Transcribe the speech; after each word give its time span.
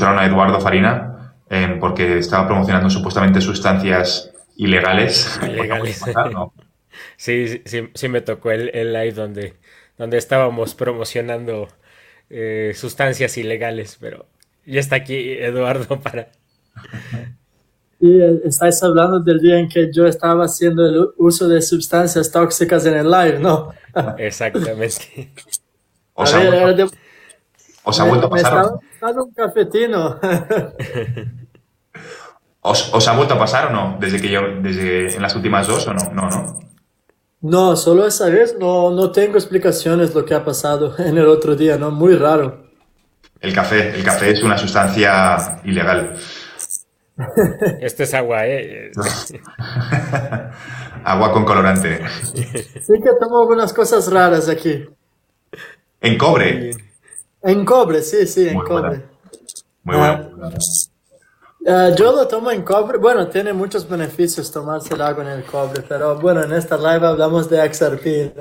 expulsaron 0.00 0.18
a 0.18 0.26
Eduardo 0.26 0.60
Farina 0.60 1.34
eh, 1.50 1.76
porque 1.78 2.18
estaba 2.18 2.46
promocionando 2.46 2.88
supuestamente 2.88 3.40
sustancias 3.40 4.32
ilegales. 4.56 5.38
Ilegales. 5.46 6.02
sí, 7.16 7.60
sí, 7.64 7.90
sí, 7.92 8.08
me 8.08 8.22
tocó 8.22 8.50
el, 8.50 8.70
el 8.74 8.92
live 8.94 9.12
donde, 9.12 9.54
donde 9.98 10.16
estábamos 10.16 10.74
promocionando 10.74 11.68
eh, 12.30 12.72
sustancias 12.74 13.36
ilegales, 13.36 13.98
pero 14.00 14.26
ya 14.64 14.80
está 14.80 14.96
aquí 14.96 15.32
Eduardo 15.32 16.00
para... 16.00 16.28
Y 18.02 18.22
estáis 18.46 18.82
hablando 18.82 19.20
del 19.20 19.38
día 19.40 19.58
en 19.58 19.68
que 19.68 19.92
yo 19.92 20.06
estaba 20.06 20.44
haciendo 20.44 20.86
el 20.86 21.08
uso 21.18 21.46
de 21.46 21.60
sustancias 21.60 22.32
tóxicas 22.32 22.86
en 22.86 22.94
el 22.94 23.10
live, 23.10 23.38
¿no? 23.38 23.74
Exactamente. 24.16 25.30
O 26.14 26.24
sea, 26.24 26.74
¿Os 27.90 27.98
ha 27.98 28.04
vuelto 28.04 28.26
a 28.26 28.30
pasar? 28.30 28.66
Me 29.02 29.12
un 29.20 29.32
cafetino. 29.32 30.20
¿Os, 32.62 32.94
¿Os, 32.94 33.08
ha 33.08 33.16
vuelto 33.16 33.34
a 33.34 33.38
pasar 33.38 33.66
o 33.66 33.70
no? 33.70 33.96
Desde 33.98 34.20
que 34.20 34.30
yo, 34.30 34.42
desde 34.62 35.16
en 35.16 35.22
las 35.22 35.34
últimas 35.34 35.66
dos 35.66 35.88
o 35.88 35.94
no? 35.94 36.12
No, 36.12 36.28
no. 36.28 36.60
No, 37.40 37.74
solo 37.74 38.06
esa 38.06 38.26
vez 38.26 38.54
no, 38.60 38.90
no 38.90 39.10
tengo 39.10 39.36
explicaciones 39.38 40.14
lo 40.14 40.24
que 40.24 40.34
ha 40.34 40.44
pasado 40.44 40.94
en 41.04 41.18
el 41.18 41.26
otro 41.26 41.56
día, 41.56 41.78
¿no? 41.78 41.90
Muy 41.90 42.14
raro. 42.14 42.70
El 43.40 43.52
café, 43.52 43.88
el 43.88 44.04
café 44.04 44.30
es 44.30 44.42
una 44.42 44.56
sustancia 44.56 45.60
ilegal. 45.64 46.16
Este 47.80 48.04
es 48.04 48.14
agua, 48.14 48.46
¿eh? 48.46 48.90
agua 51.04 51.32
con 51.32 51.44
colorante. 51.44 52.00
Sí 52.32 52.94
que 53.02 53.10
tomo 53.20 53.40
algunas 53.40 53.74
cosas 53.74 54.10
raras 54.10 54.48
aquí. 54.48 54.88
¿En 56.00 56.16
cobre? 56.16 56.70
En 57.42 57.64
cobre, 57.64 58.02
sí, 58.02 58.26
sí, 58.26 58.48
en 58.48 58.60
cobre. 58.60 59.04
Muy 59.82 59.96
bueno. 59.96 60.30
Uh, 61.62 61.94
yo 61.94 62.12
lo 62.12 62.26
tomo 62.26 62.50
en 62.50 62.62
cobre. 62.62 62.98
Bueno, 62.98 63.28
tiene 63.28 63.52
muchos 63.52 63.88
beneficios 63.88 64.50
tomarse 64.50 64.94
el 64.94 65.02
agua 65.02 65.24
en 65.24 65.30
el 65.30 65.44
cobre, 65.44 65.82
pero 65.86 66.18
bueno, 66.18 66.42
en 66.42 66.52
esta 66.52 66.76
live 66.76 67.06
hablamos 67.06 67.50
de 67.50 67.72
XRP. 67.72 68.38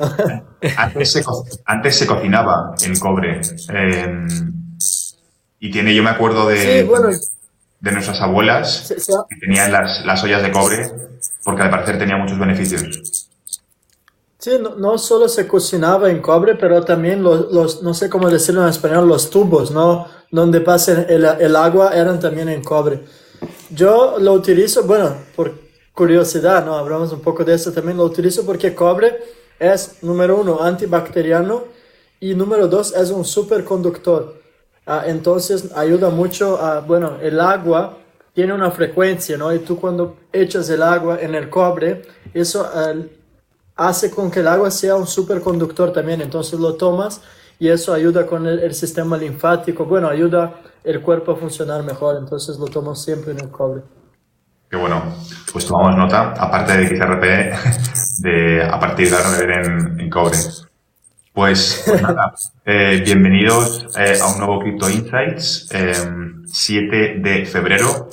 Antes, 0.78 1.12
se 1.12 1.24
antes, 1.66 1.96
se 1.98 2.08
cocinaba 2.08 2.76
en 2.82 2.98
cobre. 2.98 3.42
Eh, 3.74 4.28
y 5.60 5.72
tiene, 5.72 5.94
yo 5.94 6.04
me 6.04 6.10
acuerdo 6.10 6.48
de, 6.48 6.90
de 7.80 7.92
nuestras 7.92 8.22
abuelas 8.22 8.94
que 9.30 9.36
tenían 9.38 9.72
las, 9.72 10.06
las 10.06 10.24
ollas 10.24 10.42
de 10.42 10.52
cobre 10.52 10.90
porque 11.44 11.64
al 11.64 11.70
parecer 11.70 11.98
tenía 11.98 12.18
muchos 12.18 12.38
beneficios. 12.38 13.19
Sí, 14.40 14.52
no, 14.58 14.76
no, 14.76 14.98
solo 14.98 15.28
se 15.28 15.46
cocinaba 15.46 16.10
en 16.10 16.22
cobre, 16.22 16.56
pero 16.56 16.82
también 16.86 17.22
los, 17.22 17.52
los, 17.52 17.84
no 17.84 17.94
sé 17.94 18.10
cómo 18.10 18.30
decirlo 18.30 18.64
en 18.64 18.70
español, 18.70 19.06
los 19.06 19.30
tubos, 19.30 19.70
¿no? 19.70 20.08
Donde 20.32 20.62
pasa 20.62 21.02
el, 21.10 21.26
el, 21.26 21.56
agua 21.58 21.92
eran 21.94 22.22
también 22.22 22.48
en 22.48 22.64
cobre. 22.64 23.02
Yo 23.70 24.18
lo 24.18 24.32
utilizo, 24.32 24.84
bueno, 24.84 25.14
por 25.36 25.56
curiosidad, 25.94 26.66
¿no? 26.66 26.76
Hablamos 26.76 27.12
un 27.12 27.20
poco 27.20 27.44
de 27.44 27.54
eso 27.54 27.74
también, 27.74 27.98
lo 27.98 28.06
utilizo 28.06 28.46
porque 28.46 28.74
cobre 28.74 29.18
es, 29.60 30.02
número 30.04 30.40
uno, 30.40 30.62
antibacteriano 30.62 31.66
y 32.22 32.34
número 32.34 32.70
dos, 32.70 32.96
es 32.96 33.12
un 33.12 33.26
superconductor. 33.26 34.36
Ah, 34.86 35.04
entonces 35.06 35.70
ayuda 35.76 36.12
mucho 36.12 36.58
a, 36.62 36.80
bueno, 36.80 37.18
el 37.22 37.42
agua 37.42 37.98
tiene 38.34 38.54
una 38.54 38.72
frecuencia, 38.72 39.36
¿no? 39.36 39.54
Y 39.54 39.60
tú 39.60 39.78
cuando 39.78 40.16
echas 40.32 40.70
el 40.70 40.82
agua 40.82 41.20
en 41.20 41.36
el 41.36 41.50
cobre, 41.50 42.04
eso 42.34 42.66
hace 43.80 44.12
con 44.12 44.30
que 44.30 44.42
el 44.42 44.48
agua 44.48 44.70
sea 44.70 44.96
un 44.96 45.08
superconductor 45.08 45.94
también, 45.94 46.22
entonces 46.22 46.60
lo 46.60 46.76
tomas 46.76 47.22
y 47.60 47.70
eso 47.70 47.94
ayuda 47.94 48.26
con 48.26 48.46
el, 48.46 48.74
sistema 48.74 49.18
linfático, 49.18 49.86
bueno, 49.86 50.10
ayuda 50.10 50.56
el 50.84 51.02
cuerpo 51.02 51.32
a 51.32 51.36
funcionar 51.38 51.84
mejor, 51.84 52.18
entonces 52.18 52.58
lo 52.58 52.66
tomo 52.68 52.94
siempre 52.94 53.32
en 53.32 53.40
el 53.40 53.50
cobre. 53.50 53.82
Qué 54.70 54.76
bueno, 54.76 55.02
pues 55.52 55.66
tomamos 55.66 55.98
nota, 55.98 56.34
aparte 56.38 56.78
de 56.78 56.88
XRP, 56.88 57.24
de 58.20 58.64
a 58.64 58.80
partir 58.80 59.10
de 59.10 59.16
ahora 59.16 59.62
en, 59.64 60.00
en 60.00 60.10
cobre. 60.10 60.38
Pues, 61.34 61.84
pues 61.86 62.02
nada, 62.02 62.34
eh, 62.66 63.02
bienvenidos 63.06 63.88
eh, 63.98 64.20
a 64.22 64.28
un 64.28 64.40
nuevo 64.40 64.60
Crypto 64.60 64.90
Insights, 64.90 65.70
7 66.46 67.14
em, 67.14 67.22
de 67.22 67.46
febrero. 67.46 68.10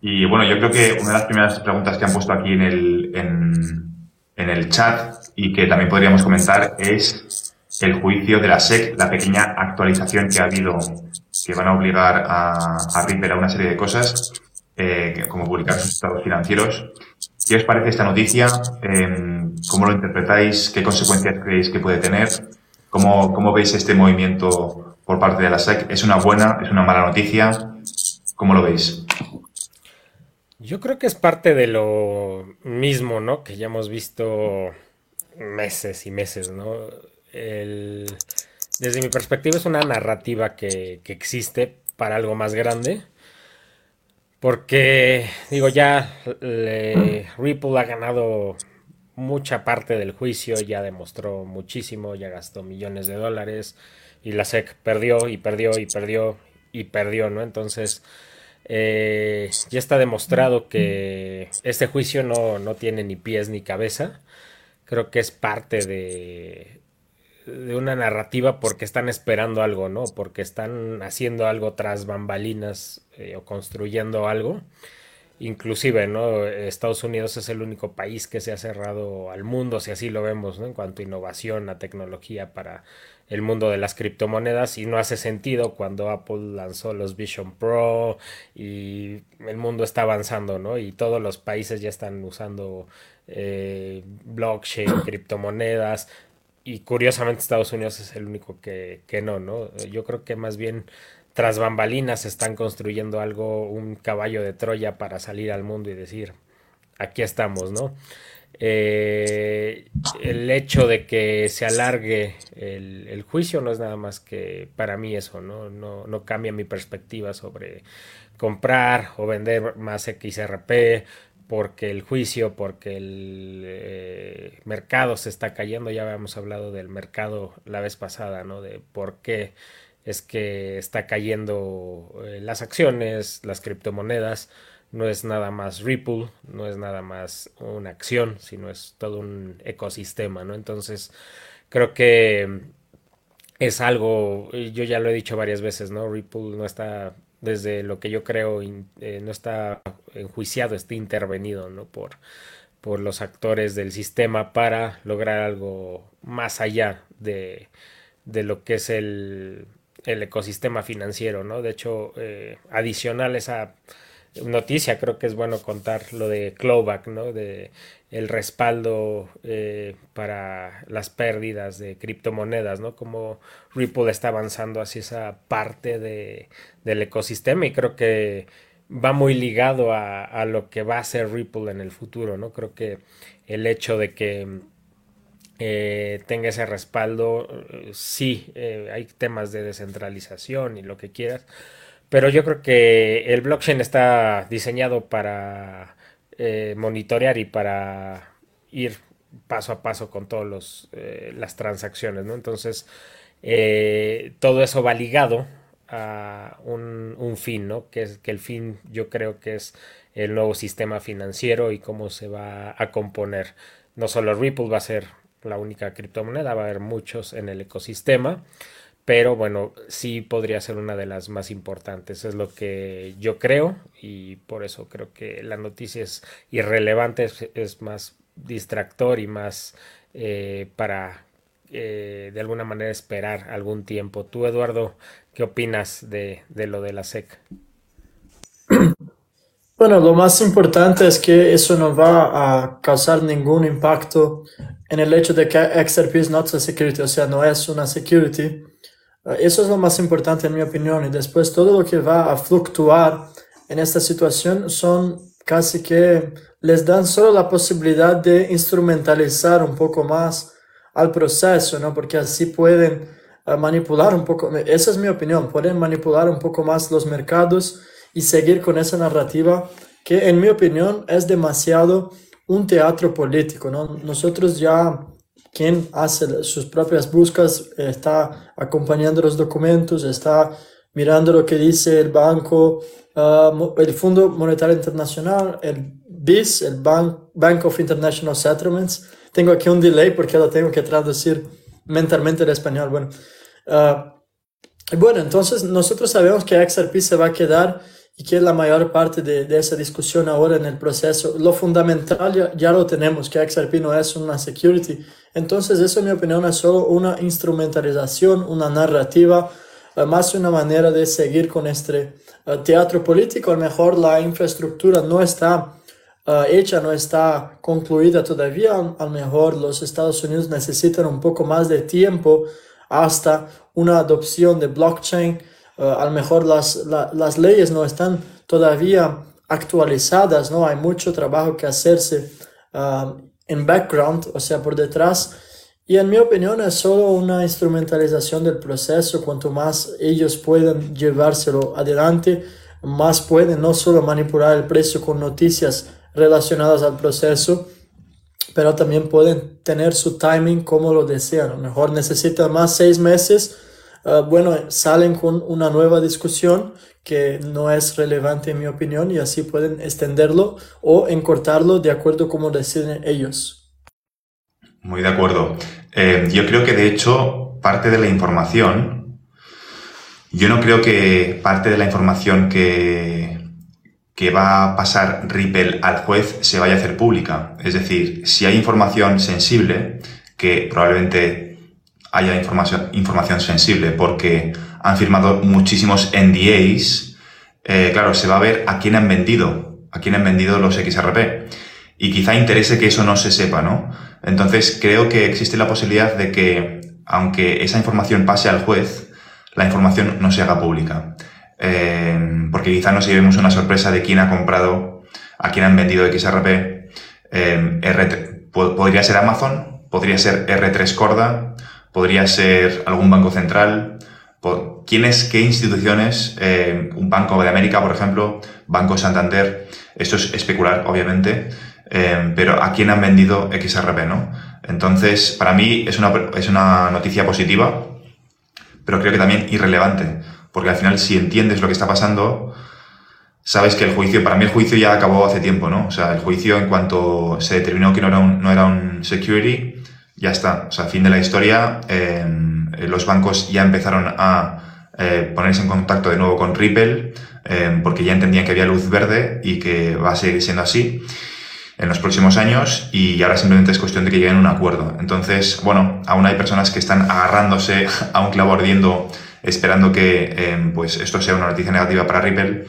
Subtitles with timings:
[0.00, 2.62] Y bueno, yo creo que una de las primeras preguntas que han puesto aquí en
[2.62, 3.91] el,
[4.36, 9.10] en el chat y que también podríamos comentar es el juicio de la SEC, la
[9.10, 10.78] pequeña actualización que ha habido
[11.44, 14.32] que van a obligar a, a Ripple a una serie de cosas,
[14.76, 16.92] eh, como publicar sus estados financieros.
[17.48, 18.46] ¿Qué os parece esta noticia?
[18.82, 20.70] Eh, ¿Cómo lo interpretáis?
[20.70, 22.28] ¿Qué consecuencias creéis que puede tener?
[22.90, 25.90] ¿Cómo, ¿Cómo veis este movimiento por parte de la SEC?
[25.90, 26.58] ¿Es una buena?
[26.62, 27.50] ¿Es una mala noticia?
[28.36, 29.01] ¿Cómo lo veis?
[30.62, 33.42] Yo creo que es parte de lo mismo, ¿no?
[33.42, 34.70] Que ya hemos visto
[35.36, 36.88] meses y meses, ¿no?
[38.78, 43.02] desde mi perspectiva es una narrativa que, existe para algo más grande.
[44.38, 46.20] Porque, digo, ya
[47.38, 48.56] Ripple ha ganado
[49.14, 53.76] mucha parte del juicio, ya demostró muchísimo, ya gastó millones de dólares
[54.22, 56.36] y la SEC perdió y perdió y perdió
[56.72, 57.42] y perdió, ¿no?
[57.42, 58.02] Entonces,
[58.64, 64.20] eh, ya está demostrado que este juicio no, tiene ni pies ni cabeza.
[64.84, 66.80] Creo que es parte de,
[67.46, 70.04] de una narrativa porque están esperando algo, ¿no?
[70.14, 74.62] Porque están haciendo algo tras bambalinas eh, o construyendo algo.
[75.38, 76.46] Inclusive, ¿no?
[76.46, 80.22] Estados Unidos es el único país que se ha cerrado al mundo, si así lo
[80.22, 80.66] vemos, ¿no?
[80.66, 82.84] En cuanto a innovación, a tecnología para
[83.32, 88.18] el mundo de las criptomonedas y no hace sentido cuando Apple lanzó los Vision Pro
[88.54, 90.76] y el mundo está avanzando, ¿no?
[90.76, 92.86] Y todos los países ya están usando
[93.28, 96.08] eh, blockchain, criptomonedas
[96.62, 99.74] y curiosamente Estados Unidos es el único que, que no, ¿no?
[99.78, 100.84] Yo creo que más bien
[101.32, 106.34] tras bambalinas están construyendo algo, un caballo de Troya para salir al mundo y decir,
[106.98, 107.94] aquí estamos, ¿no?
[108.58, 109.88] Eh,
[110.22, 115.16] el hecho de que se alargue el, juicio no es nada más que para mí
[115.16, 115.70] eso, ¿no?
[115.70, 117.82] No, cambia mi perspectiva sobre
[118.36, 121.06] comprar o vender más XRP
[121.48, 127.54] porque el juicio, porque el eh, mercado se está cayendo, ya habíamos hablado del mercado
[127.64, 128.62] la vez pasada, ¿no?
[128.62, 129.54] De por qué
[130.04, 134.50] es que está cayendo eh, las acciones, las criptomonedas,
[134.92, 139.60] no es nada más Ripple, no es nada más una acción, sino es todo un
[139.64, 140.54] ecosistema, ¿no?
[140.54, 141.12] Entonces,
[141.70, 142.60] creo que
[143.58, 146.10] es algo, yo ya lo he dicho varias veces, ¿no?
[146.10, 149.82] Ripple no está, desde lo que yo creo, eh, no está
[150.14, 151.84] enjuiciado, está intervenido, ¿no?
[151.86, 152.10] Por,
[152.80, 157.68] por los actores del sistema para lograr algo más allá de,
[158.24, 159.66] de lo que es el,
[160.06, 161.62] el ecosistema financiero, ¿no?
[161.62, 163.74] De hecho, eh, adicional a esa
[164.44, 167.32] noticia, creo que es bueno contar lo de Clawback, ¿no?
[167.32, 167.70] De
[168.10, 172.96] el respaldo eh, para las pérdidas de criptomonedas, ¿no?
[172.96, 173.40] Como
[173.74, 176.48] Ripple está avanzando hacia esa parte de,
[176.84, 178.46] del ecosistema y creo que
[178.90, 182.52] va muy ligado a, a, lo que va a ser Ripple en el futuro, ¿no?
[182.52, 182.98] Creo que
[183.46, 184.60] el hecho de que
[185.58, 188.52] eh, tenga ese respaldo, eh, sí,
[188.92, 191.46] hay temas de descentralización y lo que quieras,
[192.12, 195.96] pero yo creo que el blockchain está diseñado para
[196.36, 198.34] eh, monitorear y para
[198.70, 198.98] ir
[199.46, 202.34] paso a paso con todas eh, las transacciones, ¿no?
[202.34, 202.86] Entonces,
[203.42, 205.46] eh, todo eso va ligado
[205.88, 207.88] a un, un, fin, ¿no?
[207.88, 209.74] Que es que el fin yo creo que es
[210.12, 213.54] el nuevo sistema financiero y cómo se va a componer.
[213.96, 215.06] No solo Ripple va a ser
[215.44, 218.44] la única criptomoneda, va a haber muchos en el ecosistema
[219.04, 223.76] pero bueno, sí podría ser una de las más importantes, es lo que yo creo
[224.00, 229.74] y por eso creo que la noticia es irrelevante, es, más distractor y más
[230.14, 231.24] eh, para
[231.70, 234.24] eh, de alguna manera esperar algún tiempo.
[234.24, 234.94] Tú, Eduardo,
[235.34, 237.38] ¿qué opinas de, de lo de la SEC?
[239.74, 244.44] Bueno, lo más importante es que eso no va a causar ningún impacto
[244.88, 247.88] en el hecho de que XRP es not a security, o sea, no es una
[247.88, 248.62] security
[249.38, 251.04] eso es lo más importante en mi opinión.
[251.04, 253.28] Y después todo lo que va a fluctuar
[253.68, 260.04] en esta situación son casi que les dan solo la posibilidad de instrumentalizar un poco
[260.04, 260.52] más
[260.94, 261.92] al proceso, ¿no?
[261.92, 263.08] Porque así pueden
[263.46, 267.80] uh, manipular un poco, esa es mi opinión, pueden manipular un poco más los mercados
[268.14, 269.68] y seguir con esa narrativa
[270.04, 272.12] que en mi opinión es demasiado
[272.46, 273.96] un teatro político, ¿no?
[274.02, 275.06] Nosotros ya
[275.52, 280.56] quien hace sus propias búsquedas está acompañando los documentos, está
[280.94, 282.82] mirando lo que dice el banco,
[283.14, 289.08] uh, el Fondo Monetario Internacional, el BIS, el Bank, Bank of International Settlements.
[289.32, 291.46] Tengo aquí un delay porque lo tengo que traducir
[291.84, 292.88] mentalmente en español.
[292.88, 293.08] Bueno,
[293.66, 297.82] uh, bueno, entonces nosotros sabemos que XRP se va a quedar
[298.16, 302.32] y que la mayor parte de, de, esa discusión ahora en el proceso, lo fundamental
[302.32, 304.98] ya, ya, lo tenemos, que XRP no es una security.
[305.34, 309.50] Entonces, eso en mi opinión es solo una instrumentalización, una narrativa,
[309.96, 312.14] uh, más una manera de seguir con este
[312.44, 313.50] uh, teatro político.
[313.50, 315.72] A lo mejor la infraestructura no está
[316.26, 318.74] uh, hecha, no está concluida todavía.
[318.74, 322.44] A lo mejor los Estados Unidos necesitan un poco más de tiempo
[322.90, 325.40] hasta una adopción de blockchain
[325.82, 329.18] uh, a lo mejor las, la, las leyes no están todavía
[329.48, 330.66] actualizadas, ¿no?
[330.66, 332.32] Hay mucho trabajo que hacerse
[332.72, 333.12] uh,
[333.46, 335.32] en background, o sea, por detrás.
[335.86, 339.22] Y en mi opinión es solo una instrumentalización del proceso.
[339.22, 342.44] Cuanto más ellos pueden llevárselo adelante,
[342.82, 347.68] más pueden no solo manipular el precio con noticias relacionadas al proceso,
[348.54, 351.50] pero también pueden tener su timing como lo desean.
[351.50, 353.56] A lo mejor necesitan más seis meses
[354.04, 359.18] uh, bueno, salen con una nueva discusión que no es relevante en mi opinión y
[359.18, 363.74] así pueden extenderlo o encortarlo de acuerdo como deciden ellos.
[364.82, 365.56] Muy de acuerdo.
[365.92, 369.20] Eh, yo creo que de hecho parte de la información,
[370.30, 373.38] yo no creo que parte de la información que,
[374.14, 377.56] que va a pasar Ripple al juez se vaya a hacer pública.
[377.62, 380.00] Es decir, si hay información sensible,
[380.36, 381.51] que probablemente
[382.12, 384.52] haya información, información sensible, porque
[384.82, 387.16] han firmado muchísimos NDAs,
[387.64, 390.76] eh, claro, se va a ver a quién han vendido, a quién han vendido los
[390.76, 391.48] XRP.
[391.98, 393.90] Y quizá interese que eso no se sepa, ¿no?
[394.22, 399.10] Entonces creo que existe la posibilidad de que, aunque esa información pase al juez,
[399.54, 401.16] la información no se haga pública.
[401.58, 405.04] Eh, porque quizá nos llevemos una sorpresa de quién ha comprado,
[405.38, 406.90] a quién han vendido XRP.
[407.30, 407.80] Eh,
[408.52, 411.54] podría ser Amazon, podría ser R3 Corda,
[411.92, 413.98] podría ser algún banco central.
[414.86, 419.68] ¿Quiénes, qué instituciones, eh, un Banco de América, por ejemplo, Banco Santander?
[419.94, 421.50] Esto es especular, obviamente,
[421.88, 424.32] eh, pero ¿a quién han vendido XRP, no?
[424.64, 427.86] Entonces, para mí es una, es una noticia positiva,
[428.84, 430.20] pero creo que también irrelevante,
[430.52, 432.54] porque al final, si entiendes lo que está pasando,
[433.44, 435.86] sabes que el juicio, para mí el juicio ya acabó hace tiempo, ¿no?
[435.86, 439.04] O sea, el juicio en cuanto se determinó que no era un, no era un
[439.04, 439.71] security,
[440.22, 440.66] ya está.
[440.68, 442.24] O sea, fin de la historia, eh,
[442.86, 447.12] los bancos ya empezaron a eh, ponerse en contacto de nuevo con Ripple,
[447.44, 451.02] eh, porque ya entendían que había luz verde y que va a seguir siendo así
[451.76, 454.96] en los próximos años y ahora simplemente es cuestión de que lleguen a un acuerdo.
[455.00, 459.10] Entonces, bueno, aún hay personas que están agarrándose a un clavo ardiendo
[459.42, 462.66] esperando que em, pues esto sea una noticia negativa para Ripple,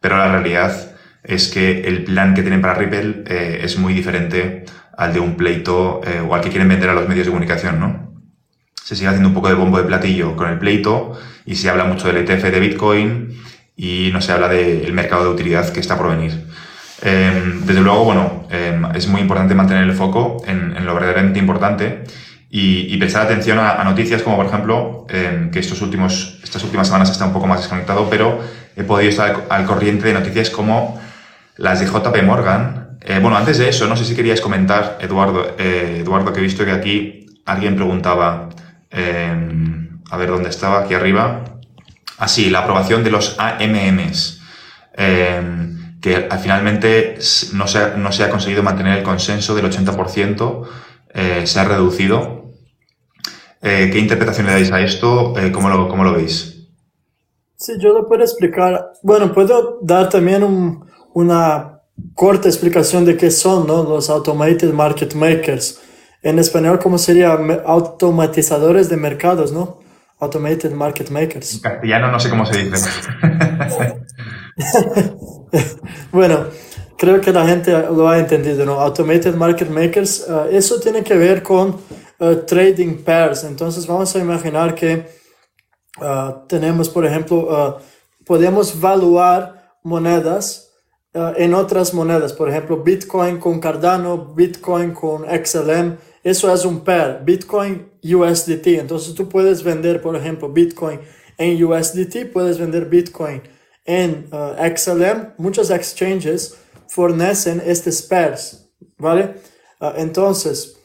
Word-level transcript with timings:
pero 0.00 0.16
la 0.16 0.28
realidad 0.32 0.94
es 1.22 1.48
que 1.48 1.82
el 1.86 2.04
plan 2.04 2.32
que 2.32 2.40
tienen 2.40 2.62
para 2.62 2.74
Ripple 2.74 3.24
eh, 3.26 3.60
es 3.62 3.78
muy 3.78 3.92
diferente 3.92 4.64
al 4.96 5.12
de 5.12 5.20
un 5.20 5.36
pleito 5.36 6.00
eh, 6.06 6.20
o 6.20 6.34
al 6.34 6.40
que 6.40 6.50
quieren 6.50 6.68
vender 6.68 6.90
a 6.90 6.94
los 6.94 7.08
medios 7.08 7.26
de 7.26 7.32
comunicación, 7.32 7.80
¿no? 7.80 8.12
Se 8.82 8.94
sigue 8.94 9.08
haciendo 9.08 9.28
un 9.28 9.34
poco 9.34 9.48
de 9.48 9.54
bombo 9.54 9.78
de 9.78 9.84
platillo 9.84 10.36
con 10.36 10.48
el 10.48 10.58
pleito 10.58 11.18
y 11.46 11.56
se 11.56 11.70
habla 11.70 11.84
mucho 11.84 12.06
del 12.06 12.18
ETF 12.18 12.44
de 12.44 12.60
Bitcoin 12.60 13.42
y 13.76 14.10
no 14.12 14.20
se 14.20 14.32
habla 14.32 14.48
del 14.48 14.92
mercado 14.92 15.24
de 15.24 15.30
utilidad 15.30 15.68
que 15.72 15.80
está 15.80 15.96
por 15.96 16.10
venir. 16.10 16.44
Em, 17.02 17.66
desde 17.66 17.80
luego, 17.80 18.04
bueno, 18.04 18.46
em, 18.50 18.84
es 18.94 19.08
muy 19.08 19.20
importante 19.20 19.54
mantener 19.54 19.84
el 19.84 19.92
foco 19.92 20.42
en, 20.46 20.84
lo 20.84 20.94
verdaderamente 20.94 21.38
importante 21.38 22.04
y, 22.50 22.96
prestar 22.98 23.22
atención 23.22 23.58
a, 23.58 23.82
noticias 23.84 24.22
como, 24.22 24.36
por 24.36 24.46
ejemplo, 24.46 25.06
em, 25.10 25.50
que 25.50 25.58
estos 25.58 25.82
últimos, 25.82 26.40
estas 26.42 26.62
últimas 26.62 26.86
semanas 26.86 27.10
está 27.10 27.26
un 27.26 27.32
poco 27.32 27.46
más 27.46 27.60
desconectado, 27.60 28.08
pero 28.08 28.40
he 28.76 28.84
podido 28.84 29.10
estar 29.10 29.44
al, 29.50 29.66
corriente 29.66 30.06
de 30.06 30.14
noticias 30.14 30.50
como 30.50 31.00
las 31.56 31.80
de 31.80 31.86
JP 31.86 32.22
Morgan. 32.22 32.83
Eh, 33.06 33.18
bueno, 33.20 33.36
antes 33.36 33.58
de 33.58 33.68
eso, 33.68 33.86
no 33.86 33.96
sé 33.96 34.04
si 34.06 34.16
querías 34.16 34.40
comentar, 34.40 34.96
Eduardo, 34.98 35.54
eh, 35.58 35.98
Eduardo, 36.00 36.32
que 36.32 36.40
he 36.40 36.42
visto 36.42 36.64
que 36.64 36.70
aquí 36.70 37.26
alguien 37.44 37.76
preguntaba, 37.76 38.48
a 38.90 40.16
ver 40.16 40.28
dónde 40.30 40.48
estaba, 40.48 40.80
aquí 40.80 40.94
arriba. 40.94 41.44
Así, 42.16 42.46
ah, 42.46 42.52
la 42.52 42.58
aprobación 42.60 43.04
de 43.04 43.10
los 43.10 43.36
AMMs 43.38 44.40
que 46.00 46.28
finalmente 46.40 47.16
no 47.54 47.66
se, 47.66 47.78
ha, 47.78 47.96
no 47.96 48.12
se 48.12 48.24
ha 48.24 48.30
conseguido 48.30 48.62
mantener 48.62 48.98
el 48.98 49.04
consenso 49.04 49.54
del 49.54 49.64
80%, 49.70 50.68
eh, 51.14 51.46
se 51.46 51.60
ha 51.60 51.64
reducido. 51.64 52.44
¿Qué 53.60 53.98
interpretación 53.98 54.46
le 54.46 54.52
dais 54.52 54.70
a 54.70 54.82
esto? 54.82 55.32
¿cómo, 55.52 55.70
lo, 55.70 55.88
¿Cómo 55.88 56.04
lo 56.04 56.12
veis? 56.12 56.68
Sí, 57.56 57.72
yo 57.80 57.94
lo 57.94 58.06
puedo 58.06 58.22
explicar. 58.22 58.92
Bueno, 59.02 59.32
puedo 59.32 59.78
dar 59.80 60.10
también 60.10 60.44
un, 60.44 60.84
una 61.14 61.73
corta 62.14 62.48
explicación 62.48 63.04
de 63.04 63.16
qué 63.16 63.30
son 63.30 63.66
¿no? 63.66 63.82
los 63.82 64.10
Automated 64.10 64.72
Market 64.72 65.14
Makers. 65.14 65.80
En 66.22 66.38
español, 66.38 66.78
¿cómo 66.78 66.98
sería? 66.98 67.32
Automatizadores 67.66 68.88
de 68.88 68.96
mercados, 68.96 69.52
¿no? 69.52 69.80
Automated 70.20 70.72
Market 70.72 71.10
Makers. 71.10 71.54
En 71.54 71.60
castellano 71.60 72.10
no 72.10 72.18
sé 72.18 72.30
cómo 72.30 72.46
se 72.46 72.64
dice. 72.64 72.88
bueno, 76.12 76.46
creo 76.96 77.20
que 77.20 77.32
la 77.32 77.46
gente 77.46 77.72
lo 77.72 78.08
ha 78.08 78.18
entendido, 78.18 78.64
¿no? 78.64 78.80
Automated 78.80 79.34
Market 79.34 79.68
Makers, 79.68 80.26
uh, 80.28 80.48
eso 80.50 80.80
tiene 80.80 81.02
que 81.02 81.14
ver 81.14 81.42
con 81.42 81.76
uh, 82.20 82.34
trading 82.46 83.02
pairs. 83.04 83.44
Entonces 83.44 83.86
vamos 83.86 84.14
a 84.16 84.18
imaginar 84.18 84.74
que 84.74 85.06
uh, 86.00 86.46
tenemos, 86.48 86.88
por 86.88 87.04
ejemplo, 87.04 87.82
podemos 88.24 88.74
evaluar 88.74 89.76
monedas 89.82 90.63
en 91.14 91.54
otras 91.54 91.94
monedas, 91.94 92.32
por 92.32 92.50
ejemplo, 92.50 92.82
Bitcoin 92.82 93.38
con 93.38 93.60
Cardano, 93.60 94.34
Bitcoin 94.34 94.92
con 94.92 95.24
XLM, 95.24 95.96
eso 96.24 96.52
es 96.52 96.64
un 96.64 96.80
pair, 96.80 97.20
Bitcoin 97.22 97.92
USDT. 98.02 98.66
Entonces 98.78 99.14
tú 99.14 99.28
puedes 99.28 99.62
vender, 99.62 100.02
por 100.02 100.16
ejemplo, 100.16 100.48
Bitcoin 100.48 101.00
en 101.38 101.62
USDT, 101.62 102.32
puedes 102.32 102.58
vender 102.58 102.86
Bitcoin 102.86 103.42
en 103.84 104.28
uh, 104.32 104.54
XLM, 104.76 105.34
muchos 105.36 105.70
exchanges 105.70 106.56
fornecen 106.88 107.62
estos 107.64 108.02
pairs, 108.02 108.70
¿vale? 108.96 109.34
Uh, 109.80 109.92
entonces, 109.96 110.76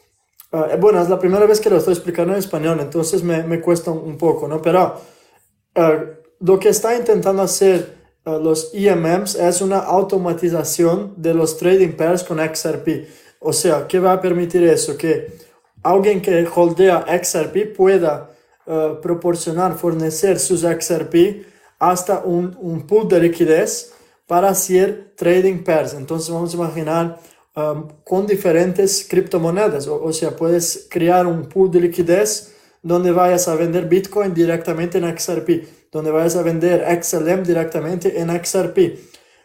uh, 0.52 0.76
bueno, 0.78 1.00
es 1.00 1.08
la 1.08 1.18
primera 1.18 1.46
vez 1.46 1.58
que 1.60 1.70
lo 1.70 1.78
estoy 1.78 1.94
explicando 1.94 2.34
en 2.34 2.38
español, 2.38 2.78
entonces 2.80 3.22
me, 3.22 3.42
me 3.42 3.60
cuesta 3.60 3.90
un 3.90 4.18
poco, 4.18 4.46
¿no? 4.46 4.60
Pero 4.60 5.00
lo 6.40 6.58
que 6.58 6.68
está 6.68 6.94
intentando 6.96 7.42
hacer 7.42 7.99
los 8.24 8.70
EMMs 8.74 9.34
es 9.34 9.60
una 9.60 9.78
automatización 9.78 11.14
de 11.16 11.34
los 11.34 11.56
trading 11.56 11.92
pairs 11.92 12.22
con 12.22 12.38
XRP. 12.38 13.06
O 13.40 13.52
sea, 13.52 13.86
¿qué 13.88 13.98
va 13.98 14.12
a 14.12 14.20
permitir 14.20 14.62
eso? 14.64 14.96
Que 14.96 15.32
alguien 15.82 16.20
que 16.20 16.46
holdea 16.54 17.06
XRP 17.22 17.74
pueda 17.74 18.30
proporcionar, 19.02 19.76
fornecer 19.76 20.38
sus 20.38 20.60
XRP 20.60 21.46
hasta 21.78 22.20
un, 22.20 22.56
un 22.60 22.86
pool 22.86 23.08
de 23.08 23.20
liquidez 23.20 23.92
para 24.30 24.50
hacer 24.50 25.12
trading 25.16 25.64
pairs. 25.64 25.92
Entonces 25.94 26.30
vamos 26.30 26.52
a 26.52 26.56
imaginar 26.56 27.18
um, 27.56 27.88
con 28.04 28.28
diferentes 28.28 29.04
criptomonedas, 29.10 29.88
o, 29.88 30.12
sea, 30.12 30.36
puedes 30.36 30.86
crear 30.88 31.26
un 31.26 31.48
pool 31.48 31.68
de 31.68 31.80
liquidez 31.80 32.54
donde 32.80 33.10
vayas 33.10 33.48
a 33.48 33.56
vender 33.56 33.88
Bitcoin 33.88 34.32
directamente 34.32 34.98
en 34.98 35.18
XRP, 35.18 35.66
donde 35.92 36.10
vayas 36.10 36.36
a 36.36 36.42
vender 36.42 36.84
XLM 37.02 37.42
directamente 37.42 38.20
en 38.20 38.30
XRP. 38.30 38.98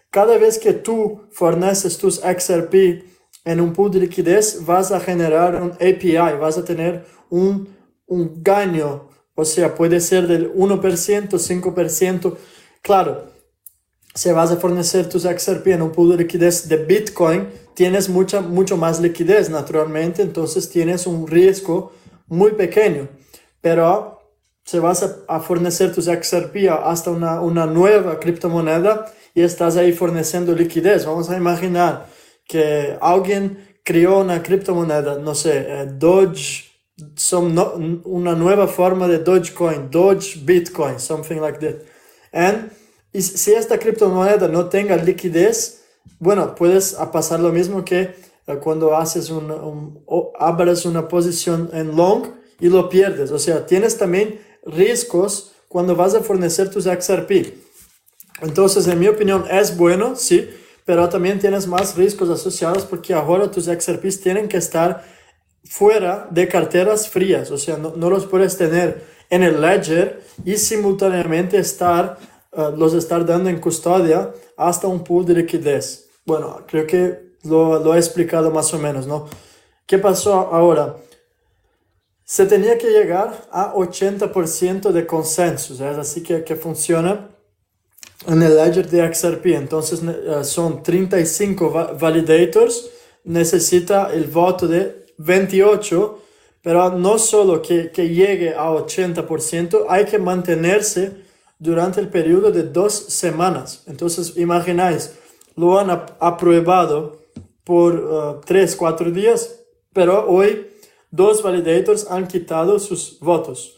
Cada 0.10 0.38
vez 0.38 0.60
que 0.60 0.74
tú 0.74 1.22
forneces 1.32 1.98
tus 1.98 2.22
XRP 2.22 3.04
en 3.44 3.62
un 3.62 3.74
pool 3.74 3.92
de 3.92 4.00
liquidez, 4.00 4.66
vas 4.66 4.92
a 4.92 5.00
generar 5.00 5.62
un 5.62 5.72
API, 5.72 6.38
vas 6.40 6.58
a 6.58 6.66
tener 6.66 7.06
un, 7.30 7.68
un 8.08 8.44
gano 8.44 9.16
o 9.36 9.44
sea, 9.44 9.75
puede 9.75 10.00
ser 10.00 10.28
del 10.28 10.54
1%, 10.54 11.30
5%. 11.30 12.38
Claro, 12.82 13.25
si 14.14 14.32
vas 14.32 14.52
a 14.52 14.56
fornecer 14.56 15.10
tus 15.10 15.24
XRP 15.24 15.68
en 15.68 15.82
un 15.82 15.92
pool 15.92 16.12
de 16.12 16.24
liquidez 16.24 16.70
de 16.70 16.78
Bitcoin, 16.78 17.50
tienes 17.74 18.08
mucha, 18.08 18.40
mucho 18.40 18.78
más 18.78 19.02
liquidez 19.02 19.50
naturalmente, 19.50 20.22
entonces 20.22 20.70
tienes 20.70 21.06
un 21.06 21.28
riesgo 21.28 21.92
muy 22.28 22.52
pequeño. 22.52 23.10
Pero 23.60 24.14
si 24.65 24.79
vas 24.79 25.07
a, 25.27 25.39
fornecer 25.39 25.93
tus 25.93 26.05
XRP 26.05 26.69
hasta 26.84 27.12
una, 27.12 27.39
una 27.39 27.67
nueva 27.67 28.19
criptomoneda 28.19 29.05
y 29.36 29.43
estás 29.43 29.77
ahí 29.77 29.93
forneciendo 29.93 30.53
liquidez, 30.53 31.05
vamos 31.05 31.29
a 31.29 31.38
imaginar 31.38 32.07
que 32.48 32.98
alguien 33.00 33.77
creó 33.84 34.19
una 34.22 34.41
criptomoneda, 34.41 35.19
no 35.19 35.36
sé, 35.36 35.65
eh, 35.67 35.86
Doge 35.88 36.65
some 37.15 37.62
una 38.05 38.34
nueva 38.34 38.67
forma 38.67 39.07
de 39.07 39.19
Dogecoin, 39.19 39.91
Doge 39.91 40.39
Bitcoin, 40.43 41.00
something 41.00 41.39
like 41.39 41.60
that. 41.60 41.81
And 42.31 42.72
y 43.13 43.22
si 43.22 43.53
esta 43.53 43.77
criptomoneda 43.77 44.48
no 44.48 44.67
tenga 44.67 44.98
liquidez, 44.98 45.84
bueno, 46.19 46.55
puedes 46.55 46.93
pasar 47.13 47.39
lo 47.39 47.51
mismo 47.51 47.86
que 47.86 48.15
eh, 48.48 48.55
cuando 48.63 48.95
haces 48.95 49.29
un, 49.29 49.51
un 49.51 50.03
abres 50.39 50.86
una 50.86 51.07
posición 51.07 51.69
en 51.72 51.95
long 51.95 52.31
y 52.60 52.69
lo 52.69 52.89
pierdes. 52.89 53.31
O 53.31 53.39
sea, 53.39 53.65
tienes 53.65 53.98
también 53.98 54.39
riesgos 54.65 55.53
cuando 55.67 55.95
vas 55.95 56.15
a 56.15 56.22
fornecer 56.22 56.69
tus 56.69 56.86
XRP. 56.86 57.53
Entonces, 58.41 58.88
en 58.88 59.00
mi 59.00 59.07
opinión, 59.07 59.45
es 59.50 59.77
bueno, 59.77 60.15
sí, 60.15 60.50
pero 60.86 61.07
también 61.10 61.39
tienes 61.39 61.67
más 61.67 61.95
riesgos 61.95 62.29
asociados 62.29 62.86
porque 62.86 63.13
ahora 63.13 63.50
tus 63.50 63.65
XRPs 63.65 64.22
tienen 64.22 64.48
que 64.48 64.57
estar 64.57 65.03
fuera 65.63 66.27
de 66.29 66.48
carteras 66.48 67.10
frías, 67.10 67.50
o 67.50 67.57
sea, 67.57 67.77
no, 67.77 68.10
los 68.10 68.25
puedes 68.27 68.55
tener 68.55 69.03
en 69.29 69.41
el 69.41 69.60
ledger 69.60 70.22
y 70.43 70.57
simultáneamente 70.57 71.57
estar, 71.57 72.19
eh, 72.51 72.69
los 72.77 72.93
estar 72.93 73.25
dando 73.25 73.50
en 73.50 73.60
custodia 73.60 74.31
hasta 74.57 74.88
un 74.88 75.03
pool 75.03 75.25
de 75.25 75.34
liquidez. 75.34 76.07
Bueno, 76.25 76.62
creo 76.67 76.86
que 76.86 77.34
lo, 77.43 77.84
lo 77.84 77.95
he 77.95 77.98
explicado 77.98 78.51
más 78.51 78.72
o 78.74 78.79
menos, 78.79 79.07
¿no? 79.07 79.27
¿Qué 79.88 79.98
pasó 79.98 80.34
ahora? 80.34 80.95
Se 82.27 82.48
tenía 82.48 82.75
que 82.79 82.89
llegar 82.89 83.48
a 83.51 83.75
80% 83.75 84.91
de 84.91 85.05
consenso, 85.05 85.75
es 85.75 85.82
así 85.82 86.24
que, 86.24 86.44
que 86.44 86.55
funciona 86.55 87.29
en 88.27 88.41
el 88.41 88.55
ledger 88.55 88.89
de 88.89 89.13
XRP. 89.13 89.46
Entonces 89.53 90.01
eh, 90.03 90.44
son 90.44 90.82
35 90.82 91.98
validators, 92.00 92.89
necesita 93.25 94.12
el 94.12 94.25
voto 94.25 94.67
de 94.67 95.05
28, 95.20 96.20
pero 96.63 96.89
no 96.89 97.20
solo 97.20 97.62
que, 97.62 97.91
que 97.91 98.10
llegue 98.10 98.55
a 98.55 98.72
80%, 98.72 99.86
hay 99.88 100.05
que 100.05 100.17
mantenerse 100.17 101.25
durante 101.60 102.01
el 102.01 102.10
periodo 102.10 102.51
de 102.51 102.63
dos 102.63 102.94
semanas. 102.94 103.84
Entonces, 103.86 104.36
imagináis, 104.36 105.13
lo 105.55 105.79
han 105.79 105.91
aprobado 105.91 107.22
por 107.63 108.41
3, 108.46 108.74
uh, 108.74 108.77
4 108.77 109.12
días, 109.12 109.60
pero 109.94 110.27
hoy 110.27 110.75
dos 111.15 111.41
validators 111.41 112.07
han 112.10 112.27
quitado 112.27 112.79
sus 112.79 113.19
votos. 113.19 113.74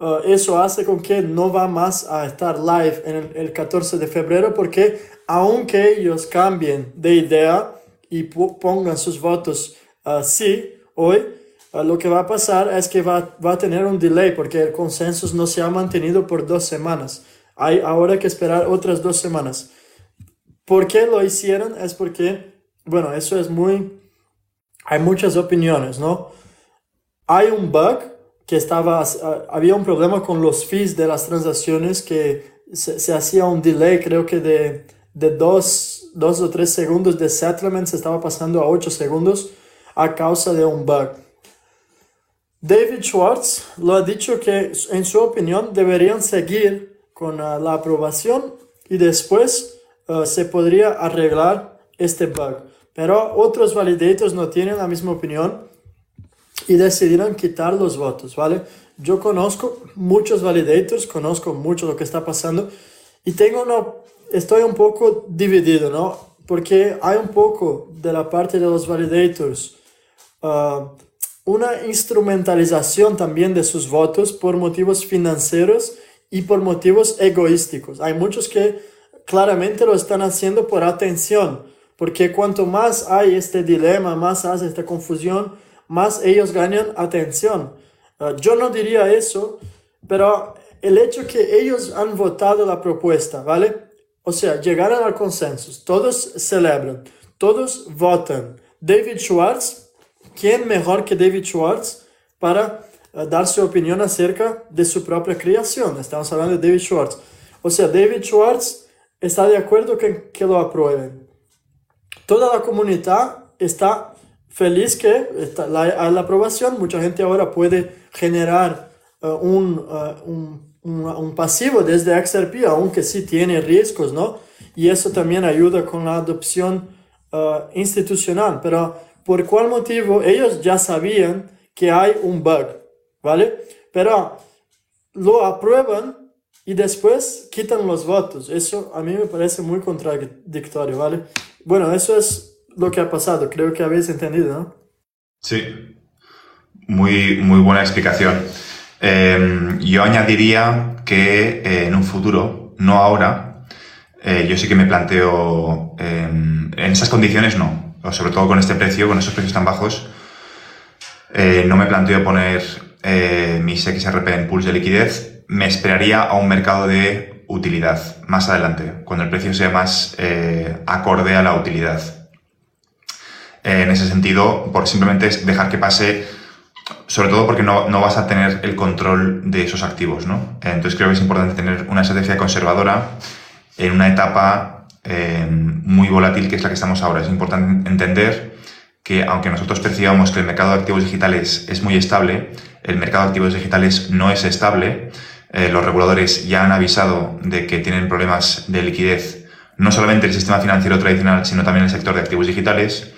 Uh, 0.00 0.18
eso 0.24 0.58
hace 0.58 0.84
con 0.84 1.00
que 1.00 1.22
no 1.22 1.52
va 1.52 1.66
más 1.66 2.06
a 2.06 2.24
estar 2.24 2.58
live 2.58 3.02
en 3.04 3.32
el, 3.34 3.52
14 3.52 3.98
de 3.98 4.06
febrero 4.06 4.54
porque 4.54 5.00
aunque 5.26 5.98
ellos 5.98 6.24
cambien 6.26 6.92
de 6.94 7.14
idea 7.14 7.74
y 8.08 8.22
pongan 8.22 8.96
sus 8.96 9.20
votos 9.20 9.76
sí, 10.22 10.72
hoy 10.94 11.26
ah, 11.72 11.82
lo 11.82 11.98
que 11.98 12.08
va 12.08 12.20
a 12.20 12.26
pasar 12.26 12.72
es 12.72 12.88
que 12.88 13.02
va, 13.02 13.36
va, 13.44 13.52
a 13.52 13.58
tener 13.58 13.84
un 13.84 13.98
delay 13.98 14.32
porque 14.32 14.62
el 14.62 14.72
consenso 14.72 15.28
no 15.34 15.46
se 15.46 15.62
ha 15.62 15.68
mantenido 15.68 16.26
por 16.26 16.46
dos 16.46 16.64
semanas. 16.64 17.24
Hay 17.56 17.80
ahora 17.80 18.18
que 18.18 18.28
esperar 18.28 18.66
otras 18.66 19.02
dos 19.02 19.16
semanas. 19.16 19.72
¿Por 20.64 20.86
qué 20.86 21.06
lo 21.06 21.24
hicieron? 21.24 21.76
Es 21.76 21.94
porque, 21.94 22.54
bueno, 22.84 23.12
eso 23.14 23.38
es 23.38 23.50
muy... 23.50 23.98
Hay 24.84 25.00
muchas 25.00 25.36
opiniones, 25.36 25.98
¿no? 25.98 26.30
Hay 27.30 27.50
un 27.50 27.70
bug 27.70 27.98
que 28.46 28.56
estaba, 28.56 29.04
había 29.50 29.74
un 29.74 29.84
problema 29.84 30.22
con 30.22 30.40
los 30.40 30.64
fees 30.64 30.96
de 30.96 31.06
las 31.06 31.26
transacciones 31.26 32.02
que 32.02 32.62
se, 32.72 33.12
hacía 33.12 33.44
un 33.44 33.60
delay, 33.60 34.00
creo 34.00 34.24
que 34.24 34.40
de, 34.40 34.86
de 35.12 35.36
dos, 35.36 36.10
dos 36.14 36.40
o 36.40 36.48
tres 36.48 36.70
segundos 36.70 37.18
de 37.18 37.28
settlement 37.28 37.86
se 37.86 37.96
estaba 37.96 38.18
pasando 38.18 38.62
a 38.62 38.66
ocho 38.66 38.90
segundos 38.90 39.50
a 39.94 40.14
causa 40.14 40.54
de 40.54 40.64
un 40.64 40.86
bug. 40.86 41.10
David 42.62 43.02
Schwartz 43.02 43.62
lo 43.76 43.92
ha 43.92 44.00
dicho 44.02 44.40
que 44.40 44.72
en 44.90 45.04
su 45.04 45.20
opinión 45.20 45.74
deberían 45.74 46.22
seguir 46.22 46.98
con 47.12 47.42
uh, 47.42 47.60
la 47.60 47.74
aprobación 47.74 48.54
y 48.88 48.96
después 48.96 49.80
uh, 50.08 50.24
se 50.24 50.46
podría 50.46 50.92
arreglar 50.92 51.78
este 51.98 52.24
bug. 52.24 52.62
Pero 52.94 53.34
otros 53.36 53.74
validators 53.74 54.32
no 54.32 54.48
tienen 54.48 54.78
la 54.78 54.88
misma 54.88 55.12
opinión 55.12 55.68
y 56.68 56.74
decidieron 56.74 57.34
quitar 57.34 57.74
los 57.74 57.96
votos, 57.96 58.36
¿vale? 58.36 58.62
Yo 58.98 59.18
conozco 59.18 59.78
muchos 59.94 60.42
validators, 60.42 61.06
conozco 61.06 61.54
mucho 61.54 61.86
lo 61.86 61.96
que 61.96 62.04
está 62.04 62.24
pasando 62.24 62.68
y 63.24 63.32
tengo 63.32 63.62
una, 63.62 63.86
estoy 64.32 64.62
un 64.62 64.74
poco 64.74 65.26
dividido, 65.28 65.90
¿no? 65.90 66.16
Porque 66.46 66.96
hay 67.00 67.16
un 67.16 67.28
poco 67.28 67.88
de 68.00 68.12
la 68.12 68.28
parte 68.28 68.60
de 68.60 68.66
los 68.66 68.86
validators 68.86 69.76
uh, 70.42 70.88
una 71.44 71.86
instrumentalización 71.86 73.16
también 73.16 73.54
de 73.54 73.64
sus 73.64 73.88
votos 73.88 74.34
por 74.34 74.58
motivos 74.58 75.06
financieros 75.06 75.94
y 76.30 76.42
por 76.42 76.60
motivos 76.60 77.16
egoísticos. 77.20 78.02
Hay 78.02 78.12
muchos 78.12 78.48
que 78.48 78.80
claramente 79.24 79.86
lo 79.86 79.94
están 79.94 80.20
haciendo 80.20 80.66
por 80.66 80.84
atención, 80.84 81.62
porque 81.96 82.32
cuanto 82.32 82.66
más 82.66 83.08
hay 83.08 83.34
este 83.34 83.62
dilema, 83.62 84.14
más 84.14 84.44
hace 84.44 84.66
esta 84.66 84.84
confusión, 84.84 85.54
más 85.88 86.22
ellos 86.24 86.52
ganan 86.52 86.92
atención. 86.96 87.74
Ah, 88.18 88.34
yo 88.40 88.54
no 88.54 88.70
diría 88.70 89.12
eso, 89.12 89.58
pero 90.06 90.54
el 90.80 90.96
hecho 90.98 91.26
que 91.26 91.60
ellos 91.60 91.92
han 91.92 92.16
votado 92.16 92.64
la 92.64 92.80
propuesta, 92.80 93.42
¿vale? 93.42 93.88
O 94.22 94.32
sea, 94.32 94.60
llegaron 94.60 95.02
al 95.02 95.14
consenso, 95.14 95.72
todos 95.84 96.34
celebran, 96.36 97.04
todos 97.38 97.86
votan. 97.96 98.60
David 98.80 99.18
Schwartz 99.18 99.88
¿quién 100.38 100.68
mejor 100.68 101.04
que 101.04 101.16
David 101.16 101.44
Schwartz 101.44 102.06
para 102.38 102.84
uh, 103.12 103.26
dar 103.26 103.46
su 103.46 103.62
opinión 103.62 104.00
acerca 104.00 104.64
de 104.70 104.84
su 104.84 105.04
propia 105.04 105.36
creación? 105.36 105.98
Estamos 105.98 106.32
hablando 106.32 106.56
de 106.56 106.66
David 106.66 106.80
Schwartz. 106.80 107.18
O 107.62 107.70
sea, 107.70 107.88
David 107.88 108.22
Schwartz 108.22 108.86
está 109.20 109.48
de 109.48 109.56
acuerdo 109.56 109.98
que, 109.98 110.30
que 110.32 110.44
lo 110.44 110.58
aprueben. 110.58 111.28
Toda 112.26 112.54
la 112.54 112.62
comunidad 112.62 113.46
está 113.58 114.07
feliz 114.48 114.96
que 114.96 115.28
está 115.38 115.66
la, 115.66 116.10
la 116.10 116.20
aprobación. 116.20 116.78
Mucha 116.78 117.00
gente 117.00 117.22
ahora 117.22 117.50
puede 117.50 117.94
generar 118.12 118.90
un, 119.20 119.78
uh, 119.78 120.30
un, 120.30 120.74
un, 120.82 121.06
un, 121.06 121.34
pasivo 121.34 121.82
desde 121.82 122.24
XRP, 122.24 122.66
aunque 122.66 123.02
sí 123.02 123.26
tiene 123.26 123.60
riesgos, 123.60 124.12
¿no? 124.12 124.38
Y 124.76 124.88
eso 124.88 125.10
también 125.10 125.44
ayuda 125.44 125.84
con 125.84 126.04
la 126.04 126.16
adopción 126.16 126.88
institucional. 127.74 128.60
Pero 128.62 128.96
por 129.24 129.44
cuál 129.44 129.68
motivo 129.68 130.22
ellos 130.22 130.62
ya 130.62 130.78
sabían 130.78 131.50
que 131.74 131.90
hay 131.90 132.12
un 132.22 132.42
bug, 132.42 132.66
¿vale? 133.22 133.64
Pero 133.92 134.36
lo 135.14 135.44
aprueban 135.44 136.32
y 136.64 136.74
después 136.74 137.48
quitan 137.50 137.86
los 137.86 138.06
votos. 138.06 138.48
Eso 138.50 138.92
a 138.94 139.02
mí 139.02 139.12
me 139.12 139.26
parece 139.26 139.62
muy 139.62 139.80
contradictorio, 139.80 140.98
¿vale? 140.98 141.24
Bueno, 141.64 141.92
eso 141.92 142.16
es 142.16 142.57
lo 142.78 142.90
que 142.90 143.00
ha 143.00 143.10
pasado. 143.10 143.50
Creo 143.50 143.72
que 143.72 143.82
habéis 143.82 144.08
entendido, 144.08 144.58
¿no? 144.58 144.76
Sí, 145.40 145.96
muy, 146.86 147.36
muy 147.36 147.60
buena 147.60 147.82
explicación. 147.82 148.42
Em, 149.00 149.78
yo 149.80 150.02
añadiría 150.02 150.96
que 151.04 151.62
eh, 151.64 151.86
en 151.86 151.94
un 151.94 152.04
futuro, 152.04 152.74
no 152.78 152.94
ahora, 152.98 153.64
eh, 154.22 154.46
yo 154.48 154.56
sí 154.56 154.68
que 154.68 154.74
me 154.74 154.86
planteo, 154.86 155.94
em, 155.98 156.70
en 156.76 156.92
esas 156.92 157.08
condiciones 157.08 157.56
no, 157.56 157.96
sobre 158.10 158.32
todo 158.32 158.48
con 158.48 158.58
este 158.58 158.74
precio, 158.74 159.08
con 159.08 159.18
esos 159.18 159.34
precios 159.34 159.52
tan 159.52 159.64
bajos, 159.64 160.08
eh, 161.34 161.64
no 161.66 161.76
me 161.76 161.86
planteo 161.86 162.24
poner 162.24 162.62
mis 163.62 163.84
XRP 163.84 164.28
en 164.34 164.48
pools 164.48 164.66
de 164.66 164.72
liquidez. 164.72 165.44
Me 165.48 165.66
esperaría 165.66 166.22
a 166.22 166.34
un 166.34 166.48
mercado 166.48 166.86
de 166.86 167.44
utilidad 167.46 168.16
más 168.26 168.48
adelante, 168.50 169.02
cuando 169.04 169.24
el 169.24 169.30
precio 169.30 169.54
sea 169.54 169.70
más 169.70 170.16
acorde 170.86 171.34
a 171.34 171.42
la 171.42 171.54
utilidad. 171.54 172.17
En 173.68 173.90
ese 173.90 174.08
sentido, 174.08 174.70
por 174.72 174.88
simplemente 174.88 175.28
dejar 175.28 175.68
que 175.68 175.78
pase, 175.78 176.26
sobre 177.06 177.28
todo 177.28 177.46
porque 177.46 177.62
no, 177.62 177.88
no, 177.88 178.00
vas 178.00 178.16
a 178.16 178.26
tener 178.26 178.60
el 178.62 178.74
control 178.74 179.50
de 179.50 179.64
esos 179.64 179.82
activos, 179.82 180.26
¿no? 180.26 180.58
Entonces 180.62 180.94
creo 180.94 181.08
que 181.08 181.14
es 181.14 181.20
importante 181.20 181.54
tener 181.54 181.86
una 181.88 182.00
estrategia 182.00 182.36
conservadora 182.36 183.10
en 183.76 183.92
una 183.92 184.08
etapa 184.08 184.86
eh, 185.04 185.46
muy 185.50 186.08
volátil 186.08 186.48
que 186.48 186.56
es 186.56 186.62
la 186.62 186.68
que 186.68 186.74
estamos 186.74 187.02
ahora. 187.02 187.20
Es 187.20 187.28
importante 187.28 187.88
entender 187.88 188.56
que 189.02 189.24
aunque 189.24 189.50
nosotros 189.50 189.80
percibamos 189.80 190.30
que 190.30 190.40
el 190.40 190.46
mercado 190.46 190.72
de 190.72 190.80
activos 190.80 191.04
digitales 191.04 191.66
es 191.68 191.82
muy 191.82 191.96
estable, 191.96 192.50
el 192.82 192.96
mercado 192.96 193.24
de 193.24 193.28
activos 193.28 193.54
digitales 193.54 194.10
no 194.10 194.30
es 194.30 194.44
estable. 194.44 195.10
Eh, 195.52 195.70
los 195.70 195.84
reguladores 195.84 196.46
ya 196.46 196.64
han 196.64 196.72
avisado 196.72 197.38
de 197.42 197.66
que 197.66 197.78
tienen 197.78 198.08
problemas 198.08 198.64
de 198.68 198.82
liquidez, 198.82 199.46
no 199.78 199.92
solamente 199.92 200.26
el 200.26 200.34
sistema 200.34 200.58
financiero 200.58 200.98
tradicional, 200.98 201.46
sino 201.46 201.64
también 201.64 201.84
el 201.84 201.90
sector 201.90 202.14
de 202.14 202.20
activos 202.20 202.46
digitales. 202.46 203.14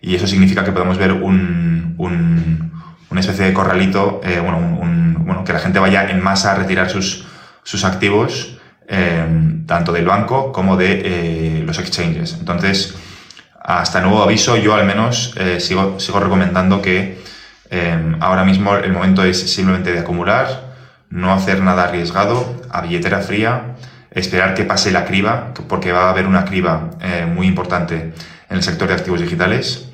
Y 0.00 0.14
eso 0.14 0.26
significa 0.26 0.64
que 0.64 0.72
podemos 0.72 0.98
ver 0.98 1.12
un, 1.12 1.94
un, 1.98 2.72
una 3.10 3.20
especie 3.20 3.46
de 3.46 3.52
corralito, 3.52 4.20
eh, 4.24 4.40
bueno, 4.40 4.58
un, 4.58 5.24
bueno, 5.26 5.44
que 5.44 5.52
la 5.52 5.58
gente 5.58 5.78
vaya 5.78 6.08
en 6.10 6.22
masa 6.22 6.52
a 6.52 6.54
retirar 6.54 6.88
sus, 6.88 7.26
sus 7.62 7.84
activos 7.84 8.58
Em, 8.90 9.66
tanto 9.66 9.92
del 9.92 10.06
banco 10.06 10.50
como 10.50 10.78
de 10.78 11.02
eh, 11.04 11.62
los 11.66 11.78
exchanges. 11.78 12.38
Entonces, 12.40 12.94
hasta 13.60 14.00
nuevo 14.00 14.22
aviso, 14.22 14.56
yo 14.56 14.74
al 14.74 14.86
menos 14.86 15.34
eh, 15.36 15.60
sigo, 15.60 16.00
sigo 16.00 16.20
recomendando 16.20 16.80
que 16.80 17.18
ahora 18.20 18.44
mismo 18.44 18.74
el 18.76 18.94
momento 18.94 19.22
es 19.24 19.52
simplemente 19.52 19.92
de 19.92 19.98
acumular, 19.98 20.72
no 21.10 21.34
hacer 21.34 21.60
nada 21.60 21.84
arriesgado, 21.84 22.62
a 22.70 22.80
billetera 22.80 23.20
fría, 23.20 23.76
esperar 24.10 24.54
que 24.54 24.64
pase 24.64 24.90
la 24.90 25.04
criba, 25.04 25.52
porque 25.68 25.92
va 25.92 26.06
a 26.06 26.10
haber 26.10 26.26
una 26.26 26.46
criba 26.46 26.92
eh, 27.02 27.26
muy 27.26 27.46
importante 27.46 28.14
en 28.48 28.56
el 28.56 28.62
sector 28.62 28.88
de 28.88 28.94
activos 28.94 29.20
digitales 29.20 29.87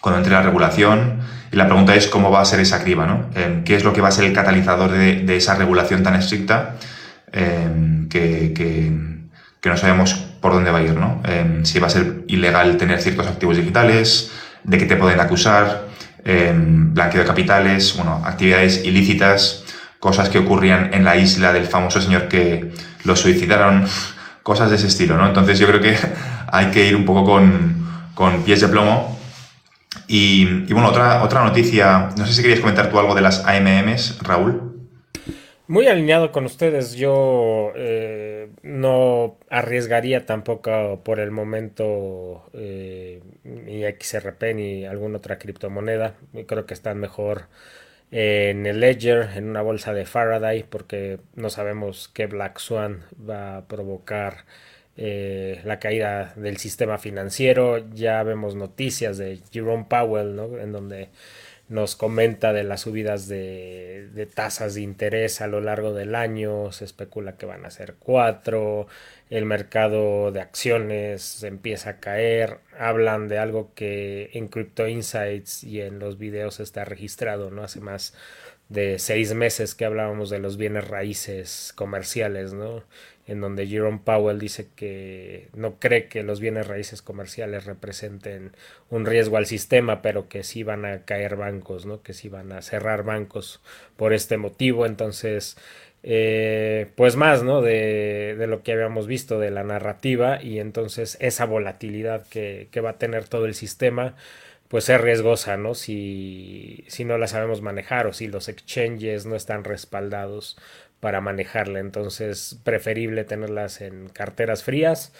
cuando 0.00 0.18
entre 0.18 0.32
la 0.32 0.42
regulación. 0.42 1.20
Y 1.50 1.56
la 1.56 1.66
pregunta 1.66 1.94
es 1.94 2.08
cómo 2.08 2.30
va 2.30 2.40
a 2.40 2.44
ser 2.44 2.60
esa 2.60 2.82
criba, 2.82 3.06
¿no? 3.06 3.26
Em, 3.34 3.64
¿Qué 3.64 3.74
es 3.74 3.84
lo 3.84 3.92
que 3.92 4.00
va 4.00 4.08
a 4.08 4.12
ser 4.12 4.24
el 4.24 4.32
catalizador 4.32 4.90
de, 4.90 5.22
de 5.22 5.36
esa 5.36 5.54
regulación 5.54 6.02
tan 6.02 6.14
estricta? 6.14 6.76
Em, 7.32 8.08
que, 8.08 8.52
que, 8.54 9.68
no 9.68 9.76
sabemos 9.76 10.14
por 10.40 10.54
dónde 10.54 10.70
va 10.70 10.78
a 10.78 10.82
ir, 10.82 10.94
¿no? 10.94 11.20
Em, 11.24 11.62
si 11.64 11.78
va 11.78 11.88
a 11.88 11.90
ser 11.90 12.24
ilegal 12.26 12.78
tener 12.78 13.02
ciertos 13.02 13.26
activos 13.26 13.58
digitales, 13.58 14.30
de 14.64 14.78
qué 14.78 14.86
te 14.86 14.96
pueden 14.96 15.20
acusar, 15.20 15.88
blanqueo 16.24 17.20
de 17.20 17.26
capitales, 17.26 17.94
bueno, 17.96 18.22
actividades 18.24 18.84
ilícitas, 18.84 19.64
cosas 19.98 20.28
que 20.28 20.38
ocurrían 20.38 20.92
en 20.92 21.04
la 21.04 21.16
isla 21.16 21.52
del 21.52 21.66
famoso 21.66 22.00
señor 22.00 22.28
que 22.28 22.72
lo 23.04 23.16
suicidaron, 23.16 23.86
cosas 24.42 24.70
de 24.70 24.76
ese 24.76 24.86
estilo, 24.86 25.16
¿no? 25.16 25.26
Entonces 25.26 25.58
yo 25.58 25.66
creo 25.66 25.80
que 25.80 25.96
hay 26.52 26.66
que 26.66 26.86
ir 26.86 26.96
un 26.96 27.04
poco 27.04 27.24
con, 27.24 27.86
con 28.14 28.42
pies 28.42 28.60
de 28.60 28.68
plomo. 28.68 29.17
Y, 30.10 30.72
bueno, 30.72 30.88
otra, 30.88 31.22
otra 31.22 31.44
noticia, 31.44 32.08
no 32.16 32.26
sé 32.26 32.32
si 32.32 32.40
querías 32.40 32.60
comentar 32.60 32.90
tú 32.90 32.98
algo 32.98 33.14
de 33.14 33.20
las 33.20 33.44
AMMs, 33.46 34.18
Raúl. 34.22 34.68
Muy 35.66 35.86
alineado 35.86 36.32
con 36.32 36.46
ustedes, 36.46 36.94
yo 36.94 37.72
eh, 37.76 38.48
no 38.62 39.36
arriesgaría 39.50 40.24
tampoco 40.24 41.02
por 41.04 41.20
el 41.20 41.30
momento 41.30 42.48
eh, 42.54 43.22
ni 43.44 43.82
XRP 43.84 44.54
ni 44.54 44.86
alguna 44.86 45.18
otra 45.18 45.38
criptomoneda. 45.38 46.14
Creo 46.46 46.64
que 46.64 46.72
están 46.72 46.96
mejor 46.96 47.48
en 48.10 48.64
el 48.64 48.80
Ledger, 48.80 49.28
en 49.36 49.50
una 49.50 49.60
bolsa 49.60 49.92
de 49.92 50.06
Faraday, 50.06 50.62
porque 50.62 51.20
no 51.34 51.50
sabemos 51.50 52.08
qué 52.08 52.26
Black 52.26 52.58
Swan 52.60 53.04
va 53.28 53.58
a 53.58 53.68
provocar 53.68 54.46
eh, 54.98 55.60
la 55.64 55.78
caída 55.78 56.32
del 56.36 56.56
sistema 56.56 56.98
financiero. 56.98 57.78
Ya 57.94 58.22
vemos 58.24 58.56
noticias 58.56 59.16
de 59.16 59.40
Jerome 59.52 59.86
Powell, 59.88 60.34
¿no? 60.34 60.58
En 60.58 60.72
donde 60.72 61.08
nos 61.68 61.96
comenta 61.96 62.52
de 62.52 62.64
las 62.64 62.80
subidas 62.82 63.28
de, 63.28 64.28
tasas 64.34 64.74
de 64.74 64.80
interés 64.80 65.40
a 65.40 65.46
lo 65.46 65.60
largo 65.60 65.92
del 65.92 66.14
año, 66.14 66.72
se 66.72 66.84
especula 66.84 67.36
que 67.36 67.46
van 67.46 67.64
a 67.64 67.70
ser 67.70 67.94
cuatro, 67.98 68.86
el 69.30 69.44
mercado 69.44 70.32
de 70.32 70.40
acciones 70.40 71.42
empieza 71.44 71.90
a 71.90 72.00
caer, 72.00 72.58
hablan 72.78 73.28
de 73.28 73.38
algo 73.38 73.72
que 73.74 74.30
en 74.32 74.48
Crypto 74.48 74.88
Insights 74.88 75.62
y 75.62 75.80
en 75.82 75.98
los 75.98 76.18
videos 76.18 76.58
está 76.60 76.84
registrado, 76.84 77.50
¿no? 77.50 77.62
Hace 77.62 77.80
más 77.80 78.14
de 78.68 78.98
seis 78.98 79.34
meses 79.34 79.74
que 79.74 79.84
hablábamos 79.84 80.30
de 80.30 80.38
los 80.38 80.56
bienes 80.56 80.88
raíces 80.88 81.72
comerciales, 81.76 82.52
¿no? 82.52 82.82
En 83.28 83.40
donde 83.40 83.66
Jerome 83.66 84.00
Powell 84.02 84.38
dice 84.38 84.66
que 84.74 85.48
no 85.54 85.78
cree 85.78 86.08
que 86.08 86.22
los 86.22 86.40
bienes 86.40 86.66
raíces 86.66 87.02
comerciales 87.02 87.66
representen 87.66 88.52
un 88.90 89.06
riesgo 89.06 89.36
al 89.36 89.46
sistema, 89.46 90.02
pero 90.02 90.28
que 90.28 90.42
sí 90.42 90.62
van 90.62 90.84
a 90.84 91.04
caer 91.04 91.36
bancos, 91.36 91.86
¿no? 91.86 92.02
Que 92.02 92.14
sí 92.14 92.28
van 92.28 92.50
a 92.52 92.62
cerrar 92.62 93.04
bancos 93.04 93.60
por 93.96 94.14
este 94.14 94.38
motivo. 94.38 94.86
Entonces, 94.86 95.58
eh, 96.02 96.88
pues 96.96 97.16
más, 97.16 97.42
¿no? 97.42 97.60
De, 97.60 98.34
de, 98.38 98.46
lo 98.46 98.62
que 98.62 98.72
habíamos 98.72 99.06
visto 99.06 99.38
de 99.38 99.50
la 99.50 99.62
narrativa 99.62 100.42
y 100.42 100.58
entonces 100.58 101.18
esa 101.20 101.44
volatilidad 101.44 102.26
que, 102.28 102.68
que 102.70 102.80
va 102.80 102.90
a 102.90 102.98
tener 102.98 103.28
todo 103.28 103.46
el 103.46 103.54
sistema 103.54 104.14
pues 104.68 104.88
es 104.90 105.00
riesgosa, 105.00 105.56
¿no? 105.56 105.74
Si, 105.74 106.84
si 106.88 107.04
no 107.04 107.16
la 107.18 107.26
sabemos 107.26 107.62
manejar 107.62 108.06
o 108.06 108.12
si 108.12 108.26
los 108.26 108.48
exchanges 108.48 109.24
no 109.26 109.34
están 109.34 109.64
respaldados 109.64 110.58
para 111.00 111.20
manejarla. 111.20 111.80
Entonces, 111.80 112.58
preferible 112.64 113.24
tenerlas 113.24 113.80
en 113.80 114.08
carteras 114.08 114.64
frías, 114.64 115.12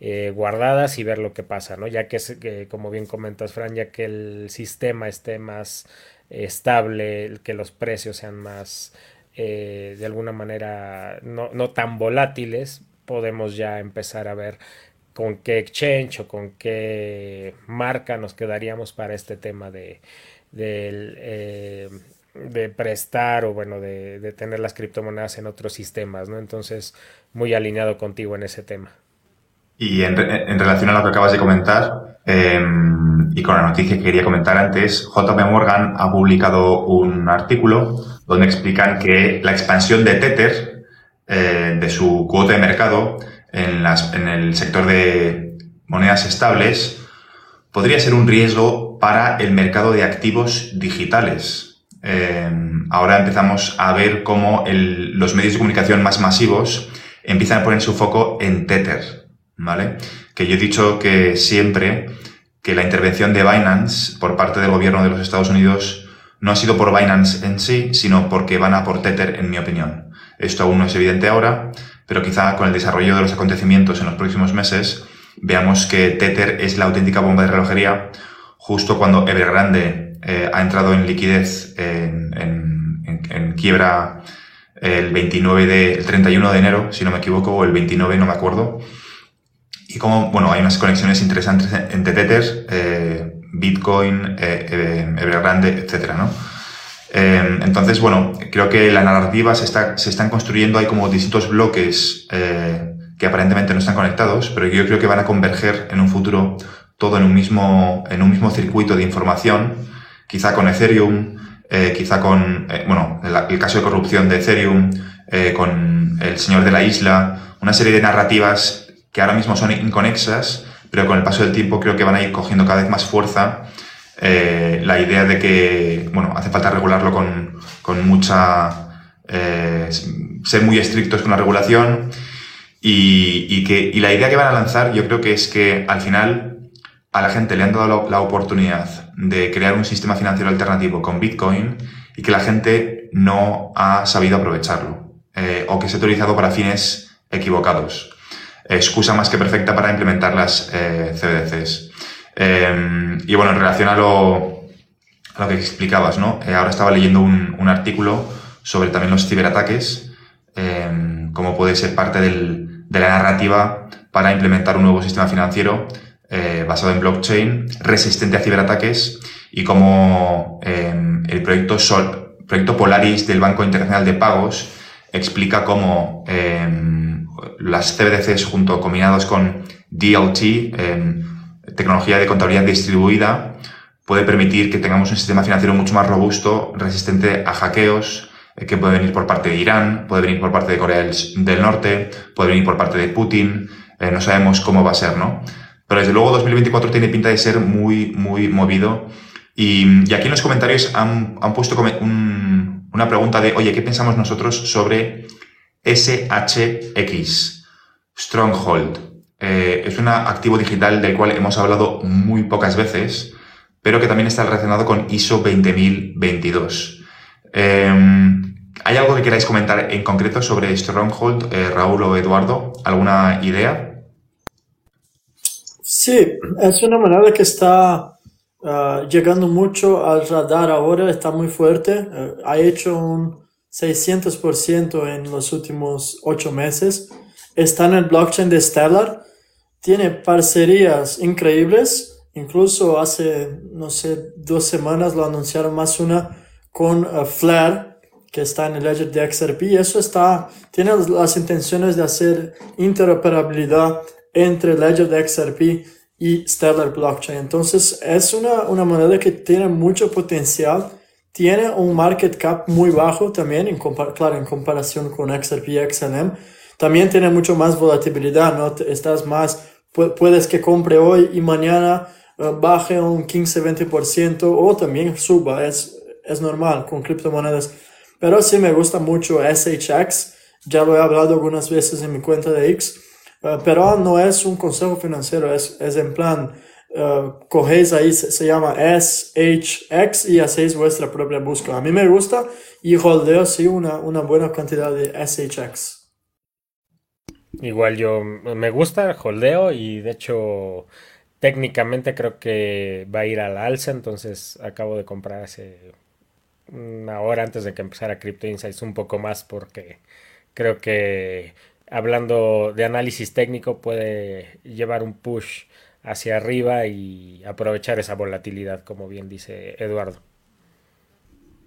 eh, 0.00 0.32
guardadas 0.34 0.98
y 0.98 1.04
ver 1.04 1.18
lo 1.18 1.32
que 1.32 1.42
pasa, 1.42 1.76
¿no? 1.76 1.86
Ya 1.86 2.08
que, 2.08 2.68
como 2.70 2.90
bien 2.90 3.06
comentas, 3.06 3.52
Fran, 3.52 3.74
ya 3.74 3.90
que 3.90 4.04
el 4.04 4.50
sistema 4.50 5.08
esté 5.08 5.38
más 5.38 5.86
estable, 6.30 7.38
que 7.44 7.54
los 7.54 7.70
precios 7.70 8.18
sean 8.18 8.34
más, 8.36 8.94
eh, 9.34 9.96
de 9.98 10.06
alguna 10.06 10.32
manera, 10.32 11.20
no, 11.22 11.70
tan 11.70 11.98
volátiles, 11.98 12.82
podemos 13.06 13.56
ya 13.56 13.78
empezar 13.80 14.28
a 14.28 14.34
ver 14.34 14.58
con 15.14 15.38
qué 15.38 15.58
exchange 15.58 16.20
o 16.20 16.28
con 16.28 16.52
qué 16.52 17.54
marca 17.66 18.16
nos 18.18 18.34
quedaríamos 18.34 18.92
para 18.92 19.14
este 19.14 19.36
tema 19.36 19.70
de, 19.70 20.00
eh, 20.56 21.88
de 21.90 22.15
prestar 22.76 23.44
o 23.44 23.52
bueno, 23.52 23.80
de, 23.80 24.32
tener 24.36 24.60
las 24.60 24.74
criptomonedas 24.74 25.38
en 25.38 25.46
otros 25.46 25.72
sistemas, 25.72 26.28
¿no? 26.28 26.38
Entonces, 26.38 26.94
muy 27.32 27.54
alineado 27.54 27.98
contigo 27.98 28.34
en 28.36 28.42
ese 28.42 28.62
tema. 28.62 28.90
Y 29.78 30.02
en, 30.02 30.16
relación 30.16 30.90
a 30.90 30.94
lo 30.94 31.02
que 31.02 31.10
acabas 31.10 31.32
de 31.32 31.38
comentar, 31.38 32.18
em, 32.24 33.30
y 33.34 33.42
con 33.42 33.56
la 33.56 33.68
noticia 33.68 33.96
que 33.96 34.02
quería 34.02 34.24
comentar 34.24 34.56
antes, 34.56 35.06
JP 35.14 35.38
Morgan 35.50 35.94
ha 35.98 36.10
publicado 36.10 36.86
un 36.86 37.28
artículo 37.28 37.96
donde 38.26 38.46
explican 38.46 38.98
que 38.98 39.40
la 39.44 39.52
expansión 39.52 40.04
de 40.04 40.14
Tether, 40.14 40.84
eh, 41.26 41.76
de 41.78 41.90
su 41.90 42.26
cuota 42.26 42.54
de 42.54 42.58
mercado, 42.58 43.18
en, 43.52 43.82
las, 43.82 44.14
en 44.14 44.28
el 44.28 44.54
sector 44.54 44.86
de 44.86 45.58
monedas 45.86 46.26
estables 46.26 47.02
podría 47.72 48.00
ser 48.00 48.14
un 48.14 48.26
riesgo 48.26 48.98
para 48.98 49.36
el 49.36 49.50
mercado 49.50 49.92
de 49.92 50.02
activos 50.02 50.78
digitales. 50.78 51.75
Eh, 52.02 52.50
ahora 52.90 53.18
empezamos 53.18 53.74
a 53.78 53.92
ver 53.92 54.22
cómo 54.22 54.64
los 54.66 55.34
medios 55.34 55.54
de 55.54 55.58
comunicación 55.58 56.02
más 56.02 56.20
masivos 56.20 56.90
empiezan 57.24 57.60
a 57.60 57.64
poner 57.64 57.80
su 57.80 57.94
foco 57.94 58.38
en 58.40 58.66
Tether, 58.66 59.28
¿vale? 59.56 59.96
Que 60.34 60.46
yo 60.46 60.54
he 60.54 60.58
dicho 60.58 60.98
que 60.98 61.36
siempre 61.36 62.06
que 62.62 62.74
la 62.74 62.82
intervención 62.82 63.32
de 63.32 63.42
Binance 63.42 64.18
por 64.18 64.36
parte 64.36 64.60
del 64.60 64.70
gobierno 64.70 65.02
de 65.02 65.10
los 65.10 65.20
Estados 65.20 65.50
Unidos 65.50 66.08
no 66.40 66.50
ha 66.50 66.56
sido 66.56 66.76
por 66.76 66.96
Binance 66.96 67.46
en 67.46 67.58
sí, 67.58 67.94
sino 67.94 68.28
porque 68.28 68.58
van 68.58 68.74
a 68.74 68.84
por 68.84 69.02
Tether, 69.02 69.36
en 69.38 69.50
mi 69.50 69.58
opinión. 69.58 70.10
Esto 70.38 70.64
aún 70.64 70.78
no 70.78 70.86
es 70.86 70.94
evidente 70.94 71.28
ahora, 71.28 71.72
pero 72.06 72.22
quizá 72.22 72.56
con 72.56 72.68
el 72.68 72.72
desarrollo 72.72 73.16
de 73.16 73.22
los 73.22 73.32
acontecimientos 73.32 74.00
en 74.00 74.06
los 74.06 74.14
próximos 74.14 74.52
meses 74.52 75.04
veamos 75.40 75.86
que 75.86 76.10
Tether 76.10 76.60
es 76.60 76.78
la 76.78 76.86
auténtica 76.86 77.20
bomba 77.20 77.42
de 77.42 77.50
relojería 77.50 78.10
justo 78.56 78.98
cuando 78.98 79.28
Evergrande 79.28 80.05
eh, 80.26 80.50
ha 80.52 80.60
entrado 80.60 80.92
en 80.92 81.06
liquidez 81.06 81.74
en, 81.78 82.14
quiebra 83.56 84.22
el 84.80 85.10
29 85.10 85.66
de, 85.66 85.94
el 85.94 86.04
31 86.04 86.52
de 86.52 86.58
enero, 86.58 86.92
si 86.92 87.04
no 87.04 87.10
me 87.10 87.18
equivoco, 87.18 87.52
o 87.52 87.64
el 87.64 87.72
29, 87.72 88.18
no 88.18 88.26
me 88.26 88.32
acuerdo. 88.32 88.80
Y 89.88 89.98
como, 89.98 90.30
bueno, 90.30 90.52
hay 90.52 90.60
unas 90.60 90.76
conexiones 90.76 91.22
interesantes 91.22 91.72
entre 91.72 92.12
Tether, 92.12 92.66
eh, 92.68 93.32
Bitcoin, 93.54 94.36
eh, 94.38 95.14
Evergrande, 95.18 95.68
etcétera, 95.68 96.14
¿no? 96.14 96.30
Eh, 97.18 97.60
entonces, 97.62 98.00
bueno, 98.00 98.32
creo 98.50 98.68
que 98.68 98.92
la 98.92 99.02
narrativa 99.02 99.54
se, 99.54 99.64
está, 99.64 99.96
se 99.96 100.10
están 100.10 100.28
construyendo, 100.28 100.78
hay 100.78 100.86
como 100.86 101.08
distintos 101.08 101.48
bloques 101.48 102.26
eh, 102.30 102.94
que 103.18 103.26
aparentemente 103.26 103.72
no 103.72 103.78
están 103.78 103.94
conectados, 103.94 104.50
pero 104.50 104.66
yo 104.66 104.84
creo 104.84 104.98
que 104.98 105.06
van 105.06 105.20
a 105.20 105.24
converger 105.24 105.88
en 105.90 106.00
un 106.00 106.08
futuro 106.08 106.58
todo 106.98 107.16
en 107.16 107.24
un 107.24 107.34
mismo, 107.34 108.04
en 108.10 108.22
un 108.22 108.30
mismo 108.30 108.50
circuito 108.50 108.96
de 108.96 109.02
información, 109.02 109.74
quizá 110.26 110.54
con 110.54 110.68
Ethereum, 110.68 111.36
eh, 111.70 111.94
quizá 111.96 112.20
con, 112.20 112.68
bueno, 112.86 113.20
el, 113.48 113.58
caso 113.58 113.78
de 113.78 113.84
corrupción 113.84 114.28
de 114.28 114.36
Ethereum, 114.36 114.90
con 115.56 116.18
el 116.22 116.38
señor 116.38 116.64
de 116.64 116.70
la 116.70 116.82
isla, 116.82 117.56
una 117.60 117.72
serie 117.72 117.92
de 117.92 118.00
narrativas 118.00 118.86
que 119.12 119.20
ahora 119.20 119.34
mismo 119.34 119.56
son 119.56 119.72
inconexas, 119.72 120.66
pero 120.90 121.06
con 121.06 121.18
el 121.18 121.24
paso 121.24 121.42
del 121.42 121.52
tiempo 121.52 121.80
creo 121.80 121.96
que 121.96 122.04
van 122.04 122.14
a 122.14 122.22
ir 122.22 122.32
cogiendo 122.32 122.64
cada 122.64 122.82
vez 122.82 122.90
más 122.90 123.04
fuerza. 123.04 123.62
Eh, 124.20 124.82
la 124.84 124.98
idea 125.00 125.24
de 125.24 125.38
que, 125.38 126.08
bueno, 126.12 126.32
hace 126.36 126.50
falta 126.50 126.70
regularlo 126.70 127.12
con, 127.12 127.58
con 127.82 128.06
mucha, 128.06 128.90
eh, 129.28 129.88
ser 130.44 130.62
muy 130.62 130.78
estrictos 130.78 131.22
con 131.22 131.30
la 131.30 131.36
regulación 131.36 132.10
y, 132.80 133.46
y, 133.50 133.64
que, 133.64 133.90
y 133.92 134.00
la 134.00 134.12
idea 134.12 134.30
que 134.30 134.36
van 134.36 134.48
a 134.48 134.52
lanzar 134.52 134.92
yo 134.92 135.06
creo 135.06 135.20
que 135.20 135.32
es 135.32 135.48
que 135.48 135.84
al 135.88 136.00
final 136.00 136.70
a 137.12 137.22
la 137.22 137.30
gente 137.30 137.56
le 137.56 137.64
han 137.64 137.72
dado 137.72 138.08
la, 138.08 138.20
oportunidad 138.20 139.05
de 139.16 139.50
crear 139.50 139.74
un 139.74 139.84
sistema 139.84 140.14
financiero 140.14 140.50
alternativo 140.50 141.00
con 141.00 141.18
Bitcoin 141.18 141.78
y 142.16 142.22
que 142.22 142.30
la 142.30 142.40
gente 142.40 143.08
no 143.12 143.72
ha 143.74 144.04
sabido 144.06 144.36
aprovecharlo 144.36 145.14
eh, 145.34 145.64
o 145.68 145.78
que 145.78 145.88
se 145.88 145.96
ha 145.96 145.98
utilizado 145.98 146.36
para 146.36 146.50
fines 146.50 147.18
equivocados. 147.30 148.14
Excusa 148.68 149.14
más 149.14 149.30
que 149.30 149.38
perfecta 149.38 149.74
para 149.74 149.90
implementar 149.90 150.34
las 150.34 150.70
eh, 150.72 151.12
CBDCs. 151.14 151.90
Em, 152.34 153.18
y 153.26 153.34
bueno, 153.34 153.52
en 153.52 153.58
relación 153.58 153.88
a 153.88 153.96
lo, 153.96 154.64
lo 155.38 155.48
que 155.48 155.54
explicabas, 155.54 156.18
¿no? 156.18 156.40
Eh, 156.46 156.54
ahora 156.54 156.70
estaba 156.70 156.90
leyendo 156.90 157.20
un, 157.20 157.68
artículo 157.68 158.24
sobre 158.62 158.90
también 158.90 159.10
los 159.10 159.28
ciberataques, 159.28 160.12
eh, 160.54 161.28
cómo 161.32 161.56
puede 161.56 161.74
ser 161.74 161.94
parte 161.94 162.20
del, 162.20 162.84
de 162.88 163.00
la 163.00 163.08
narrativa 163.08 163.88
para 164.12 164.32
implementar 164.32 164.76
un 164.76 164.84
nuevo 164.84 165.02
sistema 165.02 165.26
financiero 165.26 165.88
eh, 166.30 166.64
basado 166.68 166.92
en 166.92 167.00
blockchain, 167.00 167.66
resistente 167.80 168.36
a 168.36 168.40
ciberataques, 168.40 169.20
y 169.52 169.64
cómo 169.64 170.60
em, 170.62 171.24
el 171.28 171.42
proyecto, 171.42 171.78
Sol, 171.78 172.36
proyecto 172.46 172.76
Polaris 172.76 173.26
del 173.26 173.40
Banco 173.40 173.64
Internacional 173.64 174.04
de 174.04 174.14
Pagos 174.14 174.72
explica 175.12 175.64
cómo 175.64 176.24
las 177.58 177.96
CBDCs 177.96 178.44
junto 178.44 178.80
combinados 178.80 179.24
con 179.24 179.62
DLT, 179.90 180.74
tecnología 181.74 182.18
de 182.18 182.26
contabilidad 182.26 182.64
distribuida 182.64 183.56
puede 184.06 184.24
permitir 184.24 184.70
que 184.70 184.78
tengamos 184.78 185.10
un 185.10 185.16
sistema 185.16 185.42
financiero 185.42 185.74
mucho 185.74 185.92
más 185.92 186.06
robusto, 186.06 186.72
resistente 186.76 187.44
a 187.44 187.52
hackeos, 187.52 188.30
eh, 188.56 188.64
que 188.64 188.76
puede 188.76 188.98
venir 188.98 189.12
por 189.12 189.26
parte 189.26 189.50
de 189.50 189.56
Irán, 189.56 190.06
puede 190.08 190.22
venir 190.22 190.40
por 190.40 190.52
parte 190.52 190.72
de 190.72 190.78
Corea 190.78 190.98
del, 190.98 191.60
Norte, 191.60 192.10
puede 192.34 192.50
venir 192.50 192.64
por 192.64 192.76
parte 192.76 192.96
de 192.98 193.08
Putin, 193.08 193.68
eh, 193.98 194.10
no 194.10 194.20
sabemos 194.20 194.60
cómo 194.60 194.84
va 194.84 194.92
a 194.92 194.94
ser, 194.94 195.16
¿no? 195.16 195.42
Pero 195.86 196.00
desde 196.00 196.12
luego 196.12 196.32
2024 196.32 196.90
tiene 196.90 197.08
pinta 197.08 197.28
de 197.28 197.38
ser 197.38 197.60
muy, 197.60 198.12
muy 198.16 198.48
movido. 198.48 199.08
Y, 199.54 200.08
y 200.10 200.14
aquí 200.14 200.24
en 200.24 200.32
los 200.32 200.42
comentarios 200.42 200.94
han, 200.94 201.36
han 201.40 201.54
puesto 201.54 201.80
un, 202.00 202.88
una 202.92 203.08
pregunta 203.08 203.40
de, 203.40 203.52
oye, 203.54 203.72
¿qué 203.72 203.82
pensamos 203.82 204.16
nosotros 204.16 204.70
sobre 204.70 205.26
SHX, 205.84 207.64
Stronghold? 208.16 208.98
Eh, 209.38 209.84
es 209.86 209.98
un 209.98 210.08
activo 210.08 210.56
digital 210.56 211.02
del 211.02 211.14
cual 211.14 211.32
hemos 211.32 211.58
hablado 211.58 212.00
muy 212.02 212.44
pocas 212.44 212.74
veces, 212.74 213.34
pero 213.82 214.00
que 214.00 214.06
también 214.06 214.26
está 214.26 214.44
relacionado 214.44 214.86
con 214.86 215.06
ISO 215.10 215.42
20022. 215.42 217.04
Em, 217.52 218.54
¿Hay 218.84 218.96
algo 218.96 219.14
que 219.14 219.22
queráis 219.22 219.44
comentar 219.44 219.88
en 219.90 220.02
concreto 220.02 220.42
sobre 220.42 220.74
Stronghold, 220.76 221.52
eh, 221.52 221.70
Raúl 221.70 222.02
o 222.02 222.16
Eduardo? 222.16 222.72
¿Alguna 222.84 223.40
idea? 223.42 223.85
Sí, 226.06 226.38
es 226.60 226.84
una 226.84 226.98
moneda 226.98 227.32
que 227.32 227.42
está 227.42 228.16
ah, 228.62 229.08
llegando 229.10 229.48
mucho 229.48 230.06
al 230.06 230.28
radar 230.28 230.70
ahora, 230.70 231.10
está 231.10 231.32
muy 231.32 231.48
fuerte. 231.48 232.06
Eh, 232.08 232.34
ha 232.44 232.58
hecho 232.58 232.96
un 232.96 233.44
600% 233.72 235.04
en 235.12 235.28
los 235.28 235.52
últimos 235.52 236.20
ocho 236.22 236.52
meses. 236.52 237.08
Está 237.56 237.86
en 237.86 237.94
el 237.94 238.04
blockchain 238.04 238.48
de 238.48 238.60
Stellar 238.60 239.24
tiene 239.80 240.10
parcerías 240.10 241.18
increíbles. 241.18 242.16
Incluso 242.34 243.00
hace, 243.00 243.58
no 243.72 243.90
sé, 243.90 244.32
dos 244.36 244.64
semanas 244.64 245.16
lo 245.16 245.24
anunciaron 245.24 245.74
más 245.74 245.98
una 245.98 246.46
con 246.70 247.04
uh, 247.04 247.24
Flare, 247.24 247.96
que 248.30 248.42
está 248.42 248.68
en 248.68 248.76
el 248.76 248.84
Ledger 248.84 249.10
de 249.10 249.32
XRP. 249.32 249.62
Y 249.62 249.76
eso 249.76 249.98
está, 249.98 250.50
tiene 250.70 250.92
las 251.08 251.36
intenciones 251.36 251.96
de 251.96 252.04
hacer 252.04 252.54
interoperabilidad 252.78 254.02
entre 254.32 254.78
Ledger 254.78 255.08
de 255.08 255.26
XRP 255.26 255.95
y 256.18 256.46
Stellar 256.48 256.92
Blockchain. 256.92 257.38
Entonces, 257.38 258.00
es 258.02 258.32
una, 258.34 258.62
una 258.62 258.84
moneda 258.84 259.18
que 259.18 259.32
tiene 259.32 259.68
mucho 259.68 260.10
potencial 260.10 260.90
tiene 261.36 261.68
un 261.68 261.94
market 261.94 262.38
cap 262.38 262.66
muy 262.66 262.88
bajo 262.88 263.30
también, 263.30 263.68
en 263.68 263.76
claro, 263.76 264.38
en 264.38 264.46
comparación 264.46 265.10
con 265.10 265.28
XRP 265.28 265.68
y 265.68 265.92
XLM. 265.92 266.32
También 266.78 267.10
tiene 267.10 267.28
mucho 267.28 267.54
más 267.54 267.78
volatilidad, 267.78 268.56
¿no? 268.56 268.74
Estás 268.86 269.26
más, 269.26 269.68
puedes 269.92 270.46
que 270.46 270.62
compre 270.62 270.96
hoy 270.96 271.28
y 271.34 271.42
mañana 271.42 272.08
eh, 272.38 272.52
baje 272.58 272.98
un 272.98 273.26
15-20% 273.26 274.44
o 274.44 274.76
también 274.78 275.14
suba, 275.18 275.66
es, 275.66 275.98
es 276.24 276.40
normal 276.40 276.86
con 276.86 277.02
criptomonedas. 277.02 277.70
Pero 278.18 278.40
sí 278.40 278.56
me 278.56 278.72
gusta 278.72 278.98
mucho 278.98 279.40
SHX, 279.42 280.36
ya 280.64 280.86
lo 280.86 280.96
he 280.96 281.02
hablado 281.02 281.34
algunas 281.34 281.68
veces 281.68 282.00
en 282.00 282.14
mi 282.14 282.20
cuenta 282.20 282.50
de 282.50 282.70
X, 282.70 282.98
eh, 283.46 283.58
pero 283.64 283.96
no 283.96 284.18
es 284.18 284.44
un 284.44 284.56
consejo 284.56 284.96
financiero, 284.96 285.54
es, 285.54 285.80
es 285.80 285.96
en 285.96 286.14
plan, 286.14 286.52
uh, 286.90 287.46
cogéis 287.48 287.92
ahí, 287.92 288.12
se, 288.12 288.44
llama 288.44 288.74
SHX 288.74 290.28
y 290.28 290.40
hacéis 290.40 290.74
vuestra 290.74 291.12
propia 291.12 291.38
búsqueda. 291.38 291.76
A 291.76 291.80
mí 291.80 291.92
me 291.92 292.08
gusta 292.08 292.44
y 292.82 292.96
holdeo 292.96 293.46
sí 293.46 293.66
una, 293.66 293.98
una 293.98 294.20
buena 294.20 294.50
cantidad 294.50 294.92
de 294.92 295.12
SHX. 295.26 296.12
Igual 297.62 297.96
yo 297.96 298.22
me 298.22 298.70
gusta, 298.70 299.16
holdeo 299.22 299.72
y 299.72 300.00
de 300.00 300.10
hecho 300.10 300.86
técnicamente 301.38 302.14
creo 302.14 302.38
que 302.38 303.06
va 303.14 303.20
a 303.20 303.26
ir 303.26 303.40
al 303.40 303.56
alza, 303.56 303.92
entonces 303.92 304.58
acabo 304.62 304.96
de 304.96 305.04
comprar 305.04 305.44
hace 305.44 305.92
una 306.72 307.20
hora 307.20 307.44
antes 307.44 307.64
de 307.64 307.74
que 307.74 307.82
empezara 307.82 308.18
Crypto 308.18 308.46
Insights 308.46 308.82
un 308.82 308.94
poco 308.94 309.18
más 309.18 309.44
porque 309.44 309.98
creo 310.54 310.78
que 310.78 311.54
hablando 311.90 312.72
de 312.74 312.84
análisis 312.84 313.32
técnico 313.32 313.80
puede 313.80 314.60
llevar 314.64 315.02
un 315.02 315.14
push 315.14 315.64
hacia 316.02 316.36
arriba 316.36 316.86
y 316.86 317.42
aprovechar 317.44 317.98
esa 317.98 318.14
volatilidad, 318.14 318.84
como 318.84 319.08
bien 319.08 319.28
dice 319.28 319.76
Eduardo. 319.78 320.20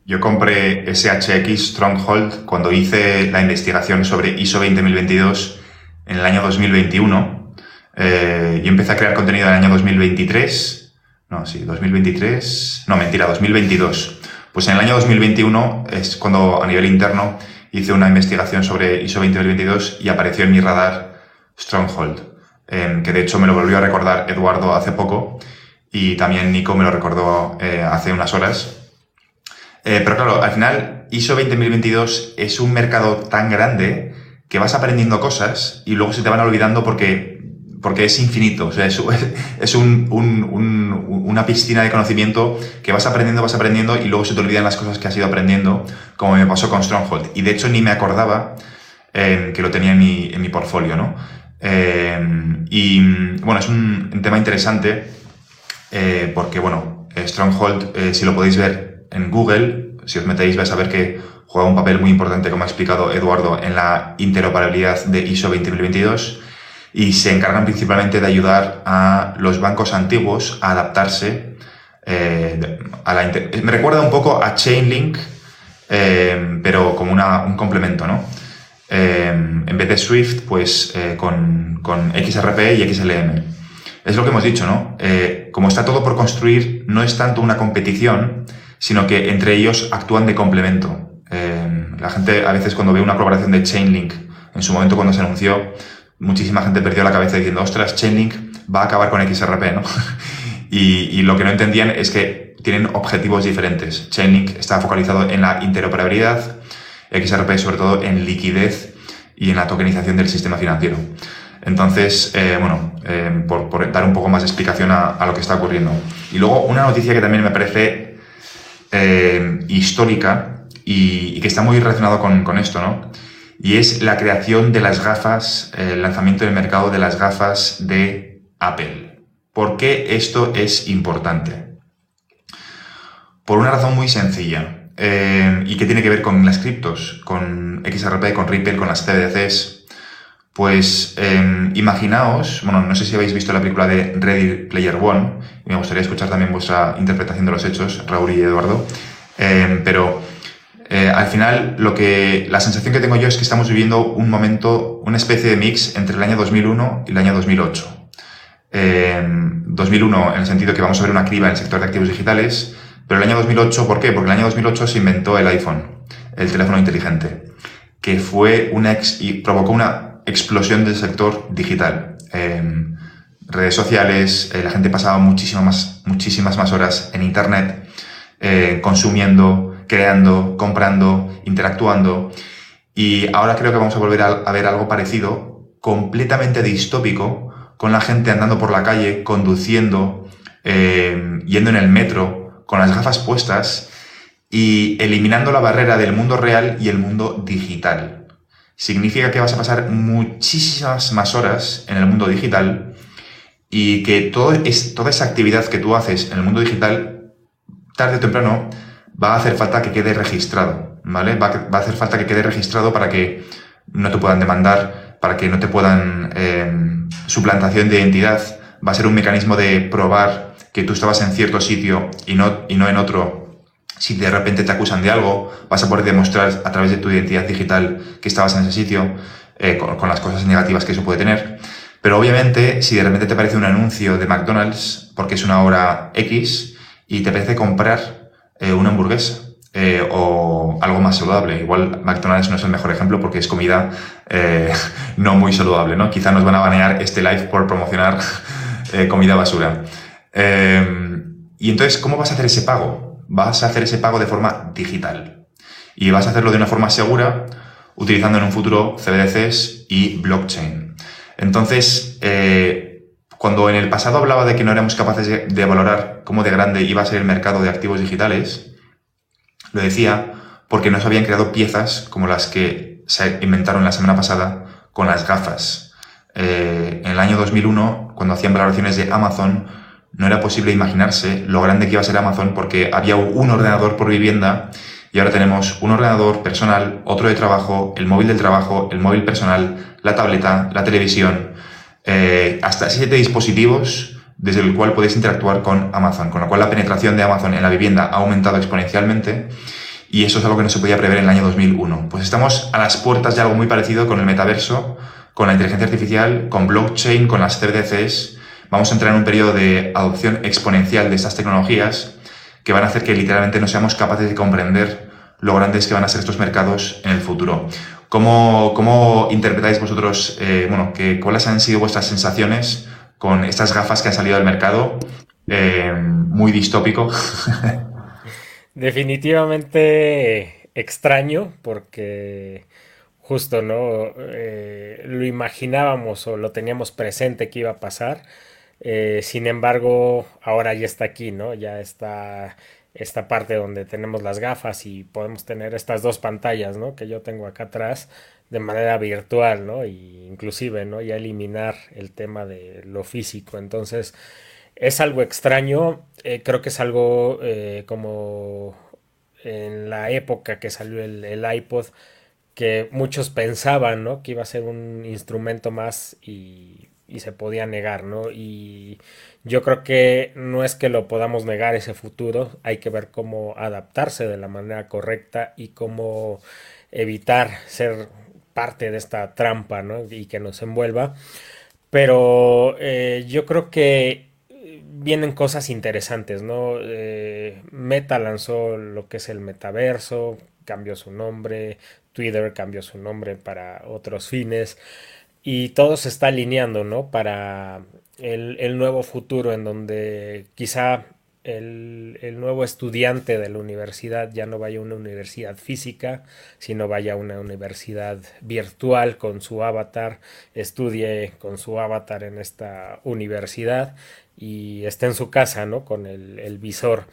Yo 0.05 0.19
compré 0.19 0.85
SHX 0.93 1.71
Stronghold 1.71 2.45
cuando 2.45 2.71
hice 2.71 3.29
la 3.31 3.41
investigación 3.41 4.05
sobre 4.05 4.29
ISO 4.41 4.59
20022 4.59 5.59
en 6.07 6.17
el 6.17 6.25
año 6.25 6.41
2021. 6.41 7.53
Eh, 7.95 8.61
yo 8.63 8.69
empecé 8.69 8.93
a 8.93 8.95
crear 8.95 9.13
contenido 9.13 9.47
en 9.47 9.53
el 9.53 9.63
año 9.63 9.69
2023. 9.69 10.95
No, 11.29 11.45
sí, 11.45 11.63
2023. 11.63 12.85
No, 12.87 12.97
mentira, 12.97 13.27
2022. 13.27 14.19
Pues 14.51 14.67
en 14.67 14.75
el 14.75 14.79
año 14.79 14.95
2021 14.95 15.85
es 15.91 16.17
cuando 16.17 16.63
a 16.63 16.65
nivel 16.65 16.85
interno 16.85 17.37
hice 17.71 17.93
una 17.93 18.07
investigación 18.07 18.63
sobre 18.63 19.01
ISO 19.03 19.19
20022 19.19 19.97
y 20.01 20.09
apareció 20.09 20.45
en 20.45 20.51
mi 20.51 20.59
radar 20.59 21.21
Stronghold, 21.57 22.21
em, 22.67 23.03
que 23.03 23.13
de 23.13 23.21
hecho 23.21 23.39
me 23.39 23.47
lo 23.47 23.53
volvió 23.53 23.77
a 23.77 23.81
recordar 23.81 24.29
Eduardo 24.29 24.73
hace 24.73 24.91
poco 24.91 25.39
y 25.91 26.15
también 26.15 26.51
Nico 26.51 26.75
me 26.75 26.83
lo 26.83 26.91
recordó 26.91 27.57
eh, 27.59 27.81
hace 27.81 28.13
unas 28.13 28.33
horas. 28.33 28.77
Eh, 29.83 30.01
pero 30.03 30.15
claro, 30.15 30.43
al 30.43 30.51
final 30.51 31.07
ISO 31.11 31.35
20022 31.35 32.35
es 32.37 32.59
un 32.59 32.73
mercado 32.73 33.15
tan 33.15 33.49
grande 33.49 34.13
que 34.47 34.59
vas 34.59 34.73
aprendiendo 34.73 35.19
cosas 35.19 35.83
y 35.85 35.95
luego 35.95 36.13
se 36.13 36.23
te 36.23 36.29
van 36.29 36.39
olvidando 36.39 36.83
porque, 36.83 37.38
porque 37.81 38.05
es 38.05 38.19
infinito. 38.19 38.67
O 38.67 38.71
sea, 38.71 38.85
es, 39.61 39.75
un, 39.75 40.07
un, 40.11 40.43
un, 40.43 41.23
una 41.25 41.45
piscina 41.45 41.83
de 41.83 41.89
conocimiento 41.89 42.59
que 42.83 42.91
vas 42.91 43.05
aprendiendo, 43.05 43.41
vas 43.41 43.55
aprendiendo 43.55 43.97
y 43.97 44.07
luego 44.07 44.25
se 44.25 44.33
te 44.33 44.41
olvidan 44.41 44.63
las 44.63 44.77
cosas 44.77 44.99
que 44.99 45.07
has 45.07 45.17
ido 45.17 45.25
aprendiendo, 45.25 45.85
como 46.17 46.35
me 46.35 46.45
pasó 46.45 46.69
con 46.69 46.83
Stronghold. 46.83 47.31
Y 47.35 47.41
de 47.41 47.51
hecho 47.51 47.69
ni 47.69 47.81
me 47.81 47.91
acordaba 47.91 48.55
eh, 49.13 49.51
que 49.55 49.61
lo 49.61 49.71
tenía 49.71 49.91
en 49.91 49.99
mi, 49.99 50.29
en 50.33 50.41
mi 50.41 50.49
portfolio, 50.49 50.95
¿no? 50.95 51.15
Eh, 51.61 52.65
y 52.69 53.01
bueno, 53.41 53.59
es 53.59 53.67
un, 53.67 54.19
tema 54.21 54.37
interesante 54.37 55.05
eh, 55.91 56.31
porque, 56.33 56.59
bueno, 56.59 57.07
Stronghold, 57.15 58.13
si 58.13 58.25
lo 58.25 58.35
podéis 58.35 58.57
ver 58.57 59.07
en 59.11 59.31
Google, 59.31 59.95
si 60.05 60.19
os 60.19 60.25
metéis 60.25 60.55
vais 60.55 60.71
a 60.71 60.75
ver 60.75 60.89
que 60.89 61.19
juega 61.47 61.67
un 61.67 61.75
papel 61.75 61.99
muy 61.99 62.11
importante, 62.11 62.49
como 62.49 62.63
ha 62.63 62.67
explicado 62.67 63.11
Eduardo, 63.11 63.59
en 63.61 63.75
la 63.75 64.15
interoperabilidad 64.19 65.05
de 65.05 65.21
ISO 65.21 65.49
20022 65.49 66.39
y 66.93 67.13
se 67.13 67.35
encargan 67.35 67.65
principalmente 67.65 68.19
de 68.19 68.27
ayudar 68.27 68.81
a 68.85 69.35
los 69.37 69.59
bancos 69.59 69.93
antiguos 69.93 70.57
a 70.61 70.71
adaptarse 70.71 71.57
eh, 72.11 72.79
a 73.03 73.13
la 73.13 73.31
Me 73.63 73.71
recuerda 73.71 74.01
un 74.01 74.09
poco 74.09 74.43
a 74.43 74.55
Chainlink, 74.55 75.17
eh, 75.89 76.59
pero 76.63 76.95
como 76.95 77.11
una, 77.11 77.43
un 77.43 77.55
complemento, 77.55 78.07
¿no? 78.07 78.23
Eh, 78.89 79.29
en 79.29 79.77
vez 79.77 79.87
de 79.87 79.97
Swift, 79.97 80.41
pues 80.47 80.93
con, 81.17 81.79
con, 81.83 82.11
XRP 82.11 82.79
y 82.79 82.93
XLM. 82.93 83.43
Es 84.03 84.15
lo 84.15 84.23
que 84.23 84.29
hemos 84.29 84.43
dicho, 84.43 84.65
¿no? 84.65 84.97
como 85.51 85.67
está 85.67 85.85
todo 85.85 86.03
por 86.03 86.15
construir, 86.15 86.85
no 86.87 87.03
es 87.03 87.15
tanto 87.17 87.41
una 87.41 87.57
competición, 87.57 88.45
sino 88.79 89.05
que 89.05 89.29
entre 89.29 89.53
ellos 89.53 89.89
actúan 89.91 90.25
de 90.25 90.33
complemento. 90.33 91.11
La 91.99 92.09
gente 92.09 92.47
a 92.47 92.51
veces 92.53 92.73
cuando 92.73 92.93
ve 92.93 93.01
una 93.01 93.13
colaboración 93.13 93.51
de 93.51 93.61
Chainlink, 93.61 94.13
en 94.55 94.63
su 94.63 94.73
momento 94.73 94.95
cuando 94.95 95.13
se 95.13 95.19
anunció, 95.19 95.73
muchísima 96.19 96.61
gente 96.61 96.81
perdió 96.81 97.03
la 97.03 97.11
cabeza 97.11 97.37
diciendo, 97.37 97.61
ostras, 97.61 97.95
Chainlink 97.95 98.35
va 98.73 98.81
a 98.81 98.85
acabar 98.85 99.09
con 99.09 99.21
XRP, 99.21 99.73
¿no? 99.73 99.81
y, 100.71 101.21
lo 101.23 101.37
que 101.37 101.43
no 101.43 101.51
entendían 101.51 101.89
es 101.89 102.11
que 102.11 102.55
tienen 102.63 102.87
objetivos 102.93 103.45
diferentes. 103.45 104.09
Chainlink 104.09 104.57
está 104.57 104.79
focalizado 104.81 105.29
en 105.29 105.41
la 105.41 105.63
interoperabilidad, 105.63 106.57
XRP 107.11 107.57
sobre 107.57 107.77
todo 107.77 108.03
en 108.03 108.25
liquidez 108.25 108.93
y 109.35 109.49
en 109.49 109.55
la 109.55 109.67
tokenización 109.67 110.17
del 110.17 110.29
sistema 110.29 110.57
financiero. 110.57 110.97
Entonces, 111.61 112.31
eh, 112.35 112.57
bueno, 112.59 112.93
eh, 113.05 113.43
por, 113.47 113.91
dar 113.91 114.03
un 114.03 114.13
poco 114.13 114.29
más 114.29 114.43
de 114.43 114.47
explicación 114.47 114.91
a, 114.91 115.23
lo 115.25 115.33
que 115.33 115.41
está 115.41 115.55
ocurriendo. 115.55 115.91
Y 116.31 116.37
luego 116.37 116.63
una 116.63 116.83
noticia 116.83 117.13
que 117.13 117.21
también 117.21 117.43
me 117.43 117.51
parece 117.51 118.17
eh, 118.91 119.59
histórica 119.67 120.65
y, 120.85 121.39
que 121.41 121.47
está 121.47 121.61
muy 121.61 121.79
relacionado 121.79 122.19
con, 122.19 122.57
esto, 122.57 122.81
¿no? 122.81 123.11
Y 123.61 123.77
es 123.77 124.01
la 124.01 124.17
creación 124.17 124.71
de 124.71 124.79
las 124.79 125.03
gafas, 125.03 125.71
el 125.77 126.01
lanzamiento 126.01 126.45
del 126.45 126.53
mercado 126.53 126.89
de 126.89 126.97
las 126.97 127.19
gafas 127.19 127.87
de 127.87 128.41
Apple. 128.57 129.19
¿Por 129.51 129.75
qué 129.75 130.15
esto 130.15 130.53
es 130.55 130.87
importante? 130.87 131.75
Por 133.43 133.59
una 133.59 133.71
razón 133.71 133.95
muy 133.95 134.07
sencilla. 134.07 134.79
Eh, 135.01 135.63
y 135.65 135.77
que 135.77 135.85
tiene 135.85 136.03
que 136.03 136.09
ver 136.09 136.21
con 136.21 136.45
las 136.45 136.57
criptos, 136.57 137.21
con 137.23 137.83
XRP, 137.85 138.33
con 138.33 138.47
Ripple, 138.47 138.75
con 138.75 138.87
las 138.87 139.05
CBDCs. 139.05 139.85
Pues 140.53 141.15
eh, 141.17 141.69
imaginaos, 141.73 142.61
bueno, 142.63 142.81
no 142.81 142.93
sé 142.95 143.05
si 143.05 143.15
habéis 143.15 143.33
visto 143.33 143.53
la 143.53 143.61
película 143.61 143.87
de 143.87 144.13
Ready 144.19 144.67
Player 144.67 144.95
One, 144.95 145.39
me 145.65 145.77
gustaría 145.77 146.01
escuchar 146.01 146.29
también 146.29 146.51
vuestra 146.51 146.95
interpretación 146.99 147.45
de 147.45 147.51
los 147.53 147.63
hechos, 147.63 148.03
Raúl 148.07 148.31
y 148.31 148.41
Eduardo, 148.41 148.85
eh, 149.37 149.79
pero 149.85 150.21
eh, 150.89 151.09
al 151.09 151.27
final, 151.27 151.75
lo 151.77 151.93
que, 151.93 152.47
la 152.49 152.59
sensación 152.59 152.93
que 152.93 152.99
tengo 152.99 153.15
yo 153.15 153.27
es 153.27 153.37
que 153.37 153.43
estamos 153.43 153.69
viviendo 153.69 154.05
un 154.07 154.29
momento, 154.29 155.01
una 155.05 155.17
especie 155.17 155.51
de 155.51 155.55
mix 155.55 155.95
entre 155.95 156.15
el 156.15 156.23
año 156.23 156.35
2001 156.35 157.05
y 157.07 157.11
el 157.11 157.17
año 157.17 157.33
2008. 157.35 157.95
2001 158.71 160.33
en 160.33 160.39
el 160.41 160.45
sentido 160.45 160.73
que 160.73 160.81
vamos 160.81 160.99
a 160.99 161.03
ver 161.03 161.11
una 161.11 161.25
criba 161.25 161.47
en 161.47 161.51
el 161.51 161.57
sector 161.57 161.79
de 161.79 161.85
activos 161.85 162.07
digitales, 162.09 162.75
pero 163.07 163.21
el 163.21 163.27
año 163.27 163.37
2008, 163.37 163.87
¿por 163.87 163.99
qué? 163.99 164.11
Porque 164.11 164.31
el 164.31 164.37
año 164.37 164.45
2008 164.45 164.87
se 164.87 164.97
inventó 164.97 165.37
el 165.37 165.47
iPhone, 165.47 165.83
el 166.35 166.51
teléfono 166.51 166.77
inteligente, 166.77 167.53
que 168.01 168.19
fue 168.19 168.71
una 168.73 168.91
ex 168.91 169.21
y 169.21 169.33
provocó 169.33 169.71
una 169.71 170.21
explosión 170.25 170.85
del 170.85 170.95
sector 170.95 171.47
digital. 171.51 172.17
redes 173.51 173.73
sociales, 173.73 174.51
eh, 174.53 174.61
la 174.63 174.69
gente 174.69 174.91
pasaba 174.91 175.17
muchísimas 175.17 175.63
más, 175.63 176.01
muchísimas 176.05 176.55
más 176.55 176.71
horas 176.71 177.09
en 177.13 177.23
Internet, 177.23 177.89
eh, 178.39 178.79
consumiendo, 178.83 179.68
creando, 179.89 180.55
comprando, 180.55 181.41
interactuando. 181.43 182.31
Y 182.95 183.27
ahora 183.33 183.57
creo 183.57 183.73
que 183.73 183.77
vamos 183.77 183.95
a 183.95 183.99
volver 183.99 184.21
a, 184.21 184.51
ver 184.53 184.65
algo 184.65 184.87
parecido, 184.87 185.73
completamente 185.81 186.63
distópico, 186.63 187.49
con 187.75 187.91
la 187.91 187.99
gente 187.99 188.31
andando 188.31 188.57
por 188.57 188.71
la 188.71 188.83
calle, 188.83 189.23
conduciendo, 189.23 190.29
eh, 190.63 191.39
yendo 191.45 191.69
en 191.69 191.75
el 191.75 191.89
metro, 191.89 192.63
con 192.65 192.79
las 192.79 192.95
gafas 192.95 193.19
puestas 193.19 193.89
y 194.49 194.97
eliminando 195.01 195.51
la 195.51 195.59
barrera 195.59 195.97
del 195.97 196.13
mundo 196.13 196.37
real 196.37 196.77
y 196.79 196.89
el 196.89 196.97
mundo 196.97 197.43
digital. 197.45 198.27
Significa 198.75 199.31
que 199.31 199.39
vas 199.39 199.53
a 199.53 199.57
pasar 199.57 199.89
muchísimas 199.89 201.11
más 201.13 201.35
horas 201.35 201.85
en 201.87 201.97
el 201.97 202.05
mundo 202.05 202.27
digital 202.27 202.95
y 203.69 204.03
que 204.03 204.21
toda 204.21 204.57
esa 204.65 205.25
actividad 205.25 205.65
que 205.65 205.79
tú 205.79 205.95
haces 205.95 206.31
en 206.31 206.39
el 206.39 206.43
mundo 206.43 206.61
digital, 206.61 207.33
tarde 207.95 208.17
o 208.17 208.19
temprano, 208.19 208.69
va 209.21 209.33
a 209.33 209.37
hacer 209.37 209.55
falta 209.55 209.81
que 209.81 209.91
quede 209.91 210.13
registrado, 210.13 211.01
¿vale? 211.03 211.35
Va, 211.35 211.47
a 211.71 211.77
hacer 211.77 211.95
falta 211.95 212.17
que 212.17 212.25
quede 212.25 212.43
registrado 212.43 212.93
para 212.93 213.09
que 213.09 213.45
no 213.91 214.11
te 214.11 214.17
puedan 214.17 214.39
demandar, 214.39 215.17
para 215.19 215.35
que 215.35 215.49
no 215.49 215.59
te 215.59 215.67
puedan 215.67 216.31
eh, 216.35 216.71
suplantación 217.27 217.89
de 217.89 217.99
identidad. 217.99 218.41
Va 218.85 218.91
a 218.91 218.95
ser 218.95 219.07
un 219.07 219.13
mecanismo 219.13 219.55
de 219.55 219.81
probar 219.81 220.55
que 220.71 220.83
tú 220.83 220.93
estabas 220.93 221.21
en 221.21 221.31
cierto 221.31 221.59
sitio 221.59 222.09
y 222.25 222.35
no, 222.35 222.61
y 222.69 222.75
no 222.75 222.87
en 222.87 222.97
otro. 222.97 223.65
Si 223.97 224.15
de 224.15 224.29
repente 224.29 224.63
te 224.63 224.71
acusan 224.71 225.01
de 225.01 225.11
algo, 225.11 225.51
vas 225.69 225.83
a 225.83 225.89
poder 225.89 226.05
demostrar 226.05 226.61
a 226.63 226.71
través 226.71 226.91
de 226.91 226.97
tu 226.97 227.09
identidad 227.09 227.43
digital 227.43 228.01
que 228.21 228.29
estabas 228.29 228.55
en 228.55 228.63
ese 228.63 228.71
sitio, 228.71 229.15
eh, 229.57 229.77
con, 229.77 229.97
con 229.97 230.07
las 230.07 230.21
cosas 230.21 230.45
negativas 230.45 230.85
que 230.85 230.93
eso 230.93 231.03
puede 231.03 231.19
tener. 231.19 231.59
Pero 232.01 232.17
obviamente, 232.17 232.81
si 232.81 232.95
de 232.95 233.03
repente 233.03 233.25
te 233.25 233.33
aparece 233.33 233.57
un 233.57 233.65
anuncio 233.65 234.17
de 234.17 234.25
McDonald's 234.25 235.11
porque 235.15 235.35
es 235.35 235.43
una 235.43 235.61
hora 235.63 236.11
X 236.13 236.77
y 237.07 237.23
te 237.23 237.31
parece 237.33 237.55
comprar 237.55 238.18
eh, 238.59 238.73
una 238.73 238.89
hamburguesa 238.89 239.49
eh, 239.71 240.03
o 240.09 240.79
algo 240.81 240.99
más 240.99 241.19
saludable. 241.19 241.59
Igual 241.59 242.01
McDonald's 242.03 242.49
no 242.49 242.55
es 242.55 242.63
el 242.63 242.71
mejor 242.71 242.89
ejemplo 242.89 243.19
porque 243.19 243.37
es 243.37 243.47
comida 243.47 243.91
eh, 244.27 244.73
no 245.17 245.35
muy 245.35 245.53
saludable, 245.53 245.95
¿no? 245.95 246.09
Quizá 246.09 246.31
nos 246.31 246.43
van 246.43 246.55
a 246.55 246.59
banear 246.59 247.01
este 247.03 247.21
live 247.21 247.43
por 247.43 247.67
promocionar 247.67 248.19
eh, 248.93 249.07
comida 249.07 249.35
basura. 249.35 249.83
y 251.59 251.69
entonces, 251.69 251.99
¿cómo 251.99 252.17
vas 252.17 252.31
a 252.31 252.33
hacer 252.33 252.47
ese 252.47 252.63
pago? 252.63 253.23
Vas 253.27 253.61
a 253.61 253.67
hacer 253.67 253.83
ese 253.83 253.99
pago 253.99 254.17
de 254.17 254.25
forma 254.25 254.71
digital. 254.73 255.45
Y 255.95 256.09
vas 256.09 256.25
a 256.25 256.31
hacerlo 256.31 256.49
de 256.49 256.57
una 256.57 256.65
forma 256.65 256.89
segura 256.89 257.45
utilizando 257.95 258.39
en 258.39 258.45
un 258.45 258.51
futuro 258.51 258.95
CBDCs 258.97 259.85
y 259.89 260.17
blockchain. 260.17 260.95
Entonces, 261.37 262.17
cuando 263.39 263.69
en 263.69 263.77
el 263.77 263.87
pasado 263.87 264.17
hablaba 264.17 264.43
de 264.43 264.57
que 264.57 264.65
no 264.65 264.73
éramos 264.73 264.95
capaces 264.95 265.47
de 265.47 265.65
valorar 265.65 266.23
cómo 266.25 266.43
de 266.43 266.51
grande 266.51 266.81
iba 266.81 267.01
a 267.01 267.05
ser 267.05 267.19
el 267.19 267.23
mercado 267.23 267.61
de 267.61 267.69
activos 267.69 268.01
digitales, 268.01 268.73
lo 269.71 269.81
decía 269.81 270.33
porque 270.67 270.91
no 270.91 270.99
se 270.99 271.07
habían 271.07 271.23
creado 271.23 271.53
piezas 271.53 272.05
como 272.09 272.27
las 272.27 272.47
que 272.47 273.01
se 273.07 273.39
inventaron 273.41 273.85
la 273.85 273.93
semana 273.93 274.17
pasada 274.17 274.65
con 274.91 275.07
las 275.07 275.25
gafas. 275.25 275.93
Eh, 276.35 277.01
en 277.05 277.11
el 277.11 277.17
año 277.17 277.37
2001, 277.37 278.11
cuando 278.13 278.33
hacían 278.33 278.53
valoraciones 278.53 278.97
de 278.97 279.09
Amazon, 279.09 279.67
no 280.11 280.27
era 280.27 280.41
posible 280.41 280.73
imaginarse 280.73 281.45
lo 281.47 281.61
grande 281.61 281.85
que 281.85 281.93
iba 281.93 282.01
a 282.01 282.03
ser 282.03 282.17
Amazon 282.17 282.53
porque 282.53 282.91
había 282.91 283.15
un 283.15 283.49
ordenador 283.49 283.95
por 283.95 284.09
vivienda 284.09 284.69
y 285.13 285.19
ahora 285.19 285.31
tenemos 285.31 285.81
un 285.81 285.91
ordenador 285.91 286.43
personal, 286.43 287.03
otro 287.05 287.29
de 287.29 287.35
trabajo, 287.35 287.93
el 287.95 288.05
móvil 288.05 288.27
del 288.27 288.37
trabajo, 288.37 288.89
el 288.91 288.99
móvil 288.99 289.23
personal, 289.23 289.95
la 290.01 290.13
tableta, 290.13 290.69
la 290.73 290.83
televisión, 290.83 291.53
eh, 292.03 292.59
hasta 292.61 292.89
siete 292.89 293.15
dispositivos 293.15 294.17
desde 294.37 294.61
el 294.61 294.73
cual 294.73 294.93
podéis 294.93 295.15
interactuar 295.15 295.61
con 295.61 295.89
Amazon, 295.93 296.29
con 296.29 296.41
lo 296.41 296.47
cual 296.47 296.61
la 296.61 296.69
penetración 296.69 297.17
de 297.17 297.23
Amazon 297.23 297.53
en 297.53 297.61
la 297.61 297.69
vivienda 297.69 298.05
ha 298.05 298.17
aumentado 298.17 298.57
exponencialmente 298.57 299.49
y 300.09 300.23
eso 300.23 300.39
es 300.39 300.45
algo 300.45 300.57
que 300.57 300.63
no 300.63 300.69
se 300.69 300.79
podía 300.79 300.97
prever 300.97 301.17
en 301.17 301.25
el 301.25 301.29
año 301.29 301.43
2001. 301.43 302.07
Pues 302.09 302.23
estamos 302.23 302.69
a 302.73 302.77
las 302.79 302.97
puertas 302.97 303.35
de 303.35 303.41
algo 303.41 303.53
muy 303.53 303.67
parecido 303.67 304.07
con 304.07 304.19
el 304.19 304.25
metaverso, 304.25 304.97
con 305.33 305.47
la 305.47 305.53
inteligencia 305.53 305.85
artificial, 305.85 306.47
con 306.49 306.67
blockchain, 306.67 307.27
con 307.27 307.41
las 307.41 307.59
CBDCs. 307.59 308.37
Vamos 308.69 308.89
a 308.91 308.93
entrar 308.93 309.11
en 309.11 309.19
un 309.19 309.23
periodo 309.23 309.53
de 309.53 309.91
adopción 309.93 310.39
exponencial 310.43 311.09
de 311.09 311.15
estas 311.15 311.35
tecnologías 311.35 312.15
que 312.63 312.73
van 312.73 312.83
a 312.83 312.87
hacer 312.87 313.03
que 313.03 313.13
literalmente 313.13 313.59
no 313.59 313.67
seamos 313.67 313.95
capaces 313.95 314.29
de 314.29 314.35
comprender 314.35 315.09
lo 315.41 315.55
grandes 315.55 315.87
que 315.87 315.93
van 315.93 316.03
a 316.03 316.07
ser 316.07 316.21
estos 316.21 316.39
mercados 316.39 317.01
en 317.03 317.11
el 317.11 317.21
futuro. 317.21 317.69
¿Cómo, 318.09 318.73
cómo 318.73 319.27
interpretáis 319.29 319.79
vosotros, 319.79 320.39
eh, 320.41 320.65
bueno, 320.67 320.93
que, 320.93 321.19
cuáles 321.19 321.45
han 321.45 321.59
sido 321.59 321.79
vuestras 321.79 322.07
sensaciones 322.07 322.89
con 323.19 323.45
estas 323.45 323.73
gafas 323.73 324.01
que 324.01 324.07
han 324.07 324.15
salido 324.15 324.35
al 324.35 324.43
mercado, 324.43 324.97
eh, 325.47 325.93
muy 325.93 326.51
distópico. 326.51 327.11
Definitivamente 328.73 330.69
extraño 330.73 331.53
porque 331.61 332.65
justo, 333.19 333.61
¿no? 333.61 334.11
Eh, 334.17 335.03
lo 335.05 335.23
imaginábamos 335.23 336.25
o 336.25 336.35
lo 336.35 336.51
teníamos 336.51 336.91
presente 336.91 337.51
que 337.51 337.59
iba 337.59 337.69
a 337.71 337.79
pasar. 337.79 338.23
Sin 339.21 339.45
embargo, 339.45 340.25
ahora 340.41 340.73
ya 340.73 340.85
está 340.85 341.03
aquí, 341.03 341.31
¿no? 341.31 341.53
Ya 341.53 341.81
está 341.81 342.55
esta 342.99 343.29
parte 343.29 343.55
donde 343.55 343.85
tenemos 343.85 344.21
las 344.23 344.39
gafas 344.39 344.85
y 344.85 345.05
podemos 345.05 345.45
tener 345.45 345.73
estas 345.73 346.01
dos 346.01 346.19
pantallas, 346.19 346.77
¿no? 346.77 346.95
Que 346.95 347.07
yo 347.07 347.21
tengo 347.21 347.47
acá 347.47 347.65
atrás 347.65 348.09
de 348.49 348.59
manera 348.59 348.97
virtual, 348.97 349.65
¿no? 349.65 349.85
Y 349.85 350.25
inclusive, 350.27 350.85
¿no? 350.85 351.01
Ya 351.01 351.15
eliminar 351.15 351.75
el 351.95 352.11
tema 352.11 352.45
de 352.45 352.83
lo 352.83 353.05
físico. 353.05 353.57
Entonces, 353.57 354.13
es 354.75 354.99
algo 354.99 355.21
extraño. 355.21 356.05
Eh, 356.23 356.41
creo 356.43 356.61
que 356.61 356.69
es 356.69 356.79
algo 356.81 357.39
eh, 357.41 357.83
como 357.87 358.75
en 359.43 359.89
la 359.89 360.11
época 360.11 360.59
que 360.59 360.69
salió 360.69 361.01
el, 361.01 361.45
iPod, 361.55 361.87
que 362.53 362.89
muchos 362.91 363.29
pensaban, 363.29 364.03
¿no? 364.03 364.23
Que 364.23 364.31
iba 364.31 364.41
a 364.41 364.45
ser 364.45 364.63
un 364.63 365.05
instrumento 365.05 365.71
más 365.71 366.17
y, 366.21 366.89
y 367.07 367.21
se 367.21 367.31
podía 367.31 367.65
negar, 367.65 368.03
¿no? 368.03 368.31
Y 368.31 368.99
yo 369.43 369.61
creo 369.63 369.83
que 369.83 370.31
no 370.35 370.63
es 370.63 370.75
que 370.75 370.89
lo 370.89 371.07
podamos 371.07 371.45
negar 371.45 371.75
ese 371.75 371.93
futuro, 371.93 372.59
hay 372.63 372.77
que 372.77 372.89
ver 372.89 373.09
cómo 373.09 373.53
adaptarse 373.57 374.27
de 374.27 374.37
la 374.37 374.47
manera 374.47 374.87
correcta 374.87 375.53
y 375.57 375.69
cómo 375.69 376.39
evitar 376.91 377.51
ser 377.67 378.09
parte 378.53 378.91
de 378.91 378.97
esta 378.97 379.35
trampa 379.35 379.81
¿no? 379.83 380.03
y 380.09 380.25
que 380.25 380.39
nos 380.39 380.61
envuelva. 380.61 381.15
Pero 381.89 382.75
eh, 382.79 383.25
yo 383.27 383.45
creo 383.45 383.69
que 383.71 384.29
vienen 384.99 385.33
cosas 385.33 385.69
interesantes, 385.69 386.41
¿no? 386.41 386.77
Eh, 386.81 387.61
Meta 387.71 388.19
lanzó 388.19 388.77
lo 388.77 389.07
que 389.07 389.17
es 389.17 389.29
el 389.29 389.39
metaverso, 389.39 390.37
cambió 390.65 390.95
su 390.95 391.11
nombre, 391.11 391.77
Twitter 392.13 392.53
cambió 392.53 392.81
su 392.81 392.97
nombre 392.97 393.35
para 393.37 393.83
otros 393.87 394.27
fines 394.27 394.77
y 395.43 395.69
todo 395.69 395.97
se 395.97 396.09
está 396.09 396.27
alineando, 396.27 396.83
¿no? 396.83 397.11
Para 397.11 397.83
el, 398.21 398.57
el 398.59 398.77
nuevo 398.77 399.03
futuro 399.03 399.53
en 399.53 399.63
donde 399.63 400.45
quizá 400.55 401.05
el, 401.43 402.39
nuevo 402.39 402.63
estudiante 402.63 403.37
de 403.37 403.49
la 403.49 403.59
universidad 403.59 404.31
ya 404.33 404.45
no 404.45 404.59
vaya 404.59 404.79
a 404.79 404.81
una 404.81 404.95
universidad 404.95 405.55
física, 405.55 406.23
sino 406.57 406.87
vaya 406.87 407.13
a 407.13 407.15
una 407.15 407.39
universidad 407.39 408.19
virtual 408.41 409.17
con 409.17 409.41
su 409.41 409.63
avatar, 409.63 410.19
estudie 410.53 411.33
con 411.39 411.57
su 411.57 411.79
avatar 411.79 412.23
en 412.23 412.37
esta 412.37 412.99
universidad 413.03 413.95
y 414.37 414.85
esté 414.85 415.07
en 415.07 415.13
su 415.13 415.29
casa, 415.29 415.65
¿no? 415.65 415.85
Con 415.85 416.05
el, 416.05 416.57
visor. 416.59 417.05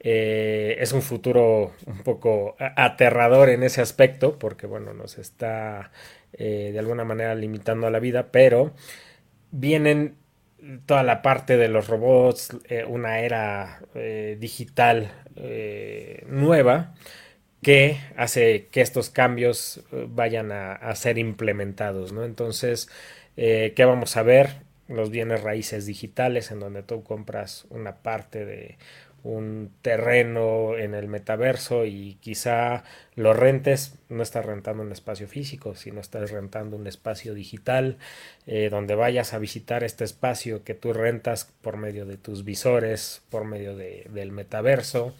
Eh, 0.00 0.76
es 0.80 0.92
un 0.92 1.02
futuro 1.02 1.72
un 1.86 2.02
poco 2.02 2.56
aterrador 2.58 3.48
en 3.48 3.62
ese 3.62 3.80
aspecto, 3.80 4.38
porque 4.38 4.66
bueno, 4.66 4.92
nos 4.92 5.18
está 5.18 5.90
eh, 6.34 6.70
de 6.72 6.78
alguna 6.78 7.04
manera 7.04 7.34
limitando 7.34 7.86
a 7.86 7.90
la 7.90 8.00
vida, 8.00 8.30
pero 8.30 8.74
vienen 9.50 10.16
toda 10.86 11.02
la 11.02 11.22
parte 11.22 11.56
de 11.56 11.68
los 11.68 11.88
robots, 11.88 12.56
eh, 12.68 12.84
una 12.86 13.20
era 13.20 13.80
eh, 13.94 14.36
digital 14.40 15.10
eh, 15.36 16.24
nueva 16.28 16.94
que 17.62 17.98
hace 18.16 18.68
que 18.70 18.82
estos 18.82 19.08
cambios 19.08 19.82
vayan 20.08 20.52
a, 20.52 20.72
a, 20.74 20.94
ser 20.96 21.16
implementados, 21.16 22.12
¿no? 22.12 22.24
Entonces, 22.24 22.90
¿qué 23.36 23.84
vamos 23.86 24.18
a 24.18 24.22
ver? 24.22 24.50
Los 24.86 25.08
bienes 25.08 25.42
raíces 25.42 25.86
digitales 25.86 26.50
en 26.50 26.60
donde 26.60 26.82
tú 26.82 27.02
compras 27.02 27.66
una 27.70 27.96
parte 28.02 28.44
de 28.44 28.76
un 29.24 29.72
terreno 29.80 30.76
en 30.76 30.94
el 30.94 31.08
metaverso 31.08 31.86
y 31.86 32.18
quizá 32.20 32.84
lo 33.16 33.32
rentes, 33.32 33.94
no 34.10 34.22
estás 34.22 34.44
rentando 34.44 34.82
un 34.82 34.92
espacio 34.92 35.26
físico, 35.26 35.74
sino 35.74 36.00
estás 36.00 36.30
rentando 36.30 36.76
un 36.76 36.86
espacio 36.86 37.32
digital 37.32 37.96
eh, 38.46 38.68
donde 38.70 38.94
vayas 38.94 39.32
a 39.32 39.38
visitar 39.38 39.82
este 39.82 40.04
espacio 40.04 40.62
que 40.62 40.74
tú 40.74 40.92
rentas 40.92 41.50
por 41.62 41.78
medio 41.78 42.04
de 42.04 42.18
tus 42.18 42.44
visores, 42.44 43.22
por 43.30 43.44
medio 43.44 43.74
de, 43.74 44.06
del 44.10 44.30
metaverso 44.30 45.14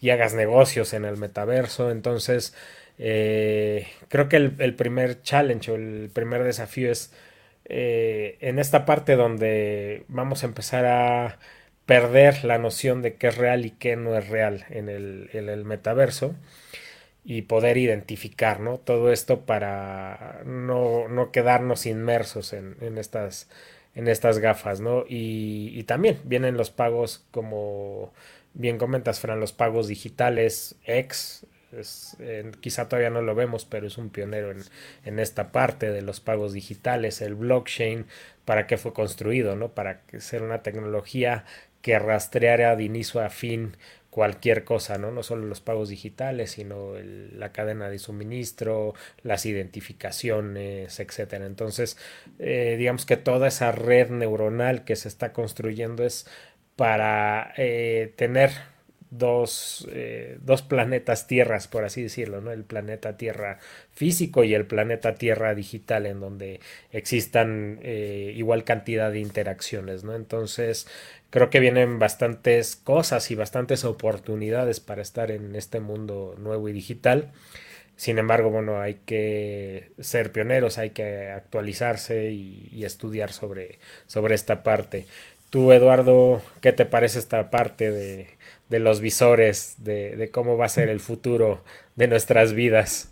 y 0.00 0.10
hagas 0.10 0.34
negocios 0.34 0.92
en 0.92 1.04
el 1.04 1.16
metaverso. 1.16 1.92
Entonces, 1.92 2.54
eh, 2.98 3.86
creo 4.08 4.28
que 4.28 4.36
el, 4.36 4.74
primer 4.74 5.22
challenge 5.22 5.70
o 5.70 5.76
el 5.76 6.10
primer 6.12 6.42
desafío 6.42 6.90
es 6.90 7.12
eh, 7.66 8.36
en 8.40 8.58
esta 8.58 8.84
parte 8.84 9.16
donde 9.16 10.04
vamos 10.08 10.42
a 10.42 10.46
empezar 10.46 10.86
a 10.86 11.38
perder 11.86 12.44
la 12.44 12.58
noción 12.58 13.02
de 13.02 13.14
qué 13.14 13.28
es 13.28 13.36
real 13.36 13.66
y 13.66 13.70
qué 13.70 13.96
no 13.96 14.16
es 14.16 14.28
real 14.28 14.64
en 14.70 14.88
el, 14.88 15.28
el 15.32 15.64
metaverso 15.64 16.34
y 17.24 17.42
poder 17.42 17.78
identificar 17.78 18.60
¿no? 18.60 18.78
todo 18.78 19.10
esto 19.10 19.40
para 19.40 20.42
no, 20.44 21.08
no 21.08 21.32
quedarnos 21.32 21.86
inmersos 21.86 22.52
en, 22.52 22.76
en, 22.80 22.98
estas, 22.98 23.48
en 23.94 24.08
estas 24.08 24.38
gafas. 24.38 24.80
¿no? 24.80 25.04
Y, 25.08 25.72
y, 25.74 25.84
también 25.84 26.20
vienen 26.24 26.56
los 26.56 26.70
pagos, 26.70 27.24
como 27.30 28.12
bien 28.52 28.76
comentas, 28.76 29.20
Fran, 29.20 29.40
los 29.40 29.52
pagos 29.52 29.88
digitales, 29.88 30.76
X. 30.84 31.46
Es, 31.72 32.16
quizá 32.60 32.88
todavía 32.88 33.10
no 33.10 33.20
lo 33.20 33.34
vemos, 33.34 33.64
pero 33.64 33.88
es 33.88 33.98
un 33.98 34.10
pionero 34.10 34.52
en, 34.52 34.62
en, 35.04 35.18
esta 35.18 35.50
parte 35.50 35.90
de 35.90 36.02
los 36.02 36.20
pagos 36.20 36.52
digitales, 36.52 37.20
el 37.20 37.34
blockchain, 37.34 38.06
para 38.44 38.68
qué 38.68 38.76
fue 38.76 38.92
construido, 38.92 39.56
¿no? 39.56 39.70
Para 39.70 40.02
ser 40.18 40.42
una 40.42 40.62
tecnología 40.62 41.44
que 41.84 41.98
rastreara 41.98 42.76
de 42.76 42.84
inicio 42.84 43.20
a 43.20 43.28
fin 43.28 43.76
cualquier 44.08 44.64
cosa, 44.64 44.96
¿no? 44.96 45.10
No 45.10 45.22
solo 45.22 45.44
los 45.44 45.60
pagos 45.60 45.90
digitales, 45.90 46.52
sino 46.52 46.94
la 46.96 47.52
cadena 47.52 47.90
de 47.90 47.98
suministro, 47.98 48.94
las 49.22 49.44
identificaciones, 49.44 50.98
etcétera. 50.98 51.44
Entonces, 51.44 51.98
eh, 52.38 52.76
digamos 52.78 53.04
que 53.04 53.18
toda 53.18 53.48
esa 53.48 53.70
red 53.70 54.08
neuronal 54.08 54.84
que 54.84 54.96
se 54.96 55.08
está 55.08 55.34
construyendo 55.34 56.04
es 56.04 56.26
para 56.74 57.52
eh, 57.58 58.14
tener 58.16 58.52
dos, 59.10 59.86
eh, 59.92 60.38
dos, 60.40 60.62
planetas 60.62 61.26
tierras, 61.26 61.68
por 61.68 61.84
así 61.84 62.02
decirlo, 62.02 62.40
¿no? 62.40 62.50
El 62.50 62.64
planeta 62.64 63.16
Tierra 63.16 63.58
físico 63.92 64.42
y 64.42 64.54
el 64.54 64.66
planeta 64.66 65.16
Tierra 65.16 65.54
digital, 65.54 66.06
en 66.06 66.20
donde 66.20 66.60
existan 66.92 67.80
igual 67.82 68.64
cantidad 68.64 69.12
de 69.12 69.20
interacciones, 69.20 70.02
¿no? 70.02 70.14
Entonces, 70.14 70.88
creo 71.34 71.50
que 71.50 71.58
vienen 71.58 71.98
bastantes 71.98 72.76
cosas 72.76 73.32
y 73.32 73.34
bastantes 73.34 73.84
oportunidades 73.84 74.78
para 74.78 75.02
estar 75.02 75.32
en 75.32 75.56
este 75.56 75.80
mundo 75.80 76.36
nuevo 76.38 76.68
y 76.68 76.72
digital. 76.72 77.32
Sin 77.96 78.18
embargo, 78.18 78.50
bueno, 78.50 78.80
hay 78.80 79.00
que 79.04 79.90
ser 79.98 80.30
pioneros, 80.30 80.78
hay 80.78 80.90
que 80.90 81.30
actualizarse 81.32 82.30
y, 82.30 82.84
estudiar 82.84 83.32
sobre, 83.32 83.80
sobre 84.06 84.36
esta 84.36 84.62
parte. 84.62 85.08
Tú, 85.50 85.72
Eduardo, 85.72 86.40
¿qué 86.60 86.72
te 86.72 86.86
parece 86.86 87.18
esta 87.18 87.50
parte 87.50 87.90
de, 87.90 88.28
de 88.68 88.78
los 88.78 89.00
visores, 89.00 89.74
de, 89.78 90.14
de, 90.14 90.30
cómo 90.30 90.56
va 90.56 90.66
a 90.66 90.68
ser 90.68 90.88
el 90.88 91.00
futuro 91.00 91.64
de 91.96 92.06
nuestras 92.06 92.52
vidas? 92.52 93.10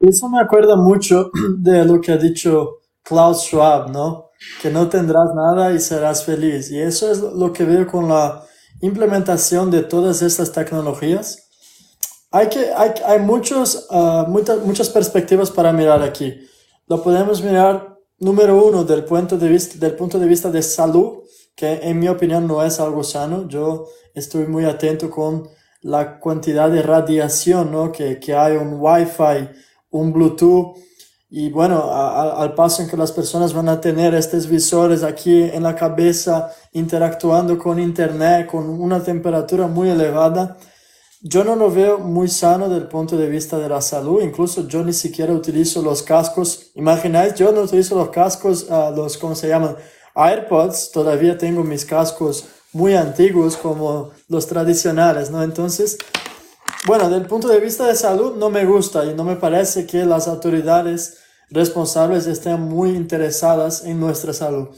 Eso 0.00 0.28
me 0.28 0.38
acuerda 0.38 0.76
mucho 0.76 1.30
de 1.56 1.86
lo 1.86 1.98
que 2.02 2.12
ha 2.12 2.18
dicho 2.18 2.80
Klaus 3.02 3.44
Schwab, 3.44 3.90
¿no? 3.90 4.27
Que 4.62 4.70
no 4.70 4.88
tendrás 4.88 5.34
nada 5.34 5.72
y 5.72 5.80
serás 5.80 6.24
feliz. 6.24 6.70
Y 6.70 6.78
eso 6.80 7.10
es 7.10 7.18
lo 7.20 7.52
que 7.52 7.64
veo 7.64 7.86
con 7.86 8.08
la 8.08 8.44
implementación 8.80 9.70
de 9.70 9.82
todas 9.82 10.22
estas 10.22 10.52
tecnologías 10.52 11.48
hay, 12.30 12.48
que, 12.48 12.72
hay, 12.74 12.90
hay 13.06 13.18
muchos, 13.20 13.86
uh, 13.90 14.28
muchas, 14.28 14.58
muchas 14.64 14.90
perspectivas 14.90 15.50
para 15.50 15.72
mirar 15.72 16.02
aquí. 16.02 16.46
Lo 16.86 17.02
podemos 17.02 17.42
mirar, 17.42 17.98
número 18.18 18.62
uno, 18.64 18.84
del 18.84 19.04
punto, 19.04 19.38
de 19.38 19.48
vista, 19.48 19.78
del 19.78 19.96
punto 19.96 20.18
de 20.18 20.26
vista 20.26 20.50
de 20.50 20.62
salud, 20.62 21.20
que 21.54 21.80
en 21.82 21.98
mi 21.98 22.08
opinión 22.08 22.46
no 22.46 22.62
es 22.62 22.80
algo 22.80 23.02
sano. 23.02 23.48
Yo 23.48 23.86
estoy 24.14 24.46
muy 24.46 24.64
atento 24.64 25.10
con 25.10 25.48
la 25.80 26.20
cantidad 26.20 26.70
de 26.70 26.82
radiación 26.82 27.72
¿no? 27.72 27.92
que, 27.92 28.18
que 28.20 28.34
hay, 28.34 28.56
un 28.56 28.74
Wi-Fi, 28.78 29.48
un 29.90 30.12
Bluetooth. 30.12 30.76
Y 31.30 31.50
bueno, 31.50 31.92
al 31.92 32.54
paso 32.54 32.82
en 32.82 32.88
que 32.88 32.96
las 32.96 33.12
personas 33.12 33.52
van 33.52 33.68
a 33.68 33.80
tener 33.80 34.14
estos 34.14 34.46
visores 34.46 35.02
aquí 35.02 35.42
en 35.42 35.62
la 35.62 35.74
cabeza, 35.74 36.50
interactuando 36.72 37.58
con 37.58 37.78
Internet, 37.78 38.46
con 38.46 38.68
una 38.68 39.02
temperatura 39.02 39.66
muy 39.66 39.90
elevada, 39.90 40.56
yo 41.20 41.42
no 41.42 41.56
lo 41.56 41.70
veo 41.70 41.98
muy 41.98 42.28
sano 42.28 42.68
del 42.68 42.86
punto 42.86 43.16
de 43.16 43.28
vista 43.28 43.58
de 43.58 43.68
la 43.68 43.80
salud. 43.80 44.22
Incluso 44.22 44.68
yo 44.68 44.84
ni 44.84 44.92
siquiera 44.92 45.32
utilizo 45.32 45.82
los 45.82 46.02
cascos. 46.02 46.70
Imagináis, 46.76 47.34
yo 47.34 47.50
no 47.52 47.62
utilizo 47.62 47.96
los 47.96 48.10
cascos, 48.10 48.66
uh, 48.70 48.94
los, 48.94 49.18
¿cómo 49.18 49.34
se 49.34 49.48
llaman? 49.48 49.76
AirPods. 50.14 50.92
Todavía 50.92 51.36
tengo 51.36 51.64
mis 51.64 51.84
cascos 51.84 52.44
muy 52.72 52.94
antiguos 52.94 53.56
como 53.56 54.10
los 54.28 54.46
tradicionales, 54.46 55.30
¿no? 55.30 55.42
Entonces, 55.42 55.98
bueno, 56.88 57.10
del 57.10 57.26
punto 57.26 57.48
de 57.48 57.60
vista 57.60 57.86
de 57.86 57.94
salud 57.94 58.36
no 58.36 58.48
me 58.48 58.64
gusta 58.64 59.04
y 59.04 59.12
no 59.12 59.22
me 59.22 59.36
parece 59.36 59.84
que 59.84 60.06
las 60.06 60.26
autoridades 60.26 61.18
responsables 61.50 62.26
estén 62.26 62.62
muy 62.62 62.96
interesadas 62.96 63.84
en 63.84 64.00
nuestra 64.00 64.32
salud. 64.32 64.68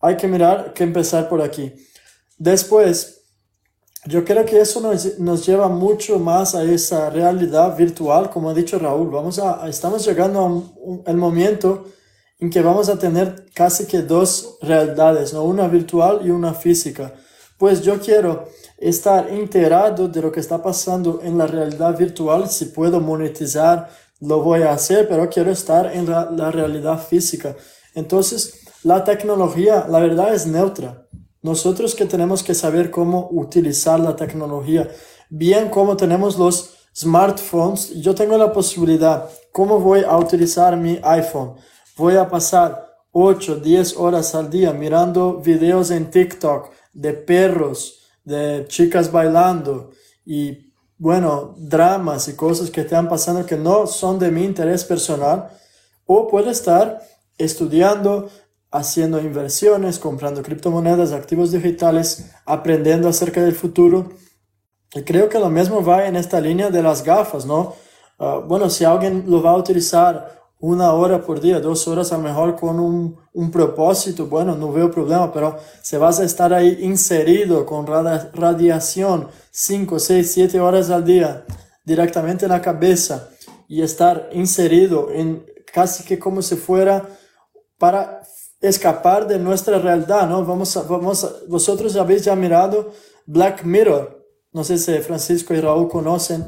Hay 0.00 0.16
que 0.16 0.26
mirar, 0.26 0.72
que 0.72 0.82
empezar 0.82 1.28
por 1.28 1.40
aquí. 1.40 1.72
Después, 2.38 3.20
yo 4.04 4.24
creo 4.24 4.44
que 4.44 4.60
eso 4.60 4.80
nos, 4.80 5.46
lleva 5.46 5.68
mucho 5.68 6.18
más 6.18 6.56
a 6.56 6.64
esa 6.64 7.08
realidad 7.08 7.76
virtual, 7.76 8.30
como 8.30 8.50
ha 8.50 8.54
dicho 8.54 8.76
Raúl. 8.76 9.08
Vamos 9.08 9.38
a, 9.38 9.68
estamos 9.68 10.04
llegando 10.04 10.74
al 11.06 11.16
momento 11.16 11.84
en 12.40 12.50
que 12.50 12.62
vamos 12.62 12.88
a 12.88 12.98
tener 12.98 13.46
casi 13.54 13.86
que 13.86 14.02
dos 14.02 14.58
realidades, 14.60 15.32
¿no? 15.32 15.44
una 15.44 15.68
virtual 15.68 16.22
y 16.24 16.30
una 16.30 16.52
física. 16.52 17.14
Pues 17.58 17.82
yo 17.82 18.00
quiero 18.00 18.48
estar 18.80 19.28
enterado 19.28 20.08
de 20.08 20.22
lo 20.22 20.32
que 20.32 20.40
está 20.40 20.62
pasando 20.62 21.20
en 21.22 21.36
la 21.36 21.46
realidad 21.46 21.96
virtual. 21.96 22.48
Si 22.48 22.66
puedo 22.66 23.00
monetizar, 23.00 23.90
lo 24.20 24.42
voy 24.42 24.62
a 24.62 24.72
hacer, 24.72 25.06
pero 25.08 25.28
quiero 25.28 25.50
estar 25.50 25.94
en 25.94 26.10
la, 26.10 26.50
realidad 26.50 26.98
física. 26.98 27.54
Entonces, 27.94 28.60
la 28.82 29.04
tecnología, 29.04 29.86
la 29.88 30.00
verdad, 30.00 30.34
es 30.34 30.46
neutra. 30.46 31.06
Nosotros 31.42 31.94
que 31.94 32.06
tenemos 32.06 32.42
que 32.42 32.54
saber 32.54 32.90
cómo 32.90 33.28
utilizar 33.30 34.00
la 34.00 34.16
tecnología, 34.16 34.88
bien 35.28 35.68
como 35.68 35.96
tenemos 35.96 36.38
los 36.38 36.74
smartphones, 36.94 37.94
yo 38.00 38.14
tengo 38.14 38.36
la 38.36 38.52
posibilidad, 38.52 39.28
¿cómo 39.52 39.78
voy 39.78 40.02
a 40.04 40.16
utilizar 40.16 40.76
mi 40.76 40.98
iPhone? 41.02 41.54
Voy 41.96 42.16
a 42.16 42.28
pasar 42.28 42.90
8, 43.12 43.56
10 43.56 43.96
horas 43.96 44.34
al 44.34 44.50
día 44.50 44.72
mirando 44.72 45.36
videos 45.36 45.90
en 45.90 46.10
TikTok 46.10 46.70
de 46.92 47.12
perros, 47.12 47.99
de 48.30 48.66
chicas 48.68 49.10
bailando 49.10 49.90
y 50.24 50.72
bueno, 50.96 51.54
dramas 51.58 52.28
y 52.28 52.34
cosas 52.34 52.70
que 52.70 52.82
están 52.82 53.08
pasando 53.08 53.46
que 53.46 53.56
no 53.56 53.86
son 53.86 54.18
de 54.18 54.30
mi 54.30 54.44
interés 54.44 54.84
personal. 54.84 55.48
O 56.04 56.28
puedo 56.28 56.50
estar 56.50 57.00
estudiando, 57.38 58.28
haciendo 58.70 59.18
inversiones, 59.20 59.98
comprando 59.98 60.42
criptomonedas, 60.42 61.12
activos 61.12 61.52
digitales, 61.52 62.30
aprendiendo 62.44 63.08
acerca 63.08 63.42
del 63.42 63.54
futuro. 63.54 64.10
Y 64.94 65.02
creo 65.02 65.28
que 65.28 65.38
lo 65.38 65.48
mismo 65.48 65.82
va 65.82 66.06
en 66.06 66.16
esta 66.16 66.40
línea 66.40 66.68
de 66.68 66.82
las 66.82 67.02
gafas, 67.02 67.46
¿no? 67.46 67.74
Ah, 68.18 68.40
bueno, 68.46 68.68
si 68.68 68.84
alguien 68.84 69.24
lo 69.26 69.42
va 69.42 69.52
a 69.52 69.56
utilizar 69.56 70.39
una 70.60 70.92
hora 70.92 71.22
por 71.22 71.40
día, 71.40 71.58
dos 71.58 71.88
horas 71.88 72.12
a 72.12 72.18
lo 72.18 72.22
mejor 72.22 72.54
con 72.54 72.78
un, 72.78 73.16
un 73.32 73.50
propósito, 73.50 74.26
bueno, 74.26 74.54
no 74.56 74.70
veo 74.70 74.90
problema, 74.90 75.32
pero 75.32 75.56
si 75.82 75.96
vas 75.96 76.20
a 76.20 76.24
estar 76.24 76.52
ahí 76.52 76.78
inserido 76.82 77.64
con 77.64 77.86
radiación 77.86 79.28
5, 79.50 79.98
6, 79.98 80.32
7 80.32 80.60
horas 80.60 80.90
al 80.90 81.04
día 81.04 81.44
directamente 81.84 82.44
en 82.44 82.52
la 82.52 82.60
cabeza 82.60 83.30
y 83.68 83.80
estar 83.80 84.28
inserido 84.32 85.10
en 85.10 85.46
casi 85.72 86.04
que 86.04 86.18
como 86.18 86.42
si 86.42 86.56
fuera 86.56 87.08
para 87.78 88.20
escapar 88.60 89.26
de 89.26 89.38
nuestra 89.38 89.78
realidad, 89.78 90.28
¿no? 90.28 90.44
Vamos, 90.44 90.76
a, 90.76 90.82
vamos, 90.82 91.24
a, 91.24 91.30
vosotros 91.48 91.96
habéis 91.96 92.24
ya 92.24 92.36
mirado 92.36 92.92
Black 93.24 93.64
Mirror, 93.64 94.26
no 94.52 94.64
sé 94.64 94.76
si 94.76 94.92
Francisco 94.98 95.54
y 95.54 95.60
Raúl 95.60 95.88
conocen. 95.88 96.46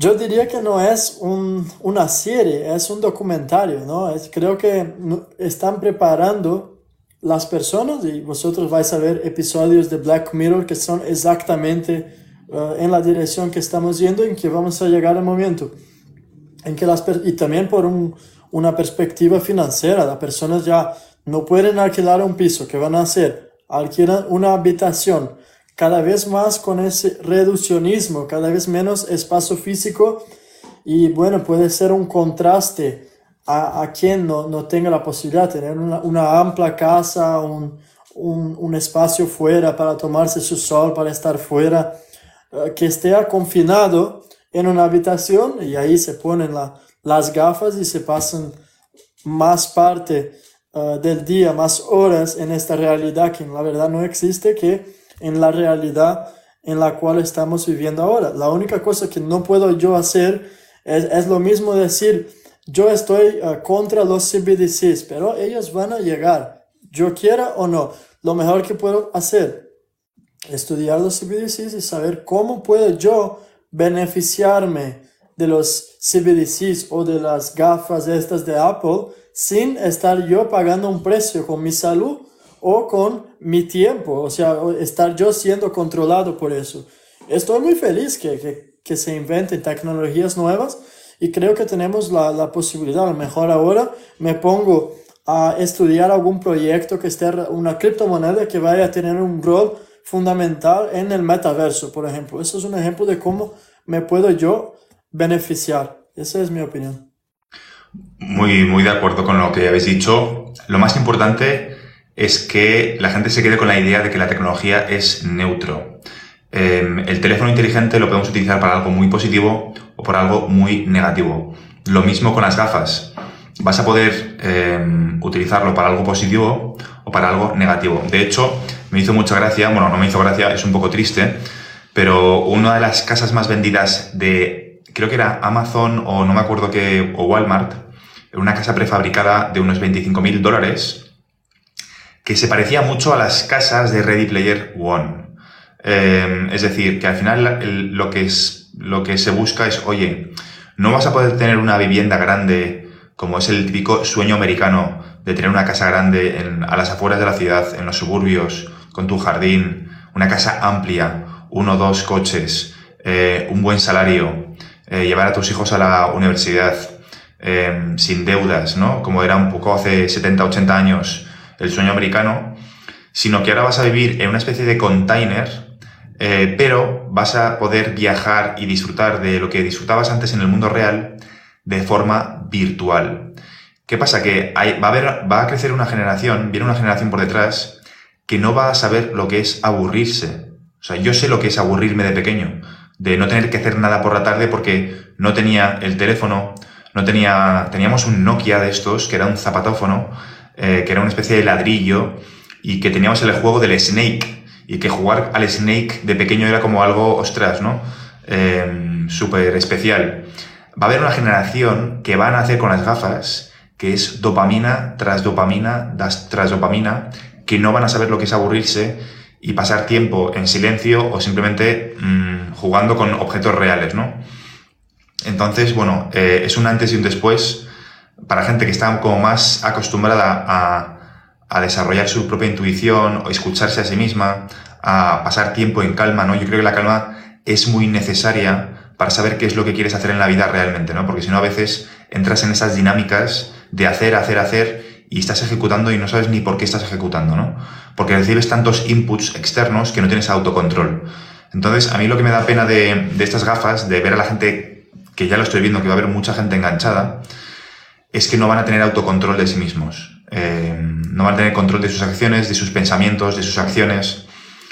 Yo 0.00 0.14
diría 0.14 0.46
que 0.46 0.62
no 0.62 0.80
es 0.80 1.18
un, 1.20 1.68
una 1.80 2.06
serie, 2.06 2.72
es 2.72 2.88
un 2.88 3.00
documentario, 3.00 3.80
¿no? 3.80 4.10
Es, 4.10 4.30
creo 4.32 4.56
que 4.56 4.94
están 5.38 5.80
preparando 5.80 6.84
las 7.20 7.46
personas 7.46 8.04
y 8.04 8.20
vosotros 8.20 8.70
vais 8.70 8.92
a 8.92 8.98
ver 8.98 9.22
episodios 9.24 9.90
de 9.90 9.96
Black 9.96 10.32
Mirror 10.34 10.66
que 10.66 10.76
son 10.76 11.02
exactamente 11.04 12.14
uh, 12.46 12.74
en 12.78 12.92
la 12.92 13.00
dirección 13.00 13.50
que 13.50 13.58
estamos 13.58 13.98
yendo, 13.98 14.22
en 14.22 14.36
que 14.36 14.48
vamos 14.48 14.80
a 14.82 14.86
llegar 14.86 15.16
al 15.16 15.24
momento 15.24 15.72
en 16.64 16.76
que 16.76 16.86
las 16.86 17.04
y 17.24 17.32
también 17.32 17.68
por 17.68 17.84
un, 17.84 18.14
una 18.52 18.76
perspectiva 18.76 19.40
financiera. 19.40 20.06
Las 20.06 20.18
personas 20.18 20.64
ya 20.64 20.94
no 21.24 21.44
pueden 21.44 21.76
alquilar 21.80 22.22
un 22.22 22.36
piso. 22.36 22.68
¿Qué 22.68 22.76
van 22.76 22.94
a 22.94 23.00
hacer? 23.00 23.50
Alquilan 23.68 24.26
una 24.28 24.52
habitación. 24.52 25.32
Cada 25.78 26.02
vez 26.02 26.26
más 26.26 26.58
con 26.58 26.80
ese 26.80 27.18
reduccionismo, 27.22 28.26
cada 28.26 28.50
vez 28.50 28.66
menos 28.66 29.08
espacio 29.08 29.56
físico. 29.56 30.24
Y 30.84 31.08
bueno, 31.10 31.44
puede 31.44 31.70
ser 31.70 31.92
un 31.92 32.06
contraste 32.06 33.08
a, 33.46 33.80
a 33.80 33.92
quien 33.92 34.26
no, 34.26 34.48
no, 34.48 34.66
tenga 34.66 34.90
la 34.90 35.04
posibilidad 35.04 35.44
de 35.44 35.60
tener 35.60 35.78
una, 35.78 36.00
una 36.00 36.40
amplia 36.40 36.74
casa, 36.74 37.38
un, 37.38 37.78
un, 38.16 38.56
un, 38.58 38.74
espacio 38.74 39.28
fuera 39.28 39.76
para 39.76 39.96
tomarse 39.96 40.40
su 40.40 40.56
sol, 40.56 40.92
para 40.92 41.12
estar 41.12 41.38
fuera, 41.38 41.96
uh, 42.50 42.74
que 42.74 42.86
esté 42.86 43.14
confinado 43.30 44.24
en 44.52 44.66
una 44.66 44.82
habitación 44.82 45.62
y 45.62 45.76
ahí 45.76 45.96
se 45.96 46.14
ponen 46.14 46.54
la, 46.54 46.74
las 47.04 47.32
gafas 47.32 47.76
y 47.76 47.84
se 47.84 48.00
pasan 48.00 48.52
más 49.22 49.68
parte 49.68 50.32
uh, 50.72 50.98
del 50.98 51.24
día, 51.24 51.52
más 51.52 51.78
horas 51.88 52.36
en 52.36 52.50
esta 52.50 52.74
realidad 52.74 53.30
que 53.30 53.46
la 53.46 53.62
verdad 53.62 53.88
no 53.88 54.02
existe 54.02 54.56
que 54.56 54.97
en 55.20 55.40
la 55.40 55.50
realidad 55.50 56.34
en 56.62 56.80
la 56.80 56.98
cual 56.98 57.18
estamos 57.18 57.66
viviendo 57.66 58.02
ahora. 58.02 58.32
La 58.34 58.50
única 58.50 58.82
cosa 58.82 59.08
que 59.08 59.20
no 59.20 59.42
puedo 59.42 59.78
yo 59.78 59.96
hacer 59.96 60.50
es, 60.84 61.04
es 61.04 61.26
lo 61.26 61.38
mismo 61.38 61.74
decir, 61.74 62.30
yo 62.66 62.90
estoy 62.90 63.40
uh, 63.40 63.62
contra 63.62 64.04
los 64.04 64.30
CBDCs, 64.30 65.04
pero 65.04 65.36
ellos 65.36 65.72
van 65.72 65.92
a 65.94 66.00
llegar, 66.00 66.66
yo 66.90 67.14
quiera 67.14 67.54
o 67.56 67.66
no. 67.66 67.92
Lo 68.22 68.34
mejor 68.34 68.62
que 68.62 68.74
puedo 68.74 69.10
hacer, 69.14 69.72
estudiar 70.50 71.00
los 71.00 71.18
CBDCs 71.18 71.74
y 71.74 71.80
saber 71.80 72.24
cómo 72.24 72.62
puedo 72.62 72.90
yo 72.98 73.40
beneficiarme 73.70 75.08
de 75.36 75.46
los 75.46 75.96
CBDCs 76.00 76.88
o 76.90 77.04
de 77.04 77.20
las 77.20 77.54
gafas 77.54 78.08
estas 78.08 78.44
de 78.44 78.58
Apple 78.58 79.14
sin 79.32 79.76
estar 79.78 80.26
yo 80.26 80.48
pagando 80.48 80.90
un 80.90 81.02
precio 81.02 81.46
con 81.46 81.62
mi 81.62 81.72
salud 81.72 82.27
o 82.70 82.86
con 82.86 83.24
mi 83.40 83.62
tiempo, 83.62 84.20
o 84.20 84.28
sea, 84.28 84.58
estar 84.78 85.16
yo 85.16 85.32
siendo 85.32 85.72
controlado 85.72 86.36
por 86.36 86.52
eso. 86.52 86.86
Estoy 87.26 87.60
muy 87.60 87.74
feliz 87.74 88.18
que, 88.18 88.38
que, 88.38 88.80
que 88.84 88.94
se 88.94 89.16
inventen 89.16 89.62
tecnologías 89.62 90.36
nuevas 90.36 90.78
y 91.18 91.32
creo 91.32 91.54
que 91.54 91.64
tenemos 91.64 92.12
la, 92.12 92.30
la, 92.30 92.52
posibilidad, 92.52 93.04
a 93.04 93.12
lo 93.12 93.16
mejor 93.16 93.50
ahora 93.50 93.90
me 94.18 94.34
pongo 94.34 94.94
a 95.26 95.56
estudiar 95.58 96.10
algún 96.10 96.40
proyecto 96.40 96.98
que 96.98 97.06
esté 97.06 97.30
una 97.48 97.78
criptomoneda 97.78 98.46
que 98.46 98.58
vaya 98.58 98.84
a 98.84 98.90
tener 98.90 99.16
un 99.16 99.42
rol 99.42 99.78
fundamental 100.04 100.90
en 100.92 101.10
el 101.10 101.22
metaverso, 101.22 101.90
por 101.90 102.04
ejemplo. 102.06 102.38
Eso 102.38 102.58
es 102.58 102.64
un 102.64 102.74
ejemplo 102.74 103.06
de 103.06 103.18
cómo 103.18 103.54
me 103.86 104.02
puedo 104.02 104.30
yo 104.30 104.74
beneficiar. 105.10 106.02
Esa 106.14 106.42
es 106.42 106.50
mi 106.50 106.60
opinión. 106.60 107.14
Muy, 108.18 108.64
muy 108.64 108.82
de 108.82 108.90
acuerdo 108.90 109.24
con 109.24 109.38
lo 109.38 109.52
que 109.52 109.68
habéis 109.68 109.86
dicho. 109.86 110.52
Lo 110.68 110.78
más 110.78 110.96
importante 110.96 111.77
es 112.18 112.40
que 112.40 112.96
la 113.00 113.10
gente 113.10 113.30
se 113.30 113.44
quede 113.44 113.56
con 113.56 113.68
la 113.68 113.78
idea 113.78 114.02
de 114.02 114.10
que 114.10 114.18
la 114.18 114.26
tecnología 114.26 114.88
es 114.88 115.22
neutro. 115.22 116.00
Em, 116.50 116.98
el 116.98 117.20
teléfono 117.20 117.48
inteligente 117.48 118.00
lo 118.00 118.08
podemos 118.08 118.28
utilizar 118.28 118.58
para 118.58 118.76
algo 118.78 118.90
muy 118.90 119.06
positivo 119.06 119.72
o 119.94 120.02
para 120.02 120.22
algo 120.22 120.48
muy 120.48 120.84
negativo. 120.84 121.54
Lo 121.86 122.02
mismo 122.02 122.34
con 122.34 122.42
las 122.42 122.56
gafas. 122.56 123.14
Vas 123.60 123.78
a 123.78 123.84
poder 123.84 124.36
em, 124.40 125.22
utilizarlo 125.22 125.72
para 125.74 125.88
algo 125.88 126.02
positivo 126.02 126.76
o 127.04 127.12
para 127.12 127.28
algo 127.28 127.54
negativo. 127.54 128.02
De 128.10 128.20
hecho, 128.22 128.62
me 128.90 128.98
hizo 128.98 129.12
mucha 129.12 129.36
gracia, 129.36 129.68
bueno, 129.68 129.88
no 129.88 129.96
me 129.96 130.08
hizo 130.08 130.18
gracia, 130.18 130.52
es 130.52 130.64
un 130.64 130.72
poco 130.72 130.90
triste, 130.90 131.36
pero 131.92 132.40
una 132.40 132.74
de 132.74 132.80
las 132.80 133.02
casas 133.02 133.32
más 133.32 133.46
vendidas 133.46 134.18
de, 134.18 134.82
creo 134.92 135.08
que 135.08 135.14
era 135.14 135.38
Amazon 135.40 136.02
o 136.04 136.24
no 136.24 136.34
me 136.34 136.40
acuerdo 136.40 136.68
qué, 136.68 137.14
o 137.16 137.26
Walmart, 137.26 137.74
una 138.32 138.54
casa 138.54 138.74
prefabricada 138.74 139.50
de 139.52 139.60
unos 139.60 139.78
25 139.78 140.20
mil 140.20 140.42
dólares, 140.42 141.07
que 142.28 142.36
se 142.36 142.46
parecía 142.46 142.82
mucho 142.82 143.14
a 143.14 143.16
las 143.16 143.44
casas 143.44 143.90
de 143.90 144.02
Ready 144.02 144.26
Player 144.26 144.74
One. 144.78 145.28
Em, 145.82 146.50
es 146.50 146.60
decir, 146.60 147.00
que 147.00 147.06
al 147.06 147.16
final 147.16 147.58
lo, 147.94 148.10
que 148.10 148.26
es, 148.26 148.70
lo 148.76 149.02
que 149.02 149.16
se 149.16 149.30
busca 149.30 149.66
es, 149.66 149.82
oye, 149.86 150.34
no 150.76 150.92
vas 150.92 151.06
a 151.06 151.14
poder 151.14 151.38
tener 151.38 151.56
una 151.56 151.78
vivienda 151.78 152.18
grande 152.18 152.90
como 153.16 153.38
es 153.38 153.48
el 153.48 153.64
típico 153.64 154.04
sueño 154.04 154.34
americano 154.34 155.02
de 155.24 155.32
tener 155.32 155.48
una 155.48 155.64
casa 155.64 155.88
grande 155.88 156.38
a 156.68 156.76
las 156.76 156.90
afueras 156.90 157.18
de 157.18 157.24
la 157.24 157.32
ciudad, 157.32 157.74
en 157.74 157.86
los 157.86 157.96
suburbios, 157.96 158.70
con 158.92 159.06
tu 159.06 159.16
jardín, 159.16 159.88
una 160.14 160.28
casa 160.28 160.58
amplia, 160.60 161.46
uno 161.48 161.72
o 161.72 161.76
dos 161.78 162.02
coches, 162.02 162.76
eh, 163.06 163.48
un 163.50 163.62
buen 163.62 163.80
salario, 163.80 164.54
eh, 164.86 165.06
llevar 165.06 165.28
a 165.28 165.32
tus 165.32 165.50
hijos 165.50 165.72
a 165.72 165.78
la 165.78 166.08
universidad 166.08 166.74
eh, 167.38 167.94
sin 167.96 168.26
deudas, 168.26 168.76
¿no? 168.76 169.02
Como 169.02 169.22
era 169.22 169.36
un 169.36 169.50
poco 169.50 169.72
hace 169.72 170.10
70, 170.10 170.44
80 170.44 170.76
años 170.76 171.27
el 171.58 171.70
sueño 171.70 171.92
americano, 171.92 172.56
sino 173.12 173.42
que 173.42 173.50
ahora 173.50 173.64
vas 173.64 173.78
a 173.78 173.84
vivir 173.84 174.20
en 174.20 174.28
una 174.28 174.38
especie 174.38 174.64
de 174.64 174.78
container, 174.78 175.78
pero 176.18 177.08
vas 177.10 177.34
a 177.34 177.58
poder 177.58 177.94
viajar 177.94 178.56
y 178.58 178.66
disfrutar 178.66 179.20
de 179.20 179.40
lo 179.40 179.48
que 179.48 179.62
disfrutabas 179.62 180.10
antes 180.10 180.32
en 180.34 180.40
el 180.40 180.48
mundo 180.48 180.68
real 180.68 181.16
de 181.64 181.82
forma 181.82 182.44
virtual. 182.50 183.34
¿Qué 183.86 183.96
pasa? 183.96 184.22
Que 184.22 184.52
hay, 184.54 184.78
va, 184.78 184.88
a 184.88 184.90
haber, 184.90 185.32
va 185.32 185.42
a 185.42 185.46
crecer 185.46 185.72
una 185.72 185.86
generación, 185.86 186.50
viene 186.52 186.66
una 186.66 186.74
generación 186.74 187.10
por 187.10 187.20
detrás, 187.20 187.80
que 188.26 188.38
no 188.38 188.54
va 188.54 188.70
a 188.70 188.74
saber 188.74 189.12
lo 189.14 189.28
que 189.28 189.40
es 189.40 189.60
aburrirse. 189.62 190.50
O 190.80 190.82
sea, 190.82 190.96
yo 190.96 191.14
sé 191.14 191.28
lo 191.28 191.40
que 191.40 191.48
es 191.48 191.58
aburrirme 191.58 192.04
de 192.04 192.12
pequeño, 192.12 192.60
de 192.98 193.16
no 193.16 193.28
tener 193.28 193.48
que 193.48 193.56
hacer 193.56 193.78
nada 193.78 194.02
por 194.02 194.12
la 194.12 194.22
tarde 194.22 194.48
porque 194.48 194.94
no 195.16 195.32
tenía 195.32 195.78
el 195.80 195.96
teléfono, 195.96 196.54
no 196.94 197.04
tenía, 197.04 197.68
teníamos 197.72 198.06
un 198.06 198.24
Nokia 198.24 198.58
de 198.58 198.70
estos, 198.70 199.08
que 199.08 199.16
era 199.16 199.26
un 199.26 199.38
zapatófono, 199.38 200.10
eh, 200.58 200.82
que 200.84 200.92
era 200.92 201.00
una 201.00 201.08
especie 201.08 201.36
de 201.36 201.44
ladrillo, 201.44 202.14
y 202.62 202.80
que 202.80 202.90
teníamos 202.90 203.22
el 203.22 203.32
juego 203.32 203.60
del 203.60 203.78
Snake, 203.78 204.44
y 204.66 204.78
que 204.78 204.90
jugar 204.90 205.30
al 205.32 205.48
Snake 205.48 206.00
de 206.02 206.14
pequeño 206.14 206.46
era 206.46 206.60
como 206.60 206.82
algo, 206.82 207.16
ostras, 207.16 207.62
¿no? 207.62 207.80
Eh, 208.26 208.88
Súper 209.08 209.56
especial. 209.56 210.26
Va 210.80 210.86
a 210.86 210.90
haber 210.90 211.00
una 211.00 211.10
generación 211.10 212.02
que 212.04 212.16
van 212.16 212.34
a 212.34 212.40
hacer 212.40 212.58
con 212.58 212.70
las 212.70 212.84
gafas, 212.84 213.52
que 213.76 213.94
es 213.94 214.20
dopamina 214.20 214.96
tras 214.98 215.22
dopamina 215.22 215.94
tras 216.28 216.50
dopamina, 216.50 217.10
que 217.46 217.58
no 217.58 217.72
van 217.72 217.84
a 217.84 217.88
saber 217.88 218.10
lo 218.10 218.18
que 218.18 218.24
es 218.24 218.32
aburrirse 218.32 218.98
y 219.40 219.54
pasar 219.54 219.86
tiempo 219.86 220.32
en 220.34 220.46
silencio 220.46 221.10
o 221.10 221.20
simplemente 221.20 221.96
mm, 221.98 222.52
jugando 222.54 222.96
con 222.96 223.14
objetos 223.14 223.54
reales, 223.54 223.94
¿no? 223.94 224.12
Entonces, 225.24 225.74
bueno, 225.74 226.10
eh, 226.12 226.42
es 226.44 226.56
un 226.56 226.66
antes 226.66 226.92
y 226.92 226.96
un 226.96 227.02
después 227.02 227.67
para 228.28 228.44
gente 228.44 228.64
que 228.64 228.70
está 228.70 229.00
como 229.00 229.18
más 229.18 229.64
acostumbrada 229.64 230.44
a, 230.46 230.94
desarrollar 231.60 232.08
su 232.08 232.28
propia 232.28 232.48
intuición 232.48 233.22
o 233.24 233.30
escucharse 233.30 233.80
a 233.80 233.84
sí 233.84 233.96
misma, 233.96 234.46
a 234.82 235.22
pasar 235.24 235.54
tiempo 235.54 235.82
en 235.82 235.94
calma, 235.94 236.24
¿no? 236.24 236.34
Yo 236.34 236.46
creo 236.46 236.58
que 236.58 236.62
la 236.62 236.74
calma 236.74 237.16
es 237.46 237.68
muy 237.68 237.86
necesaria 237.86 238.92
para 238.98 239.10
saber 239.10 239.38
qué 239.38 239.46
es 239.46 239.56
lo 239.56 239.64
que 239.64 239.72
quieres 239.72 239.94
hacer 239.94 240.10
en 240.10 240.18
la 240.18 240.26
vida 240.26 240.46
realmente, 240.46 240.92
¿no? 240.92 241.06
Porque 241.06 241.22
si 241.22 241.30
no 241.30 241.38
a 241.38 241.40
veces 241.40 241.88
entras 242.10 242.42
en 242.44 242.52
esas 242.52 242.76
dinámicas 242.76 243.54
de 243.72 243.86
hacer, 243.86 244.14
hacer, 244.14 244.38
hacer 244.38 245.06
y 245.10 245.20
estás 245.20 245.42
ejecutando 245.42 245.90
y 245.90 245.98
no 245.98 246.06
sabes 246.06 246.28
ni 246.28 246.40
por 246.40 246.58
qué 246.58 246.64
estás 246.64 246.82
ejecutando, 246.82 247.34
¿no? 247.34 247.56
Porque 247.96 248.16
recibes 248.16 248.48
tantos 248.48 248.88
inputs 248.88 249.34
externos 249.34 249.92
que 249.92 250.02
no 250.02 250.08
tienes 250.08 250.28
autocontrol. 250.30 251.04
Entonces, 251.52 251.92
a 251.92 251.98
mí 251.98 252.08
lo 252.08 252.16
que 252.16 252.22
me 252.22 252.30
da 252.30 252.44
pena 252.44 252.66
de, 252.66 253.10
estas 253.18 253.44
gafas, 253.44 253.88
de 253.88 254.00
ver 254.00 254.12
a 254.12 254.16
la 254.16 254.24
gente, 254.24 254.90
que 255.14 255.28
ya 255.28 255.36
lo 255.36 255.42
estoy 255.42 255.60
viendo, 255.60 255.80
que 255.80 255.88
va 255.88 255.94
a 255.94 255.98
haber 255.98 256.10
mucha 256.10 256.34
gente 256.34 256.56
enganchada, 256.56 257.22
es 258.12 258.28
que 258.28 258.36
no 258.36 258.48
van 258.48 258.58
a 258.58 258.64
tener 258.64 258.82
autocontrol 258.82 259.36
de 259.36 259.46
sí 259.46 259.56
mismos. 259.56 260.22
Eh, 260.30 260.76
no 260.80 261.24
van 261.24 261.34
a 261.34 261.36
tener 261.36 261.52
control 261.52 261.80
de 261.80 261.88
sus 261.88 262.02
acciones, 262.02 262.48
de 262.48 262.54
sus 262.54 262.70
pensamientos, 262.70 263.36
de 263.36 263.42
sus 263.42 263.58
acciones, 263.58 264.26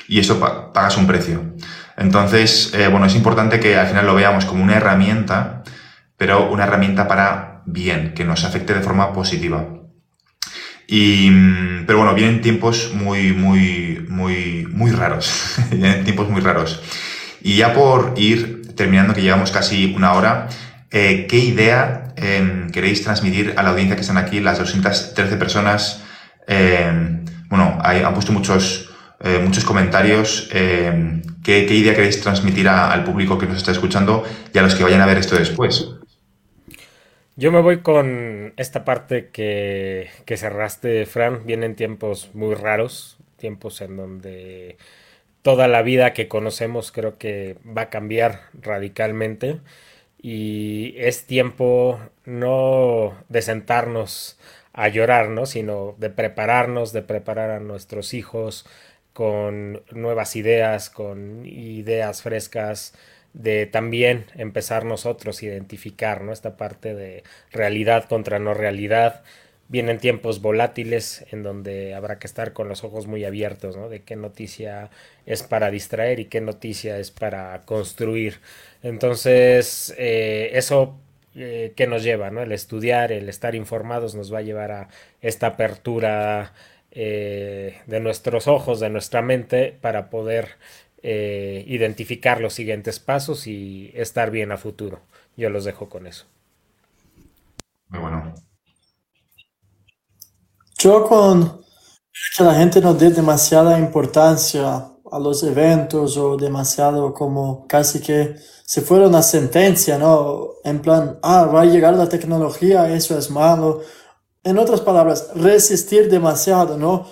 y 0.09 0.21
eso 0.21 0.39
pagas 0.73 0.97
un 0.97 1.07
precio. 1.07 1.55
Entonces, 1.97 2.73
eh, 2.75 2.89
bueno, 2.89 3.07
es 3.07 3.15
importante 3.15 3.59
que 3.59 3.77
al 3.77 3.87
final 3.87 4.07
lo 4.07 4.15
veamos 4.15 4.45
como 4.45 4.63
una 4.63 4.77
herramienta, 4.77 5.65
pero 6.17 6.51
una 6.51 6.65
herramienta 6.65 7.09
para 7.09 7.63
bien, 7.67 8.15
que 8.15 8.25
nos 8.25 8.45
afecte 8.45 8.75
de 8.75 8.81
forma 8.81 9.13
positiva. 9.13 9.67
Y, 10.87 11.31
mm, 11.31 11.85
pero 11.87 11.99
bueno, 11.99 12.15
vienen 12.15 12.41
tiempos 12.41 12.93
muy, 12.95 13.33
muy, 13.33 14.07
muy, 14.09 14.67
muy 14.71 14.93
raros. 14.93 15.57
vienen 15.71 16.05
tiempos 16.05 16.29
muy 16.29 16.41
raros. 16.41 16.83
Y 17.43 17.57
ya 17.57 17.75
por 17.75 18.15
ir 18.17 18.75
terminando, 18.77 19.15
que 19.15 19.23
llevamos 19.23 19.51
casi 19.51 19.95
una 19.97 20.13
hora, 20.13 20.49
eh, 20.97 21.27
¿qué 21.29 21.37
idea 21.37 22.15
em, 22.17 22.71
queréis 22.71 23.03
transmitir 23.05 23.53
a 23.59 23.63
la 23.63 23.69
audiencia 23.69 23.97
que 23.97 24.01
están 24.01 24.17
aquí, 24.17 24.41
las 24.41 24.59
213 24.59 25.37
personas? 25.37 26.03
Em, 26.47 27.23
bueno, 27.51 27.79
hay, 27.83 28.01
han 28.01 28.15
puesto 28.15 28.33
muchos, 28.33 28.95
eh, 29.21 29.39
muchos 29.45 29.67
comentarios. 29.67 30.49
Em, 30.53 31.21
¿qué, 31.45 31.67
¿qué, 31.67 31.75
idea 31.75 31.95
queréis 31.95 32.19
transmitir 32.23 32.67
al 32.69 33.05
público 33.05 33.37
que 33.37 33.45
nos 33.45 33.59
está 33.59 33.73
escuchando 33.73 34.25
y 34.55 34.59
a 34.59 34.63
los 34.63 34.75
que 34.75 34.85
vayan 34.85 35.03
a 35.03 35.07
ver 35.07 35.19
esto 35.19 35.37
después? 35.37 35.91
Yo 37.37 37.53
me 37.53 37.61
voy 37.61 37.81
con 37.81 38.55
esta 38.57 38.87
parte 38.87 39.29
que, 39.31 40.09
que 40.25 40.39
cerraste, 40.39 41.05
Fran. 41.05 41.45
Vienen 41.45 41.77
tiempos 41.77 42.31
muy 42.33 42.55
raros, 42.55 43.19
tiempos 43.37 43.83
en 43.83 43.99
donde 43.99 44.79
toda 45.43 45.69
la 45.69 45.83
vida 45.83 46.15
que 46.15 46.27
conocemos 46.27 46.91
creo 46.91 47.19
que 47.19 47.59
va 47.67 47.83
a 47.83 47.91
cambiar 47.91 48.45
radicalmente 48.63 49.61
y 50.29 50.97
es 50.99 51.25
tiempo 51.25 52.01
no 52.25 53.15
de 53.29 53.43
sentarnos 53.43 54.41
a 54.73 54.89
llorar, 54.89 55.29
¿no? 55.29 55.47
sino 55.47 55.95
de 55.99 56.11
prepararnos, 56.11 56.93
de 56.93 57.03
preparar 57.03 57.53
a 57.53 57.61
nuestros 57.61 58.13
hijos 58.13 58.67
con 59.13 59.85
nuevas 59.93 60.35
ideas, 60.35 60.91
con 60.91 61.47
ideas 61.47 62.23
frescas, 62.23 62.93
de 63.35 63.67
también 63.67 64.27
empezar 64.35 64.85
nosotros 64.85 65.43
a 65.43 65.47
identificar 65.47 66.23
¿no? 66.23 66.33
esta 66.33 66.57
parte 66.57 66.97
de 66.97 67.23
realidad 67.53 68.09
contra 68.09 68.41
no 68.41 68.53
realidad. 68.53 69.23
Vienen 69.69 69.99
tiempos 69.99 70.41
volátiles 70.43 71.27
en 71.33 71.43
donde 71.43 71.95
habrá 71.95 72.19
que 72.21 72.29
estar 72.29 72.53
con 72.53 72.69
los 72.69 72.85
ojos 72.85 73.07
muy 73.09 73.25
abiertos, 73.25 73.77
¿no? 73.77 73.89
De 73.89 74.03
qué 74.03 74.15
noticia 74.15 74.91
es 75.27 75.43
para 75.43 75.71
distraer 75.73 76.21
y 76.21 76.27
qué 76.27 76.41
noticia 76.41 76.99
es 76.99 77.11
para 77.11 77.63
construir. 77.65 78.41
Entonces, 78.83 79.93
eh, 79.99 80.51
eso 80.53 80.97
eh, 81.35 81.73
que 81.77 81.87
nos 81.89 82.05
lleva, 82.05 82.31
¿no? 82.31 82.43
El 82.43 82.53
estudiar, 82.53 83.11
el 83.11 83.29
estar 83.29 83.55
informados 83.57 84.15
nos 84.15 84.33
va 84.33 84.39
a 84.39 84.43
llevar 84.43 84.71
a 84.71 84.89
esta 85.21 85.49
apertura 85.49 86.53
eh, 86.93 87.81
de 87.87 88.01
nuestros 88.01 88.47
ojos, 88.47 88.79
de 88.81 88.91
nuestra 88.91 89.23
mente, 89.23 89.77
para 89.81 90.11
poder 90.11 90.57
identificar 91.09 92.41
los 92.41 92.55
siguientes 92.55 92.99
pasos 92.99 93.47
y 93.47 93.93
estar 93.95 94.33
bien 94.33 94.51
a 94.51 94.57
futuro. 94.57 95.01
Yo 95.37 95.51
los 95.51 95.65
dejo 95.65 95.89
con 95.89 96.07
eso. 96.09 96.27
Muy 97.89 98.01
bueno. 98.01 98.46
Yo 100.87 101.03
con 101.03 101.65
que 102.37 102.45
la 102.45 102.55
gente 102.55 102.81
no 102.81 102.95
dé 102.95 103.11
demasiada 103.11 103.77
importancia 103.77 104.89
a 105.11 105.19
los 105.19 105.43
eventos 105.43 106.17
o 106.17 106.37
demasiado 106.37 107.13
como 107.13 107.67
casi 107.67 107.99
que 107.99 108.37
si 108.65 108.83
fuera 108.83 109.09
una 109.09 109.21
sentencia, 109.21 109.99
¿no? 109.99 110.51
En 110.63 110.81
plan, 110.81 111.19
ah, 111.25 111.47
va 111.47 111.63
a 111.63 111.65
llegar 111.65 111.95
la 111.95 112.09
tecnología, 112.09 112.95
eso 112.95 113.19
es 113.19 113.33
malo. 113.33 113.81
En 114.45 114.59
otras 114.59 114.81
palabras, 114.81 115.31
resistir 115.35 116.09
demasiado, 116.09 116.79
¿no? 116.79 117.05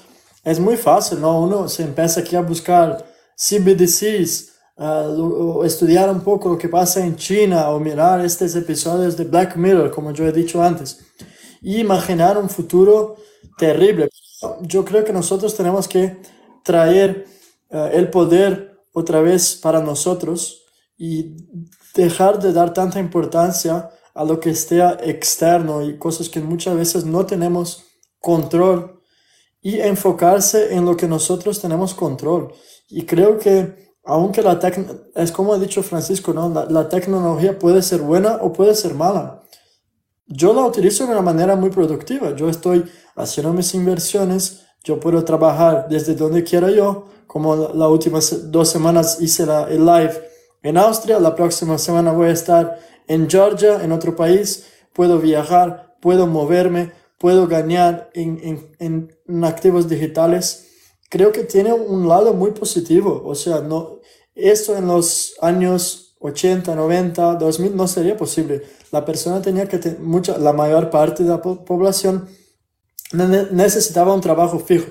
Es 0.45 0.61
muy 0.61 0.77
fácil, 0.77 1.21
¿no? 1.21 1.41
Uno 1.41 1.69
se 1.69 1.83
empieza 1.83 2.21
aquí 2.21 2.37
a 2.37 2.43
buscar 2.43 3.05
CBDCs, 3.35 4.53
uh, 4.77 5.65
estudiar 5.65 6.11
un 6.11 6.21
poco 6.21 6.49
lo 6.49 6.59
que 6.59 6.69
pasa 6.69 7.05
en 7.05 7.17
China 7.17 7.71
o 7.71 7.81
mirar 7.81 8.25
estos 8.25 8.55
episodios 8.55 9.17
de 9.17 9.25
Black 9.25 9.57
Mirror, 9.57 9.91
como 9.91 10.13
yo 10.13 10.25
he 10.29 10.33
dicho 10.33 10.63
antes, 10.63 11.01
y 11.61 11.81
imaginar 11.81 12.39
un 12.39 12.49
futuro 12.49 13.17
terrible. 13.57 14.09
Yo 14.63 14.85
creo 14.85 15.05
que 15.05 15.13
nosotros 15.13 15.57
tenemos 15.57 15.89
que 15.89 16.17
traer 16.63 17.27
eh, 17.71 17.91
el 17.95 18.11
poder 18.11 18.83
otra 18.93 19.21
vez 19.21 19.57
para 19.57 19.81
nosotros 19.81 20.63
y 20.97 21.37
dejar 21.95 22.41
de 22.41 22.53
dar 22.53 22.73
tanta 22.73 23.01
importancia 23.01 23.91
a 24.15 24.25
lo 24.25 24.39
que 24.39 24.51
esté 24.51 24.81
externo 25.11 25.83
y 25.83 25.99
cosas 25.99 26.29
que 26.29 26.41
muchas 26.41 26.77
veces 26.77 27.05
no 27.05 27.27
tenemos 27.27 27.85
control 28.21 29.01
y 29.61 29.81
enfocarse 29.81 30.75
en 30.75 30.85
lo 30.85 30.97
que 30.97 31.09
nosotros 31.09 31.61
tenemos 31.61 31.95
control. 31.95 32.53
Y 32.89 33.05
creo 33.05 33.39
que 33.39 33.85
aunque 34.05 34.43
la 34.43 34.61
es 35.15 35.33
como 35.33 35.55
ha 35.55 35.59
dicho 35.59 35.83
Francisco, 35.83 36.33
¿no? 36.33 36.67
La, 36.69 36.89
tecnología 36.89 37.59
puede 37.59 37.83
ser 37.83 38.03
buena 38.03 38.37
o 38.43 38.53
puede 38.53 38.75
ser 38.75 38.95
mala. 38.95 39.43
Yo 40.27 40.53
la 40.53 40.65
utilizo 40.65 41.07
de 41.07 41.13
una 41.13 41.23
manera 41.23 41.57
muy 41.57 41.71
productiva. 41.71 42.37
Yo 42.37 42.49
estoy 42.49 42.85
haciendo 43.17 43.53
mis 43.53 43.75
inversiones, 43.75 44.67
yo 44.83 45.01
puedo 45.01 45.25
trabajar 45.25 45.87
desde 45.89 46.15
donde 46.15 46.45
quiera 46.45 46.71
yo, 46.71 47.07
como 47.27 47.57
las 47.57 47.89
últimas 47.89 48.51
dos 48.51 48.69
semanas 48.69 49.19
hice 49.21 49.47
la, 49.47 49.65
el 49.65 49.85
live 49.85 50.13
en 50.63 50.77
Austria, 50.77 51.19
la 51.19 51.35
próxima 51.35 51.79
semana 51.79 52.13
voy 52.13 52.29
a 52.29 52.33
estar 52.33 52.79
en 53.07 53.29
Georgia, 53.29 53.83
en 53.83 53.93
otro 53.93 54.15
país, 54.15 54.67
puedo 54.93 55.19
viajar, 55.19 55.97
puedo 56.01 56.27
moverme, 56.27 56.93
puedo 57.19 57.47
ganar 57.47 58.11
en, 58.15 58.69
en, 58.79 59.17
en 59.27 59.45
activos 59.45 59.89
digitales 59.89 60.65
creo 61.15 61.31
que 61.31 61.45
tiene 61.45 61.73
un 61.73 62.09
lado 62.09 62.35
muy 62.35 62.51
positivo. 62.51 63.23
O 63.25 63.37
sea, 63.37 63.61
no, 63.61 64.01
esto 64.35 64.77
en 64.77 64.89
los 64.89 65.35
años 65.41 66.17
80, 66.19 66.75
90, 66.75 67.35
2000 67.37 67.77
no 67.77 67.87
sería 67.87 68.17
posible. 68.17 68.63
La 68.91 69.05
persona 69.05 69.41
tenía 69.41 69.69
que 69.69 69.79
tener 69.79 70.01
mucha, 70.01 70.37
la 70.39 70.53
mayor 70.53 70.91
parte 70.91 71.23
de 71.23 71.29
la 71.29 71.41
población 71.41 72.29
necesitaba 73.13 74.15
un 74.15 74.21
trabajo 74.21 74.59
fijo. 74.59 74.87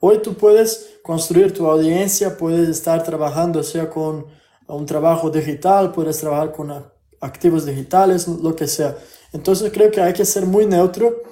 Hoy 0.00 0.22
tú 0.22 0.34
puedes 0.34 0.98
construir 1.02 1.52
tu 1.52 1.66
audiencia, 1.66 2.36
puedes 2.36 2.68
estar 2.68 3.02
trabajando 3.02 3.62
sea 3.62 3.90
con 3.90 4.26
un 4.66 4.86
trabajo 4.86 5.30
digital, 5.30 5.92
puedes 5.92 6.18
trabajar 6.18 6.52
con 6.52 6.72
activos 7.20 7.66
digitales, 7.66 8.26
lo 8.26 8.56
que 8.56 8.66
sea. 8.66 8.96
Entonces 9.32 9.70
creo 9.72 9.90
que 9.90 10.00
hay 10.00 10.12
que 10.12 10.24
ser 10.24 10.46
muy 10.46 10.66
neutro 10.66 11.22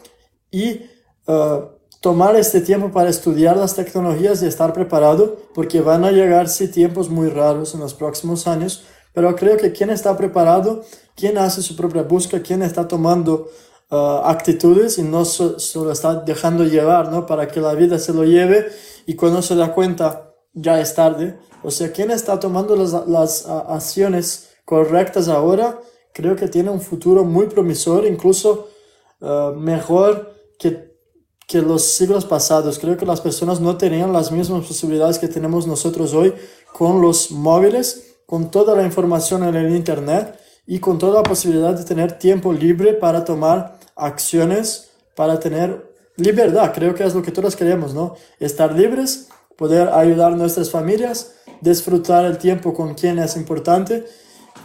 y 0.51 0.83
uh, 1.27 1.63
tomar 2.01 2.37
este 2.37 2.61
tiempo 2.61 2.91
para 2.91 3.11
estudiar 3.11 3.57
las 3.57 3.75
tecnologías 3.75 4.43
y 4.43 4.47
estar 4.47 4.73
preparado, 4.73 5.37
porque 5.55 5.81
van 5.81 6.05
a 6.05 6.13
llegar 6.13 6.49
sí 6.49 6.69
tiempos 6.69 7.09
muy 7.09 7.29
raros 7.29 7.75
en 7.75 7.81
los 7.81 7.95
próximos 7.95 8.47
años, 8.47 8.85
pero 9.13 9.35
creo 9.35 9.57
que 9.57 9.73
quien 9.73 9.91
está 9.91 10.17
preparado, 10.17 10.85
quien 11.17 11.39
hace 11.39 11.63
su 11.63 11.75
propia 11.75 12.03
búsqueda, 12.03 12.43
quien 12.43 12.63
está 12.63 12.87
tomando 12.87 13.49
uh, 13.91 13.97
actitudes 14.25 14.99
y 14.99 15.03
no 15.03 15.25
solo 15.25 15.93
está 15.93 16.17
dejando 16.17 16.65
llevar, 16.65 17.11
¿no? 17.11 17.27
Para 17.27 17.49
que 17.49 17.61
la 17.61 17.75
vida 17.75 17.99
se 17.99 18.13
lo 18.13 18.25
lleve 18.25 18.69
y 19.07 19.15
cuando 19.15 19.43
se 19.43 19.55
da 19.55 19.73
cuenta 19.73 20.35
ya 20.53 20.81
es 20.81 20.95
tarde. 20.95 21.39
O 21.63 21.71
sea, 21.71 21.93
quien 21.93 22.11
está 22.11 22.39
tomando 22.39 22.77
las, 22.77 22.93
las 23.07 23.47
uh, 23.47 23.73
acciones 23.73 24.51
correctas 24.65 25.29
ahora, 25.29 25.81
creo 26.13 26.37
que 26.37 26.49
tiene 26.49 26.71
un 26.71 26.81
futuro 26.81 27.25
muy 27.25 27.47
promisor, 27.47 28.07
incluso 28.07 28.69
uh, 29.21 29.53
mejor 29.55 30.35
que 30.59 30.89
que 31.49 31.63
los 31.63 31.83
siglos 31.83 32.27
pasados. 32.27 32.79
Creo 32.79 32.97
que 32.97 33.07
las 33.07 33.23
personas 33.23 33.59
no 33.59 33.77
tenían 33.79 34.13
las 34.13 34.31
mismas 34.31 34.67
posibilidades 34.67 35.19
que 35.19 35.29
tenemos 35.29 35.67
nosotros 35.67 36.13
hoy 36.13 36.35
con 36.73 37.01
los 37.01 37.31
móviles, 37.33 38.19
con 38.27 38.51
toda 38.51 38.77
la 38.77 38.85
información 38.85 39.43
en 39.43 39.57
el 39.57 39.75
Internet 39.75 40.39
y 40.67 40.79
con 40.79 40.99
toda 40.99 41.23
la 41.23 41.23
posibilidad 41.23 41.73
de 41.73 41.85
tener 41.85 42.19
tiempo 42.19 42.53
libre 42.53 42.93
para 42.93 43.25
tomar 43.25 43.78
acciones, 43.99 44.89
para 45.19 45.41
tener 45.41 45.93
libertad. 46.17 46.73
Creo 46.73 46.95
que 46.95 47.03
es 47.03 47.13
lo 47.13 47.23
que 47.23 47.33
todos 47.33 47.57
queremos, 47.57 47.93
¿no? 47.93 48.15
Estar 48.39 48.73
libres, 48.73 49.29
poder 49.57 49.89
ayudar 49.89 50.33
a 50.33 50.37
nuestras 50.37 50.71
familias, 50.71 51.35
disfrutar 51.61 52.25
el 52.25 52.39
tiempo 52.39 52.73
con 52.73 52.95
quien 52.95 53.19
es 53.19 53.37
importante 53.37 54.05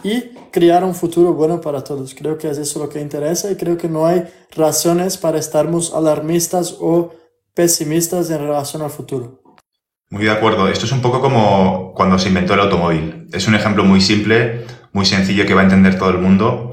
y 0.04 0.30
crear 0.52 0.84
un 0.84 0.94
futuro 0.94 1.34
bueno 1.34 1.60
para 1.60 1.82
todos. 1.82 2.14
Creo 2.14 2.38
que 2.38 2.48
es 2.48 2.58
eso 2.58 2.78
lo 2.78 2.88
que 2.88 3.00
interesa 3.00 3.50
y 3.50 3.56
creo 3.56 3.76
que 3.76 3.88
no 3.88 4.06
hay 4.06 4.24
razones 4.54 5.16
para 5.16 5.38
estarmos 5.38 5.92
alarmistas 5.92 6.76
o 6.78 7.12
pesimistas 7.52 8.30
en 8.30 8.38
relación 8.38 8.82
al 8.82 8.90
futuro. 8.90 9.40
Muy 10.10 10.24
de 10.24 10.30
acuerdo. 10.30 10.68
Esto 10.68 10.86
es 10.86 10.92
un 10.92 11.02
poco 11.02 11.20
como 11.20 11.92
cuando 11.94 12.16
se 12.20 12.28
inventó 12.28 12.54
el 12.54 12.60
automóvil. 12.60 13.26
Es 13.32 13.48
un 13.48 13.56
ejemplo 13.56 13.82
muy 13.82 14.00
simple, 14.00 14.66
muy 14.92 15.04
sencillo 15.04 15.46
que 15.46 15.54
va 15.54 15.62
a 15.62 15.64
entender 15.64 15.98
todo 15.98 16.10
el 16.10 16.18
mundo. 16.18 16.70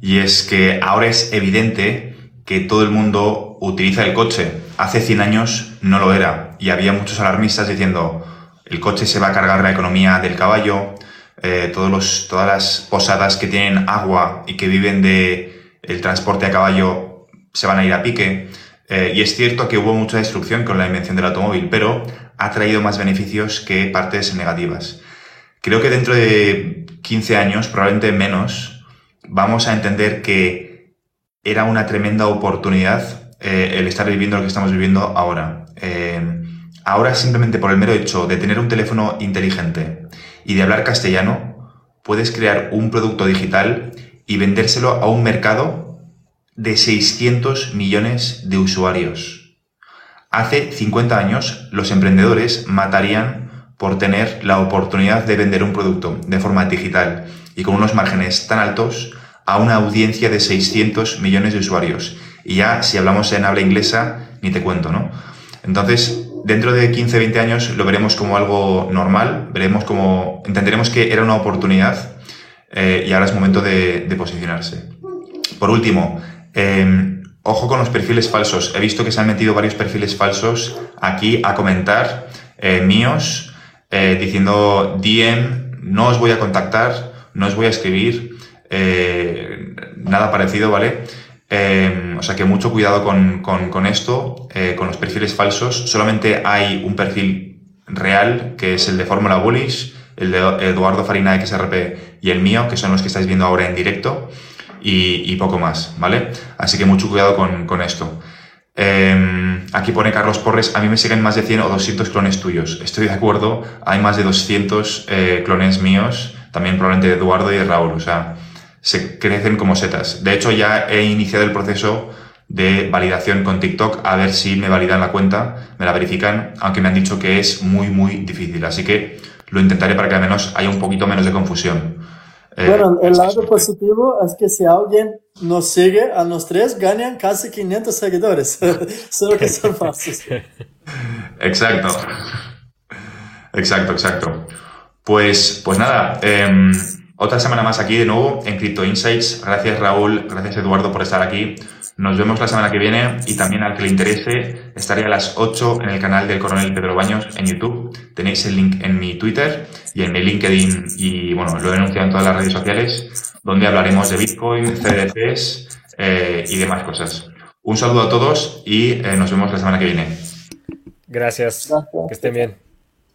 Y 0.00 0.18
es 0.18 0.42
que 0.42 0.80
ahora 0.82 1.06
es 1.06 1.32
evidente 1.32 2.16
que 2.44 2.60
todo 2.60 2.82
el 2.82 2.90
mundo 2.90 3.58
utiliza 3.60 4.04
el 4.04 4.14
coche. 4.14 4.52
Hace 4.76 5.00
100 5.00 5.20
años 5.20 5.72
no 5.80 5.98
lo 5.98 6.14
era. 6.14 6.56
Y 6.58 6.70
había 6.70 6.92
muchos 6.92 7.18
alarmistas 7.20 7.68
diciendo, 7.68 8.24
el 8.64 8.80
coche 8.80 9.06
se 9.06 9.18
va 9.18 9.28
a 9.28 9.32
cargar 9.32 9.62
la 9.62 9.72
economía 9.72 10.18
del 10.20 10.36
caballo, 10.36 10.94
eh, 11.42 11.70
todas 11.72 12.30
las 12.30 12.86
posadas 12.88 13.36
que 13.36 13.46
tienen 13.46 13.88
agua 13.88 14.44
y 14.46 14.56
que 14.56 14.68
viven 14.68 15.02
de 15.02 15.76
transporte 16.00 16.46
a 16.46 16.50
caballo 16.50 17.26
se 17.52 17.66
van 17.66 17.78
a 17.78 17.84
ir 17.84 17.92
a 17.92 18.02
pique. 18.02 18.48
Eh, 18.88 19.12
y 19.14 19.22
es 19.22 19.34
cierto 19.34 19.68
que 19.68 19.78
hubo 19.78 19.94
mucha 19.94 20.18
destrucción 20.18 20.64
con 20.64 20.78
la 20.78 20.86
invención 20.86 21.16
del 21.16 21.26
automóvil, 21.26 21.68
pero 21.70 22.04
ha 22.38 22.50
traído 22.50 22.80
más 22.80 22.98
beneficios 22.98 23.60
que 23.60 23.86
partes 23.86 24.34
negativas. 24.34 25.00
Creo 25.60 25.80
que 25.80 25.90
dentro 25.90 26.14
de 26.14 26.86
15 27.02 27.36
años, 27.36 27.66
probablemente 27.66 28.12
menos, 28.12 28.75
vamos 29.28 29.68
a 29.68 29.72
entender 29.72 30.22
que 30.22 30.96
era 31.44 31.64
una 31.64 31.86
tremenda 31.86 32.26
oportunidad 32.26 33.34
eh, 33.40 33.76
el 33.78 33.86
estar 33.86 34.08
viviendo 34.08 34.36
lo 34.36 34.42
que 34.42 34.48
estamos 34.48 34.72
viviendo 34.72 35.00
ahora. 35.00 35.66
ahora 36.84 37.14
simplemente 37.14 37.58
por 37.58 37.70
el 37.70 37.76
mero 37.76 37.92
hecho 37.92 38.26
de 38.26 38.36
tener 38.36 38.58
un 38.58 38.68
teléfono 38.68 39.16
inteligente 39.20 40.06
y 40.44 40.54
de 40.54 40.62
hablar 40.62 40.84
castellano, 40.84 41.72
puedes 42.02 42.30
crear 42.30 42.68
un 42.72 42.90
producto 42.90 43.26
digital 43.26 43.92
y 44.26 44.36
vendérselo 44.38 44.90
a 44.90 45.10
un 45.10 45.22
mercado 45.22 46.00
de 46.54 46.76
600 46.76 47.74
millones 47.74 48.48
de 48.48 48.58
usuarios. 48.58 49.56
Hace 50.30 50.72
50 50.72 51.18
años 51.18 51.68
los 51.72 51.90
emprendedores 51.90 52.66
matarían 52.66 53.72
por 53.76 53.98
tener 53.98 54.40
la 54.42 54.60
oportunidad 54.60 55.24
de 55.24 55.36
vender 55.36 55.62
un 55.62 55.72
producto 55.72 56.18
de 56.26 56.40
forma 56.40 56.64
digital 56.66 57.26
y 57.56 57.62
con 57.62 57.74
unos 57.74 57.94
márgenes 57.94 58.46
tan 58.46 58.58
altos 58.58 59.15
a 59.46 59.58
una 59.58 59.76
audiencia 59.76 60.28
de 60.28 60.40
600 60.40 61.20
millones 61.20 61.54
de 61.54 61.60
usuarios. 61.60 62.16
Y 62.44 62.56
ya 62.56 62.82
si 62.82 62.98
hablamos 62.98 63.32
en 63.32 63.44
habla 63.44 63.60
inglesa, 63.60 64.28
ni 64.42 64.50
te 64.50 64.60
cuento, 64.60 64.92
¿no? 64.92 65.10
Entonces, 65.64 66.28
dentro 66.44 66.72
de 66.72 66.90
15, 66.90 67.18
20 67.18 67.40
años 67.40 67.70
lo 67.76 67.84
veremos 67.84 68.14
como 68.14 68.36
algo 68.36 68.88
normal, 68.92 69.48
veremos 69.52 69.84
como, 69.84 70.42
entenderemos 70.46 70.90
que 70.90 71.12
era 71.12 71.22
una 71.22 71.34
oportunidad 71.34 72.16
eh, 72.72 73.06
y 73.08 73.12
ahora 73.12 73.26
es 73.26 73.34
momento 73.34 73.60
de, 73.60 74.14
posicionarse. 74.16 74.90
Por 75.58 75.70
último, 75.70 76.20
em, 76.54 77.22
ojo 77.42 77.68
con 77.68 77.78
los 77.78 77.88
perfiles 77.88 78.28
falsos. 78.28 78.72
He 78.76 78.80
visto 78.80 79.04
que 79.04 79.12
se 79.12 79.20
han 79.20 79.26
metido 79.26 79.54
varios 79.54 79.74
perfiles 79.74 80.14
falsos 80.16 80.78
aquí 81.00 81.40
a 81.44 81.54
comentar 81.54 82.28
eh, 82.58 82.80
míos 82.80 83.54
eh, 83.90 84.16
diciendo 84.20 84.98
DM, 85.00 85.80
no 85.82 86.08
os 86.08 86.18
voy 86.18 86.32
a 86.32 86.38
contactar, 86.38 87.12
no 87.34 87.46
os 87.46 87.54
voy 87.54 87.66
a 87.66 87.70
escribir, 87.70 88.35
nada 88.70 90.30
parecido, 90.30 90.70
¿vale? 90.70 91.04
Em, 91.48 92.18
o 92.18 92.22
sea 92.22 92.34
que 92.34 92.44
mucho 92.44 92.72
cuidado 92.72 93.04
con, 93.04 93.40
con, 93.42 93.86
esto, 93.86 94.48
eh, 94.54 94.74
con 94.76 94.88
los 94.88 94.96
perfiles 94.96 95.34
falsos. 95.34 95.88
Solamente 95.88 96.42
hay 96.44 96.82
un 96.84 96.96
perfil 96.96 97.62
real, 97.86 98.54
que 98.58 98.74
es 98.74 98.88
el 98.88 98.98
de 98.98 99.04
Fórmula 99.04 99.36
Bullish, 99.36 99.94
el 100.16 100.32
de 100.32 100.38
Eduardo 100.38 101.04
Farina 101.04 101.40
XRP 101.40 102.20
y 102.20 102.30
el 102.30 102.40
mío, 102.40 102.66
que 102.68 102.76
son 102.76 102.90
los 102.90 103.02
que 103.02 103.08
estáis 103.08 103.26
viendo 103.26 103.44
ahora 103.44 103.68
en 103.68 103.76
directo, 103.76 104.30
y, 104.88 105.34
poco 105.36 105.58
más, 105.58 105.96
¿vale? 105.98 106.30
Así 106.58 106.78
que 106.78 106.84
mucho 106.84 107.08
cuidado 107.08 107.34
con, 107.34 107.66
con 107.66 107.82
esto. 107.82 108.20
Em, 108.76 109.66
aquí 109.72 109.90
pone 109.90 110.12
Carlos 110.12 110.38
Porres, 110.38 110.76
a 110.76 110.80
mí 110.80 110.88
me 110.88 110.96
siguen 110.96 111.22
más 111.22 111.34
de 111.34 111.42
100 111.42 111.60
o 111.60 111.68
200 111.68 112.08
clones 112.10 112.40
tuyos. 112.40 112.80
Estoy 112.84 113.06
de 113.06 113.12
acuerdo, 113.12 113.64
hay 113.84 113.98
más 114.00 114.16
de 114.16 114.22
200 114.22 115.06
eh, 115.08 115.42
clones 115.44 115.80
míos, 115.80 116.36
también 116.52 116.76
probablemente 116.76 117.08
de 117.08 117.14
Eduardo 117.14 117.52
y 117.52 117.56
de 117.56 117.64
Raúl, 117.64 117.92
o 117.92 118.00
sea, 118.00 118.36
se 118.86 119.18
crecen 119.18 119.56
como 119.56 119.74
setas. 119.74 120.22
De 120.22 120.32
hecho, 120.32 120.52
ya 120.52 120.86
he 120.88 121.02
iniciado 121.02 121.44
el 121.44 121.50
proceso 121.50 122.10
de 122.46 122.88
validación 122.88 123.42
con 123.42 123.58
TikTok 123.58 123.98
a 124.04 124.14
ver 124.14 124.32
si 124.32 124.54
me 124.54 124.68
validan 124.68 125.00
la 125.00 125.10
cuenta, 125.10 125.70
me 125.76 125.84
la 125.84 125.90
verifican, 125.90 126.54
aunque 126.60 126.80
me 126.80 126.86
han 126.86 126.94
dicho 126.94 127.18
que 127.18 127.40
es 127.40 127.64
muy, 127.64 127.88
muy 127.88 128.18
difícil. 128.18 128.64
Así 128.64 128.84
que 128.84 129.20
lo 129.48 129.58
intentaré 129.58 129.96
para 129.96 130.08
que 130.08 130.14
al 130.14 130.20
menos 130.20 130.52
haya 130.54 130.70
un 130.70 130.78
poquito 130.78 131.08
menos 131.08 131.24
de 131.24 131.32
confusión. 131.32 131.98
Eh, 132.56 132.68
bueno, 132.68 133.00
el 133.02 133.14
lado 133.14 133.44
positivo 133.44 134.20
es 134.24 134.36
que 134.38 134.48
si 134.48 134.64
alguien 134.64 135.18
nos 135.42 135.68
sigue 135.68 136.12
a 136.12 136.22
los 136.22 136.46
tres, 136.46 136.78
ganan 136.78 137.16
casi 137.16 137.50
500 137.50 137.92
seguidores. 137.92 138.60
Solo 139.10 139.36
que 139.36 139.48
son 139.48 139.74
fáciles. 139.74 140.44
Exacto. 141.40 141.88
Exacto, 143.52 143.90
exacto. 143.90 144.46
Pues, 145.02 145.60
pues 145.64 145.76
nada, 145.76 146.20
eh, 146.22 146.70
otra 147.16 147.40
semana 147.40 147.62
más 147.62 147.78
aquí 147.78 147.96
de 147.96 148.04
nuevo 148.04 148.42
en 148.44 148.56
Crypto 148.58 148.84
Insights. 148.84 149.42
Gracias 149.44 149.78
Raúl, 149.78 150.26
gracias 150.28 150.58
Eduardo 150.58 150.92
por 150.92 151.02
estar 151.02 151.22
aquí. 151.22 151.56
Nos 151.96 152.18
vemos 152.18 152.38
la 152.38 152.46
semana 152.46 152.70
que 152.70 152.78
viene 152.78 153.16
y 153.26 153.36
también 153.36 153.62
al 153.62 153.74
que 153.74 153.84
le 153.84 153.88
interese, 153.88 154.72
estaré 154.76 155.04
a 155.04 155.08
las 155.08 155.38
8 155.38 155.78
en 155.82 155.88
el 155.88 155.98
canal 155.98 156.28
del 156.28 156.38
Coronel 156.38 156.74
Pedro 156.74 156.94
Baños 156.94 157.26
en 157.38 157.46
YouTube. 157.46 157.96
Tenéis 158.14 158.44
el 158.44 158.56
link 158.56 158.84
en 158.84 158.98
mi 158.98 159.14
Twitter 159.14 159.66
y 159.94 160.02
en 160.02 160.12
mi 160.12 160.22
LinkedIn 160.22 160.88
y 160.98 161.32
bueno, 161.32 161.58
lo 161.58 161.72
he 161.72 161.76
anunciado 161.76 162.06
en 162.06 162.10
todas 162.10 162.26
las 162.26 162.36
redes 162.36 162.52
sociales, 162.52 163.32
donde 163.42 163.66
hablaremos 163.66 164.10
de 164.10 164.18
Bitcoin, 164.18 164.76
CDCs 164.76 165.68
eh, 165.96 166.44
y 166.46 166.58
demás 166.58 166.82
cosas. 166.82 167.30
Un 167.62 167.78
saludo 167.78 168.02
a 168.02 168.08
todos 168.10 168.62
y 168.66 168.92
eh, 168.92 169.16
nos 169.16 169.30
vemos 169.30 169.50
la 169.50 169.58
semana 169.58 169.78
que 169.78 169.86
viene. 169.86 170.18
Gracias. 171.08 171.72
Que 172.08 172.14
estén 172.14 172.34
bien. 172.34 172.65